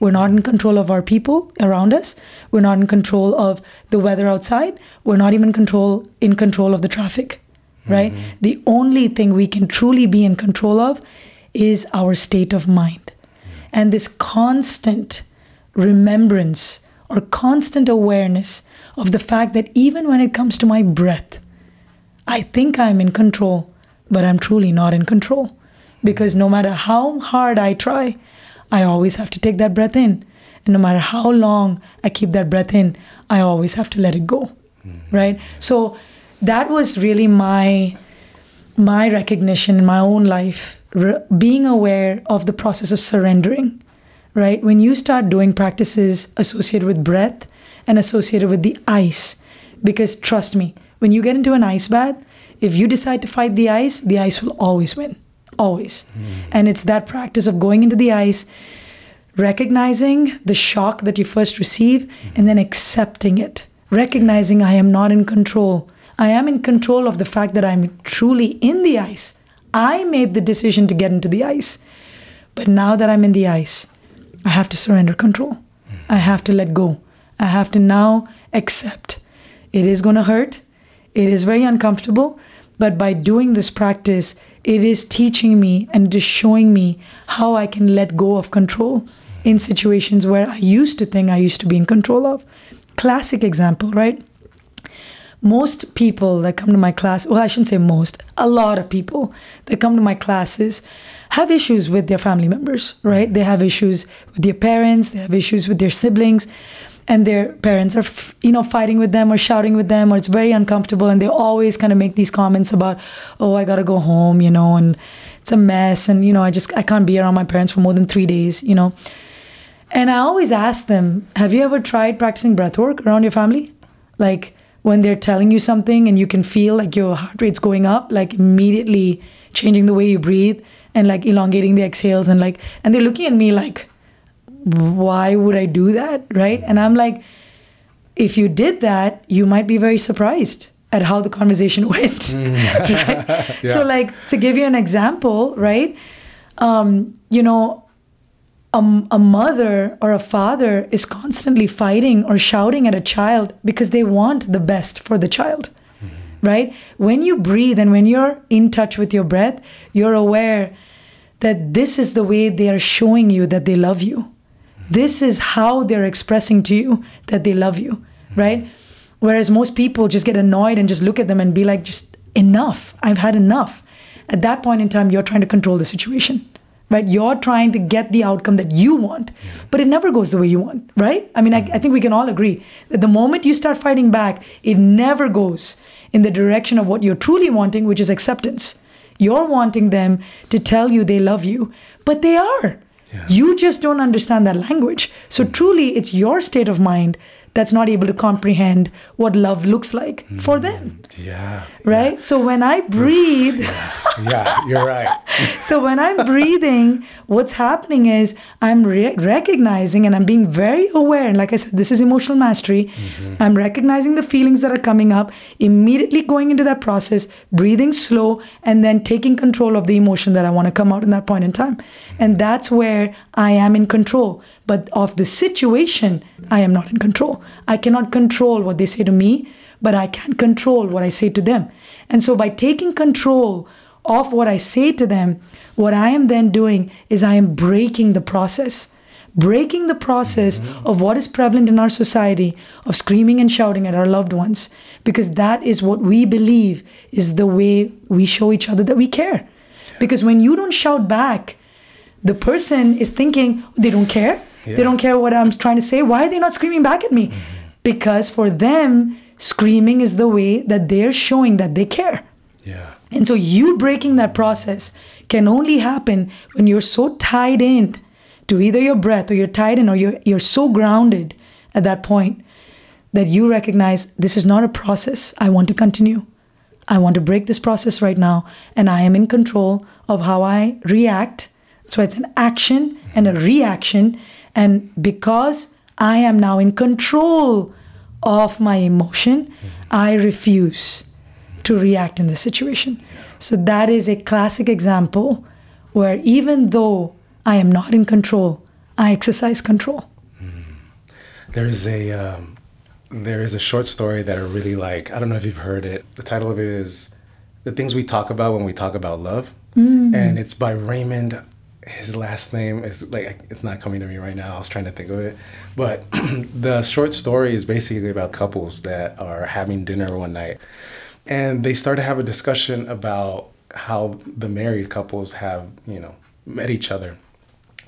We're 0.01 0.11
not 0.11 0.31
in 0.31 0.41
control 0.41 0.77
of 0.77 0.91
our 0.91 1.01
people 1.01 1.49
around 1.61 1.93
us. 1.93 2.17
We're 2.51 2.59
not 2.59 2.77
in 2.77 2.87
control 2.87 3.33
of 3.39 3.61
the 3.89 3.99
weather 3.99 4.27
outside. 4.27 4.77
We're 5.05 5.15
not 5.15 5.33
even 5.33 5.53
control 5.53 6.05
in 6.19 6.35
control 6.35 6.73
of 6.73 6.81
the 6.81 6.89
traffic. 6.89 7.39
Right? 7.87 8.11
Mm-hmm. 8.11 8.37
The 8.41 8.61
only 8.67 9.07
thing 9.07 9.33
we 9.33 9.47
can 9.47 9.65
truly 9.65 10.05
be 10.05 10.25
in 10.25 10.35
control 10.35 10.77
of 10.81 10.99
is 11.53 11.87
our 11.93 12.15
state 12.15 12.51
of 12.51 12.67
mind. 12.67 13.13
And 13.71 13.93
this 13.93 14.09
constant 14.09 15.23
remembrance 15.73 16.85
or 17.07 17.21
constant 17.21 17.87
awareness 17.87 18.63
of 18.97 19.13
the 19.13 19.19
fact 19.19 19.53
that 19.53 19.71
even 19.73 20.09
when 20.09 20.19
it 20.19 20.33
comes 20.33 20.57
to 20.57 20.65
my 20.65 20.83
breath, 20.83 21.39
I 22.27 22.41
think 22.41 22.77
I'm 22.77 22.99
in 22.99 23.11
control, 23.11 23.73
but 24.11 24.25
I'm 24.25 24.37
truly 24.37 24.73
not 24.73 24.93
in 24.93 25.05
control. 25.05 25.57
Because 26.03 26.35
no 26.35 26.49
matter 26.49 26.71
how 26.71 27.19
hard 27.19 27.57
I 27.57 27.73
try, 27.73 28.17
I 28.71 28.83
always 28.83 29.15
have 29.15 29.29
to 29.31 29.39
take 29.39 29.57
that 29.57 29.73
breath 29.73 29.95
in. 29.95 30.25
And 30.65 30.73
no 30.73 30.79
matter 30.79 30.99
how 30.99 31.29
long 31.29 31.81
I 32.03 32.09
keep 32.09 32.31
that 32.31 32.49
breath 32.49 32.73
in, 32.73 32.95
I 33.29 33.39
always 33.39 33.75
have 33.75 33.89
to 33.91 34.01
let 34.01 34.15
it 34.15 34.25
go. 34.25 34.51
Mm-hmm. 34.85 35.15
Right? 35.15 35.41
So 35.59 35.97
that 36.41 36.69
was 36.69 36.97
really 36.97 37.27
my 37.27 37.97
my 38.75 39.07
recognition 39.07 39.77
in 39.77 39.85
my 39.85 39.99
own 39.99 40.25
life, 40.25 40.81
re- 40.93 41.21
being 41.37 41.65
aware 41.65 42.23
of 42.25 42.47
the 42.47 42.53
process 42.53 42.91
of 42.91 42.99
surrendering. 42.99 43.81
Right? 44.33 44.63
When 44.63 44.79
you 44.79 44.95
start 44.95 45.29
doing 45.29 45.53
practices 45.53 46.33
associated 46.37 46.87
with 46.87 47.03
breath 47.03 47.45
and 47.85 47.99
associated 47.99 48.49
with 48.49 48.63
the 48.63 48.77
ice, 48.87 49.43
because 49.83 50.15
trust 50.15 50.55
me, 50.55 50.73
when 50.99 51.11
you 51.11 51.21
get 51.21 51.35
into 51.35 51.53
an 51.53 51.63
ice 51.63 51.87
bath, 51.87 52.15
if 52.61 52.75
you 52.75 52.87
decide 52.87 53.21
to 53.21 53.27
fight 53.27 53.55
the 53.55 53.69
ice, 53.69 53.99
the 53.99 54.17
ice 54.17 54.41
will 54.41 54.55
always 54.57 54.95
win. 54.95 55.17
Always. 55.57 56.05
Mm. 56.17 56.35
And 56.51 56.67
it's 56.67 56.83
that 56.83 57.07
practice 57.07 57.47
of 57.47 57.59
going 57.59 57.83
into 57.83 57.95
the 57.95 58.11
ice, 58.11 58.45
recognizing 59.37 60.39
the 60.45 60.53
shock 60.53 61.01
that 61.01 61.17
you 61.17 61.25
first 61.25 61.59
receive, 61.59 62.03
mm. 62.03 62.31
and 62.35 62.47
then 62.47 62.57
accepting 62.57 63.37
it. 63.37 63.65
Recognizing 63.89 64.61
I 64.61 64.73
am 64.73 64.91
not 64.91 65.11
in 65.11 65.25
control. 65.25 65.89
I 66.17 66.29
am 66.29 66.47
in 66.47 66.61
control 66.61 67.07
of 67.07 67.17
the 67.17 67.25
fact 67.25 67.53
that 67.53 67.65
I'm 67.65 67.97
truly 68.03 68.57
in 68.61 68.83
the 68.83 68.99
ice. 68.99 69.39
I 69.73 70.03
made 70.03 70.33
the 70.33 70.41
decision 70.41 70.87
to 70.87 70.93
get 70.93 71.11
into 71.11 71.27
the 71.27 71.43
ice. 71.43 71.79
But 72.55 72.67
now 72.67 72.95
that 72.95 73.09
I'm 73.09 73.23
in 73.23 73.31
the 73.31 73.47
ice, 73.47 73.87
I 74.45 74.49
have 74.49 74.69
to 74.69 74.77
surrender 74.77 75.13
control. 75.13 75.53
Mm. 75.53 75.97
I 76.09 76.17
have 76.17 76.43
to 76.45 76.53
let 76.53 76.73
go. 76.73 77.01
I 77.39 77.45
have 77.45 77.71
to 77.71 77.79
now 77.79 78.27
accept. 78.53 79.19
It 79.71 79.87
is 79.87 80.01
going 80.01 80.15
to 80.15 80.23
hurt. 80.23 80.61
It 81.15 81.29
is 81.29 81.43
very 81.43 81.63
uncomfortable. 81.63 82.39
But 82.77 82.97
by 82.97 83.13
doing 83.13 83.53
this 83.53 83.69
practice, 83.69 84.35
it 84.63 84.83
is 84.83 85.03
teaching 85.03 85.59
me 85.59 85.89
and 85.91 86.13
is 86.13 86.23
showing 86.23 86.73
me 86.73 86.99
how 87.27 87.55
I 87.55 87.67
can 87.67 87.95
let 87.95 88.15
go 88.15 88.37
of 88.37 88.51
control 88.51 89.05
in 89.43 89.59
situations 89.59 90.25
where 90.25 90.47
I 90.47 90.57
used 90.57 90.97
to 90.99 91.05
think 91.05 91.29
I 91.29 91.37
used 91.37 91.59
to 91.61 91.67
be 91.67 91.75
in 91.75 91.85
control 91.85 92.25
of. 92.25 92.45
Classic 92.95 93.43
example, 93.43 93.91
right? 93.91 94.23
Most 95.41 95.95
people 95.95 96.39
that 96.41 96.55
come 96.55 96.71
to 96.71 96.77
my 96.77 96.93
class, 96.93 97.27
well, 97.27 97.41
I 97.41 97.47
shouldn't 97.47 97.67
say 97.67 97.77
most, 97.77 98.23
a 98.37 98.47
lot 98.47 98.79
of 98.79 98.89
people 98.89 99.33
that 99.65 99.81
come 99.81 99.97
to 99.97 100.01
my 100.01 100.15
classes 100.15 100.81
have 101.31 101.51
issues 101.51 101.89
with 101.89 102.07
their 102.07 102.17
family 102.17 102.47
members, 102.47 102.93
right? 103.03 103.33
They 103.33 103.43
have 103.43 103.61
issues 103.61 104.07
with 104.33 104.43
their 104.43 104.53
parents, 104.53 105.09
they 105.09 105.19
have 105.19 105.33
issues 105.33 105.67
with 105.67 105.79
their 105.79 105.89
siblings 105.89 106.47
and 107.07 107.27
their 107.27 107.53
parents 107.53 107.95
are 107.95 108.03
you 108.41 108.51
know 108.51 108.63
fighting 108.63 108.97
with 108.97 109.11
them 109.11 109.31
or 109.31 109.37
shouting 109.37 109.75
with 109.75 109.89
them 109.89 110.11
or 110.11 110.17
it's 110.17 110.27
very 110.27 110.51
uncomfortable 110.51 111.09
and 111.09 111.21
they 111.21 111.27
always 111.27 111.77
kind 111.77 111.91
of 111.91 111.99
make 111.99 112.15
these 112.15 112.31
comments 112.31 112.71
about 112.73 112.99
oh 113.39 113.55
i 113.55 113.63
gotta 113.65 113.83
go 113.83 113.99
home 113.99 114.41
you 114.41 114.51
know 114.51 114.75
and 114.75 114.97
it's 115.41 115.51
a 115.51 115.57
mess 115.57 116.07
and 116.07 116.25
you 116.25 116.33
know 116.33 116.43
i 116.43 116.49
just 116.49 116.73
i 116.77 116.81
can't 116.81 117.05
be 117.05 117.19
around 117.19 117.33
my 117.33 117.43
parents 117.43 117.73
for 117.73 117.81
more 117.81 117.93
than 117.93 118.05
three 118.05 118.25
days 118.25 118.63
you 118.63 118.75
know. 118.75 118.93
And 119.91 120.09
i 120.09 120.17
always 120.17 120.51
ask 120.51 120.87
them 120.87 121.27
have 121.35 121.53
you 121.53 121.61
ever 121.63 121.79
tried 121.79 122.17
practicing 122.17 122.55
breath 122.55 122.77
work 122.77 123.05
around 123.05 123.23
your 123.23 123.31
family? 123.31 123.73
Like 124.17 124.55
when 124.83 125.01
they're 125.01 125.15
telling 125.15 125.49
you 125.51 125.59
something 125.59 126.07
and 126.07 126.19
you 126.19 126.27
can 126.27 126.43
feel 126.43 126.75
like 126.75 126.95
your 126.95 127.15
heart 127.15 127.41
rate's 127.41 127.59
going 127.59 127.85
up 127.85 128.11
like 128.11 128.33
immediately 128.33 129.21
changing 129.53 129.85
the 129.85 129.93
way 129.93 130.09
you 130.09 130.19
breathe 130.19 130.63
and 130.93 131.07
like 131.07 131.25
elongating 131.25 131.75
the 131.75 131.83
exhales 131.83 132.27
and 132.27 132.39
like 132.39 132.59
and 132.83 132.93
they're 132.93 133.01
looking 133.01 133.25
at 133.25 133.33
me 133.33 133.51
like 133.51 133.87
why 134.63 135.35
would 135.35 135.55
I 135.55 135.65
do 135.65 135.91
that? 135.93 136.25
Right. 136.33 136.61
And 136.65 136.79
I'm 136.79 136.95
like, 136.95 137.23
if 138.15 138.37
you 138.37 138.47
did 138.47 138.81
that, 138.81 139.23
you 139.27 139.45
might 139.45 139.67
be 139.67 139.77
very 139.77 139.97
surprised 139.97 140.67
at 140.91 141.01
how 141.01 141.21
the 141.21 141.29
conversation 141.29 141.89
went. 141.95 142.21
Mm. 142.21 142.79
right? 142.79 142.89
yeah. 143.63 143.73
So, 143.73 143.83
like, 143.83 144.13
to 144.27 144.37
give 144.37 144.57
you 144.57 144.65
an 144.65 144.75
example, 144.75 145.55
right? 145.55 145.97
Um, 146.59 147.19
you 147.29 147.43
know, 147.43 147.85
a, 148.73 149.03
a 149.11 149.19
mother 149.19 149.97
or 150.01 150.13
a 150.13 150.19
father 150.19 150.87
is 150.91 151.05
constantly 151.05 151.67
fighting 151.67 152.23
or 152.25 152.37
shouting 152.37 152.87
at 152.87 152.95
a 152.95 153.01
child 153.01 153.53
because 153.65 153.89
they 153.89 154.03
want 154.03 154.51
the 154.51 154.59
best 154.59 154.99
for 154.99 155.17
the 155.17 155.27
child. 155.27 155.69
Mm-hmm. 156.03 156.47
Right? 156.47 156.75
When 156.97 157.21
you 157.21 157.37
breathe 157.37 157.79
and 157.79 157.91
when 157.91 158.05
you're 158.05 158.41
in 158.49 158.71
touch 158.71 158.97
with 158.97 159.13
your 159.13 159.23
breath, 159.23 159.61
you're 159.93 160.13
aware 160.13 160.75
that 161.39 161.73
this 161.73 161.99
is 161.99 162.13
the 162.13 162.23
way 162.23 162.49
they 162.49 162.69
are 162.69 162.79
showing 162.79 163.29
you 163.29 163.45
that 163.47 163.65
they 163.65 163.75
love 163.75 164.01
you 164.01 164.32
this 164.93 165.21
is 165.21 165.39
how 165.39 165.83
they're 165.83 166.05
expressing 166.05 166.63
to 166.63 166.75
you 166.75 167.03
that 167.27 167.43
they 167.43 167.53
love 167.53 167.77
you, 167.79 167.91
mm-hmm. 167.91 168.39
right? 168.39 168.67
Whereas 169.19 169.49
most 169.49 169.75
people 169.75 170.07
just 170.07 170.25
get 170.25 170.35
annoyed 170.35 170.77
and 170.77 170.89
just 170.89 171.01
look 171.01 171.19
at 171.19 171.27
them 171.27 171.39
and 171.39 171.53
be 171.53 171.63
like, 171.63 171.83
just 171.83 172.17
enough. 172.35 172.93
I've 173.01 173.17
had 173.17 173.35
enough. 173.35 173.83
At 174.29 174.41
that 174.41 174.63
point 174.63 174.81
in 174.81 174.89
time, 174.89 175.11
you're 175.11 175.23
trying 175.23 175.41
to 175.41 175.47
control 175.47 175.77
the 175.77 175.85
situation, 175.85 176.47
right? 176.89 177.07
You're 177.07 177.35
trying 177.35 177.71
to 177.73 177.79
get 177.79 178.11
the 178.11 178.23
outcome 178.23 178.57
that 178.57 178.71
you 178.71 178.95
want, 178.95 179.31
but 179.71 179.79
it 179.79 179.87
never 179.87 180.11
goes 180.11 180.31
the 180.31 180.39
way 180.39 180.47
you 180.47 180.59
want, 180.59 180.89
right? 180.97 181.29
I 181.35 181.41
mean, 181.41 181.53
I, 181.53 181.57
I 181.57 181.61
mm-hmm. 181.61 181.79
think 181.79 181.93
we 181.93 182.01
can 182.01 182.13
all 182.13 182.29
agree 182.29 182.65
that 182.89 183.01
the 183.01 183.07
moment 183.07 183.45
you 183.45 183.53
start 183.53 183.77
fighting 183.77 184.11
back, 184.11 184.43
it 184.61 184.75
never 184.75 185.29
goes 185.29 185.77
in 186.11 186.21
the 186.21 186.31
direction 186.31 186.77
of 186.77 186.87
what 186.87 187.03
you're 187.03 187.15
truly 187.15 187.49
wanting, 187.49 187.85
which 187.85 187.99
is 187.99 188.09
acceptance. 188.09 188.81
You're 189.19 189.45
wanting 189.45 189.89
them 189.89 190.19
to 190.49 190.59
tell 190.59 190.91
you 190.91 191.03
they 191.03 191.19
love 191.19 191.45
you, 191.45 191.71
but 192.05 192.21
they 192.21 192.35
are. 192.35 192.79
Yeah. 193.13 193.25
You 193.27 193.55
just 193.55 193.81
don't 193.81 194.01
understand 194.01 194.47
that 194.47 194.55
language. 194.55 195.11
So 195.29 195.43
hmm. 195.43 195.51
truly, 195.51 195.95
it's 195.95 196.13
your 196.13 196.41
state 196.41 196.67
of 196.67 196.79
mind 196.79 197.17
that's 197.53 197.71
not 197.71 197.87
able 197.87 198.07
to 198.07 198.13
comprehend 198.13 198.91
what 199.15 199.35
love 199.35 199.65
looks 199.65 199.93
like 199.93 200.27
mm. 200.27 200.41
for 200.41 200.59
them. 200.59 200.99
Yeah. 201.17 201.65
Right? 201.83 202.13
Yeah. 202.13 202.19
So 202.19 202.43
when 202.43 202.63
I 202.63 202.81
breathe, 202.81 203.59
yeah. 203.61 204.01
yeah, 204.23 204.67
you're 204.67 204.85
right. 204.85 205.19
so 205.59 205.83
when 205.83 205.99
I'm 205.99 206.25
breathing, 206.25 207.05
what's 207.27 207.53
happening 207.53 208.07
is 208.07 208.35
I'm 208.61 208.83
re- 208.83 209.15
recognizing 209.15 210.05
and 210.05 210.15
I'm 210.15 210.25
being 210.25 210.47
very 210.49 210.87
aware. 210.95 211.27
And 211.27 211.37
like 211.37 211.53
I 211.53 211.57
said, 211.57 211.77
this 211.77 211.91
is 211.91 212.01
emotional 212.01 212.37
mastery. 212.37 212.85
Mm-hmm. 212.85 213.35
I'm 213.43 213.55
recognizing 213.55 214.15
the 214.15 214.23
feelings 214.23 214.61
that 214.61 214.71
are 214.71 214.81
coming 214.81 215.11
up, 215.11 215.31
immediately 215.59 216.23
going 216.23 216.49
into 216.49 216.63
that 216.63 216.81
process, 216.81 217.27
breathing 217.51 217.93
slow, 217.93 218.41
and 218.63 218.83
then 218.83 219.03
taking 219.03 219.35
control 219.35 219.77
of 219.77 219.85
the 219.85 219.95
emotion 219.95 220.33
that 220.33 220.45
I 220.45 220.49
want 220.49 220.67
to 220.67 220.71
come 220.71 220.91
out 220.91 221.03
in 221.03 221.11
that 221.11 221.27
point 221.27 221.43
in 221.43 221.51
time. 221.51 221.75
Mm-hmm. 221.75 222.15
And 222.19 222.39
that's 222.39 222.71
where 222.71 223.15
I 223.35 223.51
am 223.51 223.75
in 223.75 223.85
control. 223.85 224.41
But 224.65 224.89
of 224.93 225.15
the 225.17 225.25
situation, 225.25 226.23
I 226.49 226.59
am 226.61 226.71
not 226.71 226.89
in 226.89 226.97
control. 226.97 227.43
I 227.67 227.77
cannot 227.77 228.11
control 228.11 228.61
what 228.61 228.77
they 228.77 228.85
say 228.85 229.03
to 229.03 229.11
me, 229.11 229.51
but 229.81 229.93
I 229.93 230.07
can 230.07 230.33
control 230.33 230.87
what 230.87 231.03
I 231.03 231.09
say 231.09 231.29
to 231.29 231.41
them. 231.41 231.69
And 232.09 232.23
so 232.23 232.35
by 232.35 232.49
taking 232.49 232.93
control 232.93 233.67
of 234.05 234.31
what 234.31 234.47
I 234.47 234.57
say 234.57 234.91
to 234.93 235.05
them, 235.05 235.41
what 235.75 235.93
I 235.93 236.09
am 236.09 236.27
then 236.27 236.51
doing 236.51 236.91
is 237.09 237.23
I 237.23 237.33
am 237.33 237.55
breaking 237.55 238.13
the 238.13 238.21
process. 238.21 238.93
Breaking 239.35 239.87
the 239.87 239.95
process 239.95 240.59
mm-hmm. 240.59 240.87
of 240.87 241.01
what 241.01 241.17
is 241.17 241.27
prevalent 241.27 241.67
in 241.67 241.79
our 241.79 241.89
society 241.89 242.55
of 242.85 242.95
screaming 242.95 243.39
and 243.39 243.51
shouting 243.51 243.87
at 243.87 243.95
our 243.95 244.05
loved 244.05 244.31
ones, 244.31 244.69
because 245.03 245.33
that 245.33 245.63
is 245.63 245.81
what 245.81 245.99
we 245.99 246.23
believe 246.23 246.83
is 247.11 247.35
the 247.35 247.47
way 247.47 247.91
we 248.09 248.25
show 248.25 248.51
each 248.51 248.69
other 248.69 248.83
that 248.83 248.95
we 248.95 249.07
care. 249.07 249.49
Because 249.99 250.23
when 250.23 250.39
you 250.39 250.55
don't 250.55 250.71
shout 250.71 251.07
back, 251.07 251.55
the 252.23 252.35
person 252.35 252.97
is 252.97 253.09
thinking 253.09 253.63
they 253.75 253.89
don't 253.89 254.07
care 254.07 254.41
yeah. 254.65 254.75
They 254.75 254.83
don't 254.83 254.97
care 254.97 255.17
what 255.17 255.33
I'm 255.33 255.51
trying 255.51 255.75
to 255.75 255.81
say. 255.81 256.01
Why 256.01 256.25
are 256.25 256.29
they 256.29 256.39
not 256.39 256.53
screaming 256.53 256.83
back 256.83 257.03
at 257.03 257.11
me? 257.11 257.27
Mm-hmm. 257.27 257.39
Because 257.83 258.29
for 258.29 258.49
them, 258.49 259.17
screaming 259.37 260.01
is 260.01 260.17
the 260.17 260.27
way 260.27 260.61
that 260.61 260.87
they're 260.87 261.11
showing 261.11 261.57
that 261.57 261.75
they 261.75 261.85
care. 261.85 262.23
Yeah. 262.63 262.93
And 263.11 263.27
so 263.27 263.33
you 263.33 263.77
breaking 263.77 264.15
that 264.15 264.33
process 264.33 264.97
can 265.27 265.47
only 265.47 265.79
happen 265.79 266.31
when 266.53 266.67
you're 266.67 266.81
so 266.81 267.15
tied 267.17 267.61
in 267.61 267.99
to 268.47 268.59
either 268.59 268.79
your 268.79 268.95
breath 268.95 269.29
or 269.29 269.35
you're 269.35 269.47
tied 269.47 269.79
in 269.79 269.89
or 269.89 269.95
you're 269.95 270.19
you're 270.25 270.39
so 270.39 270.71
grounded 270.71 271.35
at 271.73 271.83
that 271.83 272.03
point 272.03 272.43
that 273.13 273.27
you 273.27 273.49
recognize 273.49 274.13
this 274.15 274.35
is 274.35 274.45
not 274.45 274.63
a 274.63 274.69
process 274.69 275.33
I 275.37 275.49
want 275.49 275.67
to 275.67 275.73
continue. 275.73 276.25
I 276.87 276.97
want 276.97 277.13
to 277.15 277.21
break 277.21 277.47
this 277.47 277.59
process 277.59 278.01
right 278.01 278.17
now 278.17 278.45
and 278.75 278.89
I 278.89 279.01
am 279.01 279.15
in 279.15 279.27
control 279.27 279.85
of 280.07 280.21
how 280.21 280.41
I 280.43 280.79
react. 280.83 281.49
So 281.87 282.01
it's 282.01 282.17
an 282.17 282.31
action 282.35 282.97
and 283.15 283.27
a 283.27 283.33
reaction 283.33 284.19
and 284.55 284.91
because 285.01 285.75
I 285.97 286.17
am 286.17 286.39
now 286.39 286.59
in 286.59 286.71
control 286.73 287.73
of 288.21 288.59
my 288.59 288.77
emotion, 288.77 289.45
mm-hmm. 289.45 289.67
I 289.91 290.13
refuse 290.13 291.05
to 291.63 291.77
react 291.77 292.19
in 292.19 292.27
the 292.27 292.35
situation. 292.35 293.01
So 293.39 293.55
that 293.55 293.89
is 293.89 294.07
a 294.07 294.21
classic 294.21 294.69
example 294.69 295.45
where 295.93 296.19
even 296.23 296.69
though 296.69 297.15
I 297.45 297.55
am 297.55 297.71
not 297.71 297.93
in 297.93 298.05
control, 298.05 298.61
I 298.97 299.11
exercise 299.11 299.61
control. 299.61 300.09
Mm. 300.41 300.63
There 301.49 301.65
is 301.65 301.87
a 301.87 302.11
um, 302.11 302.57
there 303.11 303.41
is 303.41 303.53
a 303.53 303.59
short 303.59 303.85
story 303.87 304.21
that 304.23 304.37
I 304.37 304.41
really 304.41 304.75
like. 304.75 305.11
I 305.11 305.19
don't 305.19 305.29
know 305.29 305.35
if 305.35 305.45
you've 305.45 305.57
heard 305.57 305.85
it. 305.85 306.09
The 306.15 306.23
title 306.23 306.49
of 306.49 306.59
it 306.59 306.67
is 306.67 307.13
"The 307.63 307.71
Things 307.71 307.95
We 307.95 308.03
Talk 308.03 308.29
About 308.29 308.53
When 308.53 308.63
We 308.63 308.73
Talk 308.73 308.95
About 308.95 309.19
Love," 309.19 309.53
mm. 309.75 310.15
and 310.15 310.39
it's 310.39 310.53
by 310.53 310.71
Raymond 310.71 311.41
his 311.87 312.15
last 312.15 312.53
name 312.53 312.83
is 312.83 313.09
like 313.11 313.39
it's 313.49 313.63
not 313.63 313.81
coming 313.81 313.99
to 313.99 314.07
me 314.07 314.17
right 314.17 314.35
now. 314.35 314.55
I 314.55 314.57
was 314.57 314.69
trying 314.69 314.85
to 314.85 314.91
think 314.91 315.09
of 315.09 315.19
it, 315.19 315.37
but 315.75 316.05
the 316.11 316.81
short 316.81 317.13
story 317.13 317.55
is 317.55 317.65
basically 317.65 318.09
about 318.09 318.31
couples 318.31 318.83
that 318.83 319.19
are 319.19 319.45
having 319.45 319.85
dinner 319.85 320.17
one 320.17 320.33
night, 320.33 320.59
and 321.25 321.63
they 321.63 321.73
start 321.73 321.97
to 321.97 322.03
have 322.03 322.19
a 322.19 322.23
discussion 322.23 322.87
about 322.89 323.49
how 323.73 324.19
the 324.25 324.47
married 324.49 324.89
couples 324.89 325.33
have 325.33 325.67
you 325.87 325.99
know 325.99 326.15
met 326.45 326.69
each 326.69 326.91
other, 326.91 327.17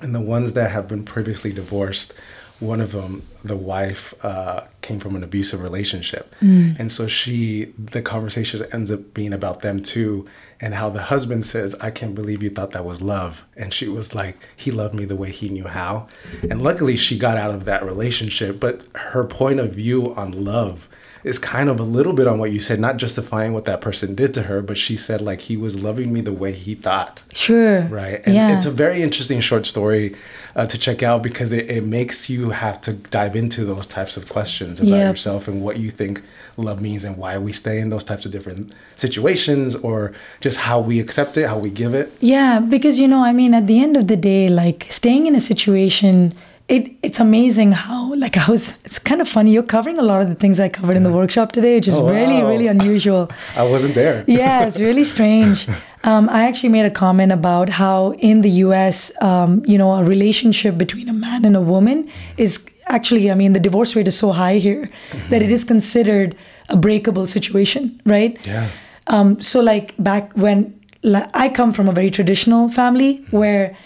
and 0.00 0.14
the 0.14 0.20
ones 0.20 0.52
that 0.54 0.70
have 0.70 0.88
been 0.88 1.04
previously 1.04 1.52
divorced 1.52 2.12
one 2.58 2.80
of 2.80 2.92
them, 2.92 3.22
the 3.44 3.56
wife, 3.56 4.14
uh, 4.24 4.62
came 4.80 4.98
from 4.98 5.14
an 5.14 5.22
abusive 5.22 5.62
relationship. 5.62 6.34
Mm. 6.40 6.78
And 6.78 6.90
so 6.90 7.06
she, 7.06 7.72
the 7.78 8.00
conversation 8.00 8.64
ends 8.72 8.90
up 8.90 9.12
being 9.12 9.32
about 9.32 9.60
them 9.60 9.82
too, 9.82 10.26
and 10.60 10.74
how 10.74 10.88
the 10.88 11.02
husband 11.02 11.44
says, 11.44 11.74
I 11.80 11.90
can't 11.90 12.14
believe 12.14 12.42
you 12.42 12.50
thought 12.50 12.70
that 12.72 12.84
was 12.84 13.02
love. 13.02 13.44
And 13.56 13.72
she 13.72 13.88
was 13.88 14.14
like, 14.14 14.36
he 14.56 14.70
loved 14.70 14.94
me 14.94 15.04
the 15.04 15.16
way 15.16 15.30
he 15.30 15.48
knew 15.48 15.66
how. 15.66 16.08
And 16.50 16.62
luckily, 16.62 16.96
she 16.96 17.18
got 17.18 17.36
out 17.36 17.54
of 17.54 17.64
that 17.66 17.84
relationship. 17.84 18.58
But 18.58 18.84
her 18.94 19.24
point 19.24 19.60
of 19.60 19.74
view 19.74 20.14
on 20.14 20.44
love 20.44 20.88
is 21.26 21.40
kind 21.40 21.68
of 21.68 21.80
a 21.80 21.82
little 21.82 22.12
bit 22.12 22.28
on 22.28 22.38
what 22.38 22.52
you 22.52 22.60
said, 22.60 22.78
not 22.78 22.98
justifying 22.98 23.52
what 23.52 23.64
that 23.64 23.80
person 23.80 24.14
did 24.14 24.32
to 24.32 24.42
her, 24.42 24.62
but 24.62 24.78
she 24.78 24.96
said 24.96 25.20
like 25.20 25.40
he 25.40 25.56
was 25.56 25.82
loving 25.82 26.12
me 26.12 26.20
the 26.20 26.32
way 26.32 26.52
he 26.52 26.76
thought. 26.76 27.24
Sure. 27.32 27.80
Right. 27.82 28.22
And 28.24 28.36
yeah. 28.36 28.56
it's 28.56 28.64
a 28.64 28.70
very 28.70 29.02
interesting 29.02 29.40
short 29.40 29.66
story 29.66 30.14
uh, 30.54 30.66
to 30.66 30.78
check 30.78 31.02
out 31.02 31.24
because 31.24 31.52
it, 31.52 31.68
it 31.68 31.82
makes 31.82 32.30
you 32.30 32.50
have 32.50 32.80
to 32.82 32.92
dive 32.92 33.34
into 33.34 33.64
those 33.64 33.88
types 33.88 34.16
of 34.16 34.28
questions 34.28 34.78
about 34.78 34.90
yep. 34.90 35.10
yourself 35.10 35.48
and 35.48 35.62
what 35.62 35.78
you 35.78 35.90
think 35.90 36.22
love 36.56 36.80
means 36.80 37.02
and 37.02 37.16
why 37.16 37.36
we 37.36 37.52
stay 37.52 37.80
in 37.80 37.90
those 37.90 38.04
types 38.04 38.24
of 38.24 38.30
different 38.30 38.72
situations 38.94 39.74
or 39.74 40.12
just 40.40 40.58
how 40.58 40.78
we 40.78 41.00
accept 41.00 41.36
it, 41.36 41.48
how 41.48 41.58
we 41.58 41.70
give 41.70 41.92
it. 41.92 42.16
Yeah, 42.20 42.60
because 42.60 43.00
you 43.00 43.08
know, 43.08 43.24
I 43.24 43.32
mean, 43.32 43.52
at 43.52 43.66
the 43.66 43.82
end 43.82 43.96
of 43.96 44.06
the 44.06 44.16
day, 44.16 44.48
like 44.48 44.86
staying 44.90 45.26
in 45.26 45.34
a 45.34 45.40
situation 45.40 46.34
it 46.68 46.92
it's 47.02 47.20
amazing 47.20 47.72
how 47.72 48.14
like 48.14 48.36
I 48.36 48.50
was 48.50 48.78
it's 48.84 48.98
kind 48.98 49.20
of 49.20 49.28
funny 49.28 49.52
you're 49.52 49.62
covering 49.62 49.98
a 49.98 50.02
lot 50.02 50.20
of 50.20 50.28
the 50.28 50.34
things 50.34 50.58
I 50.58 50.68
covered 50.68 50.96
in 50.96 51.04
the 51.04 51.12
workshop 51.12 51.52
today 51.52 51.76
which 51.76 51.86
is 51.86 51.94
oh, 51.94 52.08
really 52.08 52.42
wow. 52.42 52.48
really 52.48 52.66
unusual. 52.66 53.30
I 53.56 53.62
wasn't 53.62 53.94
there. 53.94 54.24
Yeah 54.26 54.66
it's 54.66 54.80
really 54.80 55.04
strange. 55.04 55.68
Um, 56.02 56.28
I 56.28 56.46
actually 56.46 56.70
made 56.70 56.86
a 56.86 56.90
comment 56.90 57.32
about 57.32 57.68
how 57.68 58.12
in 58.14 58.42
the 58.42 58.50
US 58.66 59.10
um, 59.22 59.62
you 59.64 59.78
know 59.78 59.92
a 59.92 60.02
relationship 60.02 60.76
between 60.76 61.08
a 61.08 61.12
man 61.12 61.44
and 61.44 61.56
a 61.56 61.60
woman 61.60 62.10
is 62.36 62.66
actually 62.86 63.30
I 63.30 63.34
mean 63.34 63.52
the 63.52 63.60
divorce 63.60 63.94
rate 63.94 64.08
is 64.08 64.18
so 64.18 64.32
high 64.32 64.58
here 64.58 64.86
mm-hmm. 64.86 65.28
that 65.30 65.42
it 65.42 65.52
is 65.52 65.62
considered 65.62 66.34
a 66.68 66.76
breakable 66.76 67.28
situation 67.28 68.00
right? 68.04 68.44
Yeah. 68.44 68.70
Um, 69.06 69.40
so 69.40 69.60
like 69.60 69.94
back 69.98 70.32
when 70.32 70.74
like, 71.04 71.30
I 71.32 71.48
come 71.48 71.72
from 71.72 71.88
a 71.88 71.92
very 71.92 72.10
traditional 72.10 72.68
family 72.68 73.24
where 73.30 73.76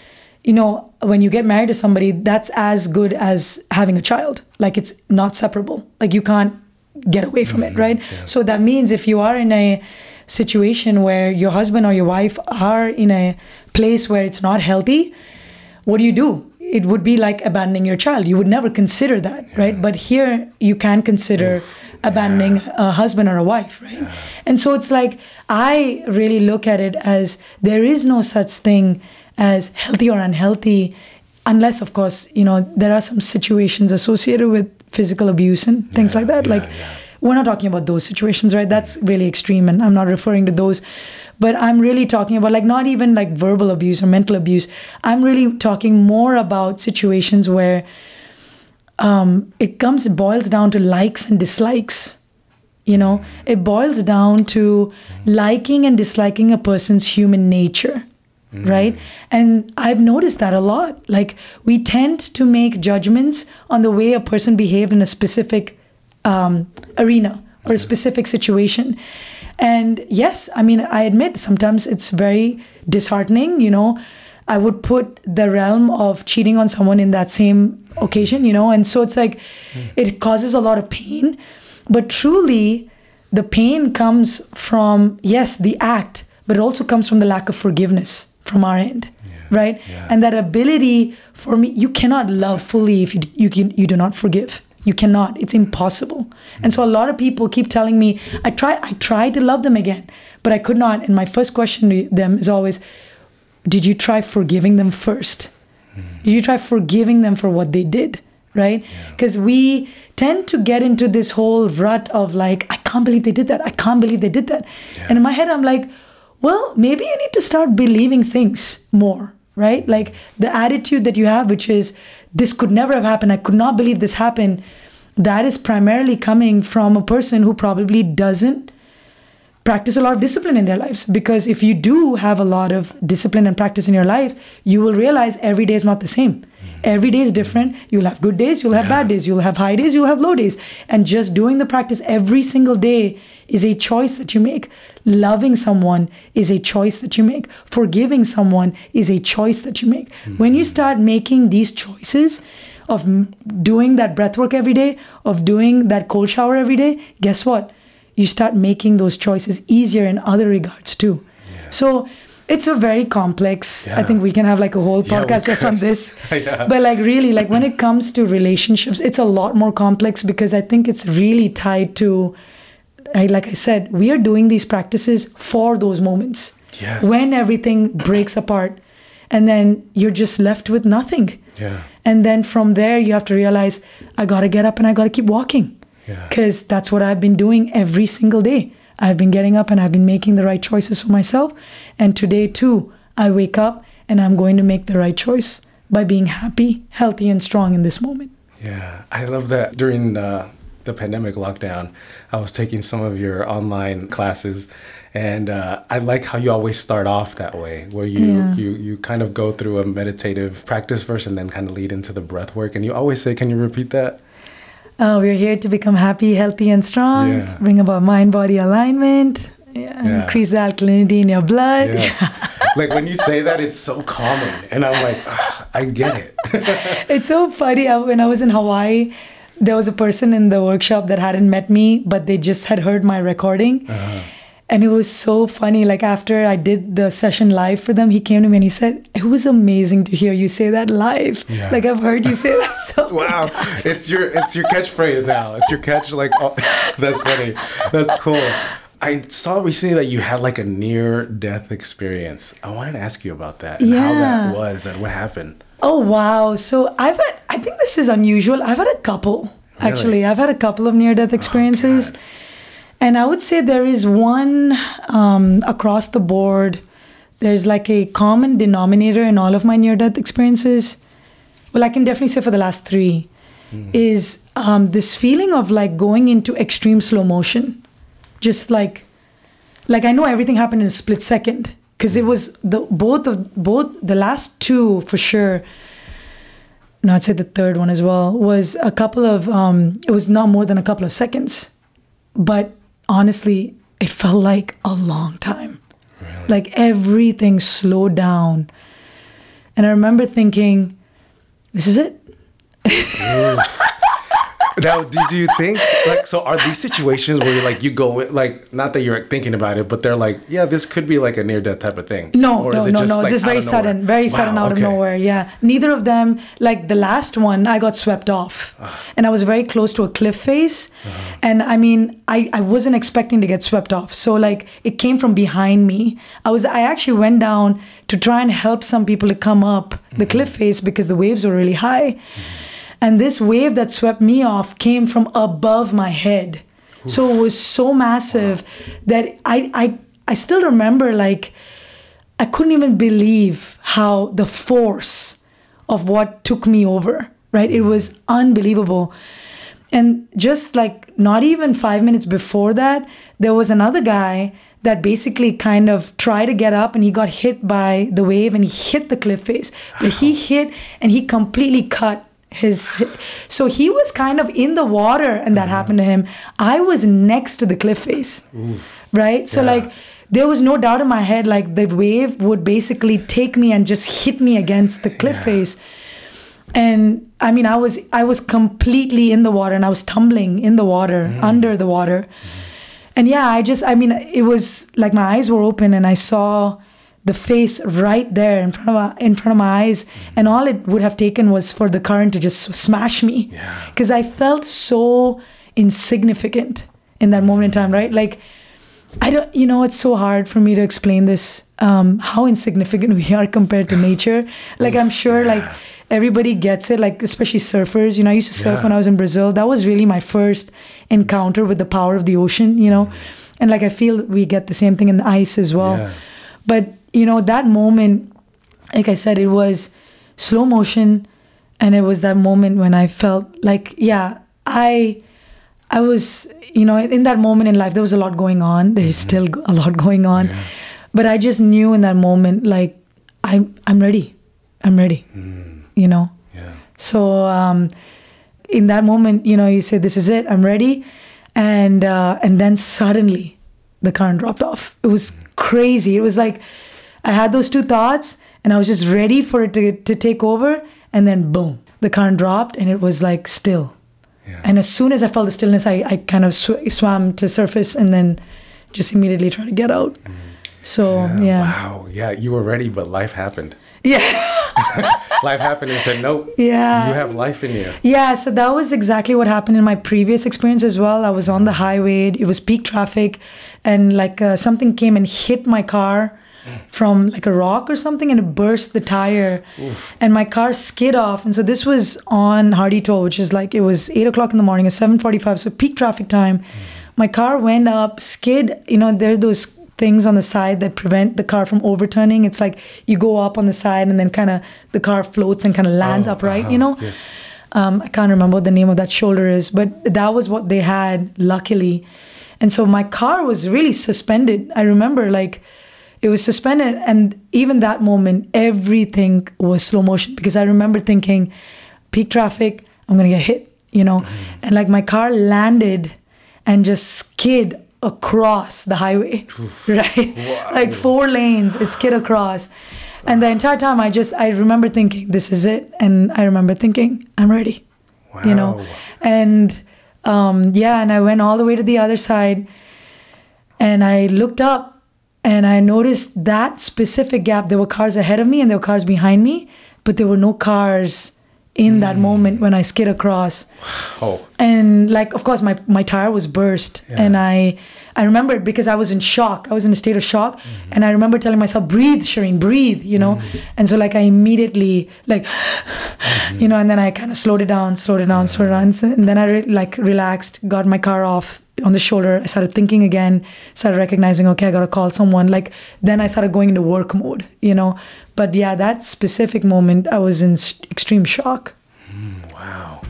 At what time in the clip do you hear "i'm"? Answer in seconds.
39.81-39.93, 41.55-41.79, 45.03-45.23, 115.49-115.63, 194.21-194.35, 224.85-225.01, 404.95-405.09, 433.43-433.75, 433.87-433.99, 434.85-434.95, 440.49-440.63, 513.07-513.17, 527.37-527.51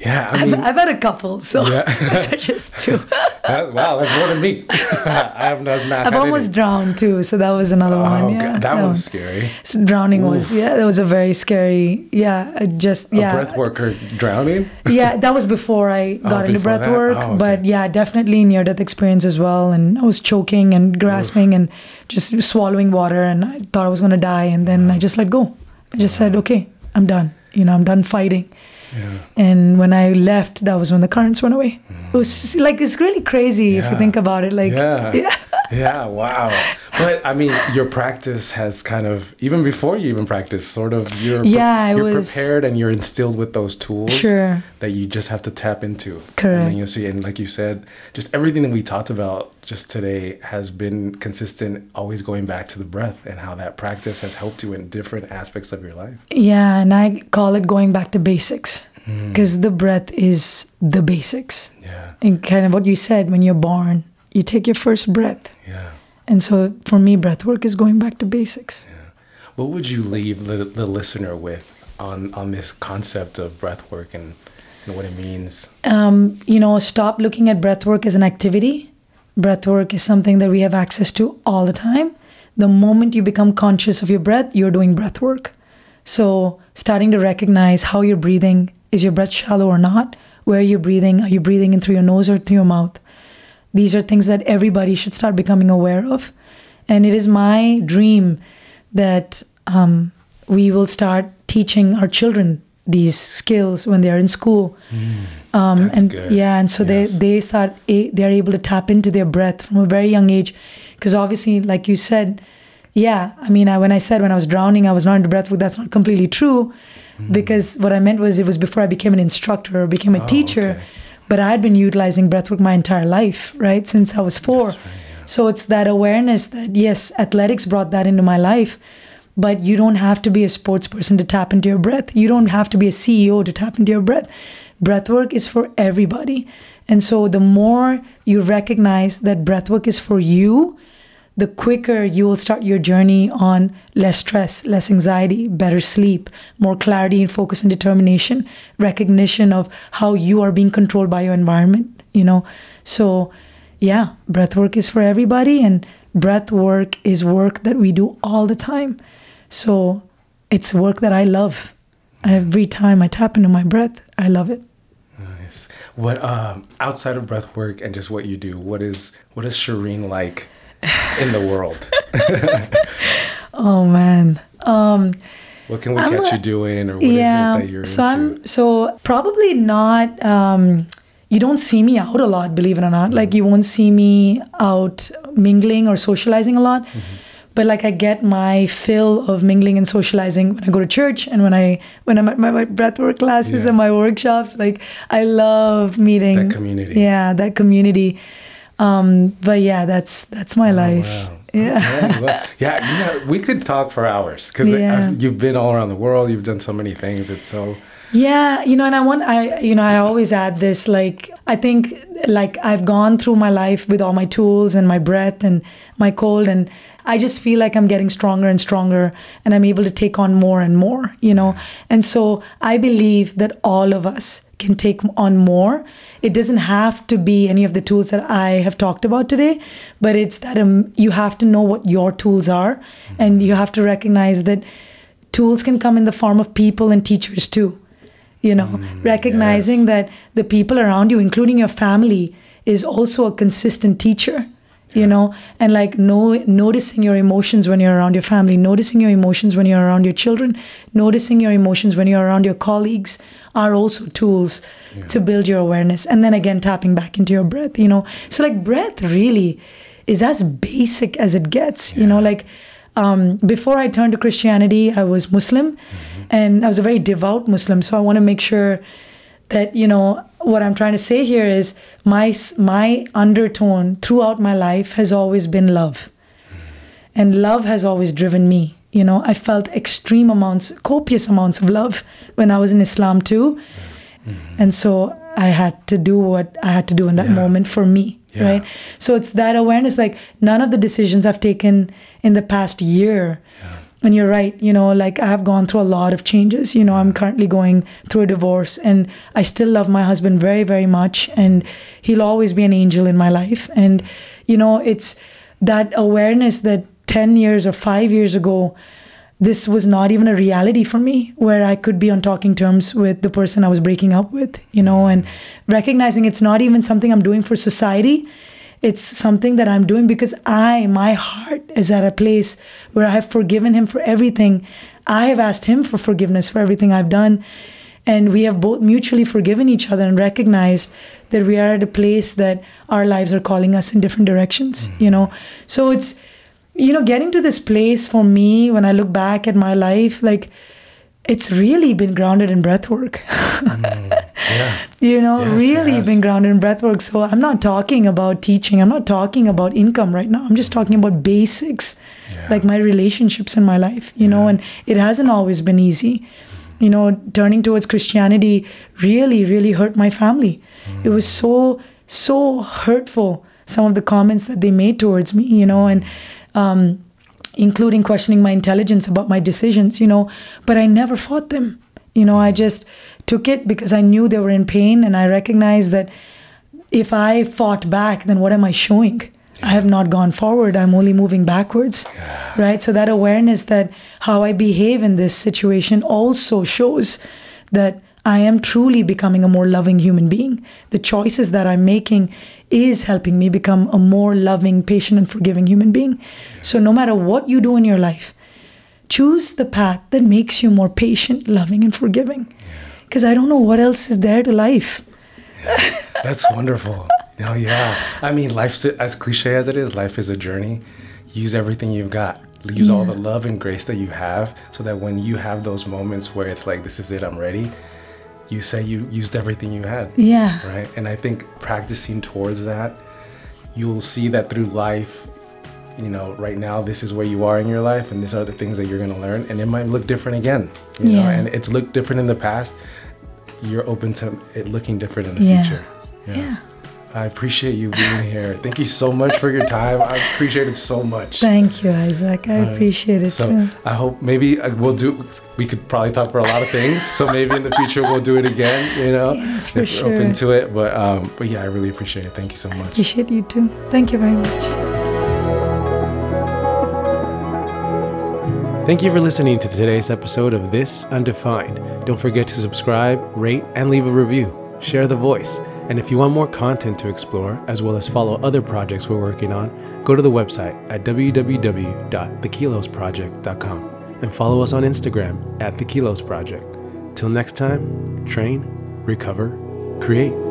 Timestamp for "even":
39.40-39.62, 40.08-40.24, 310.10-310.26, 316.60-316.82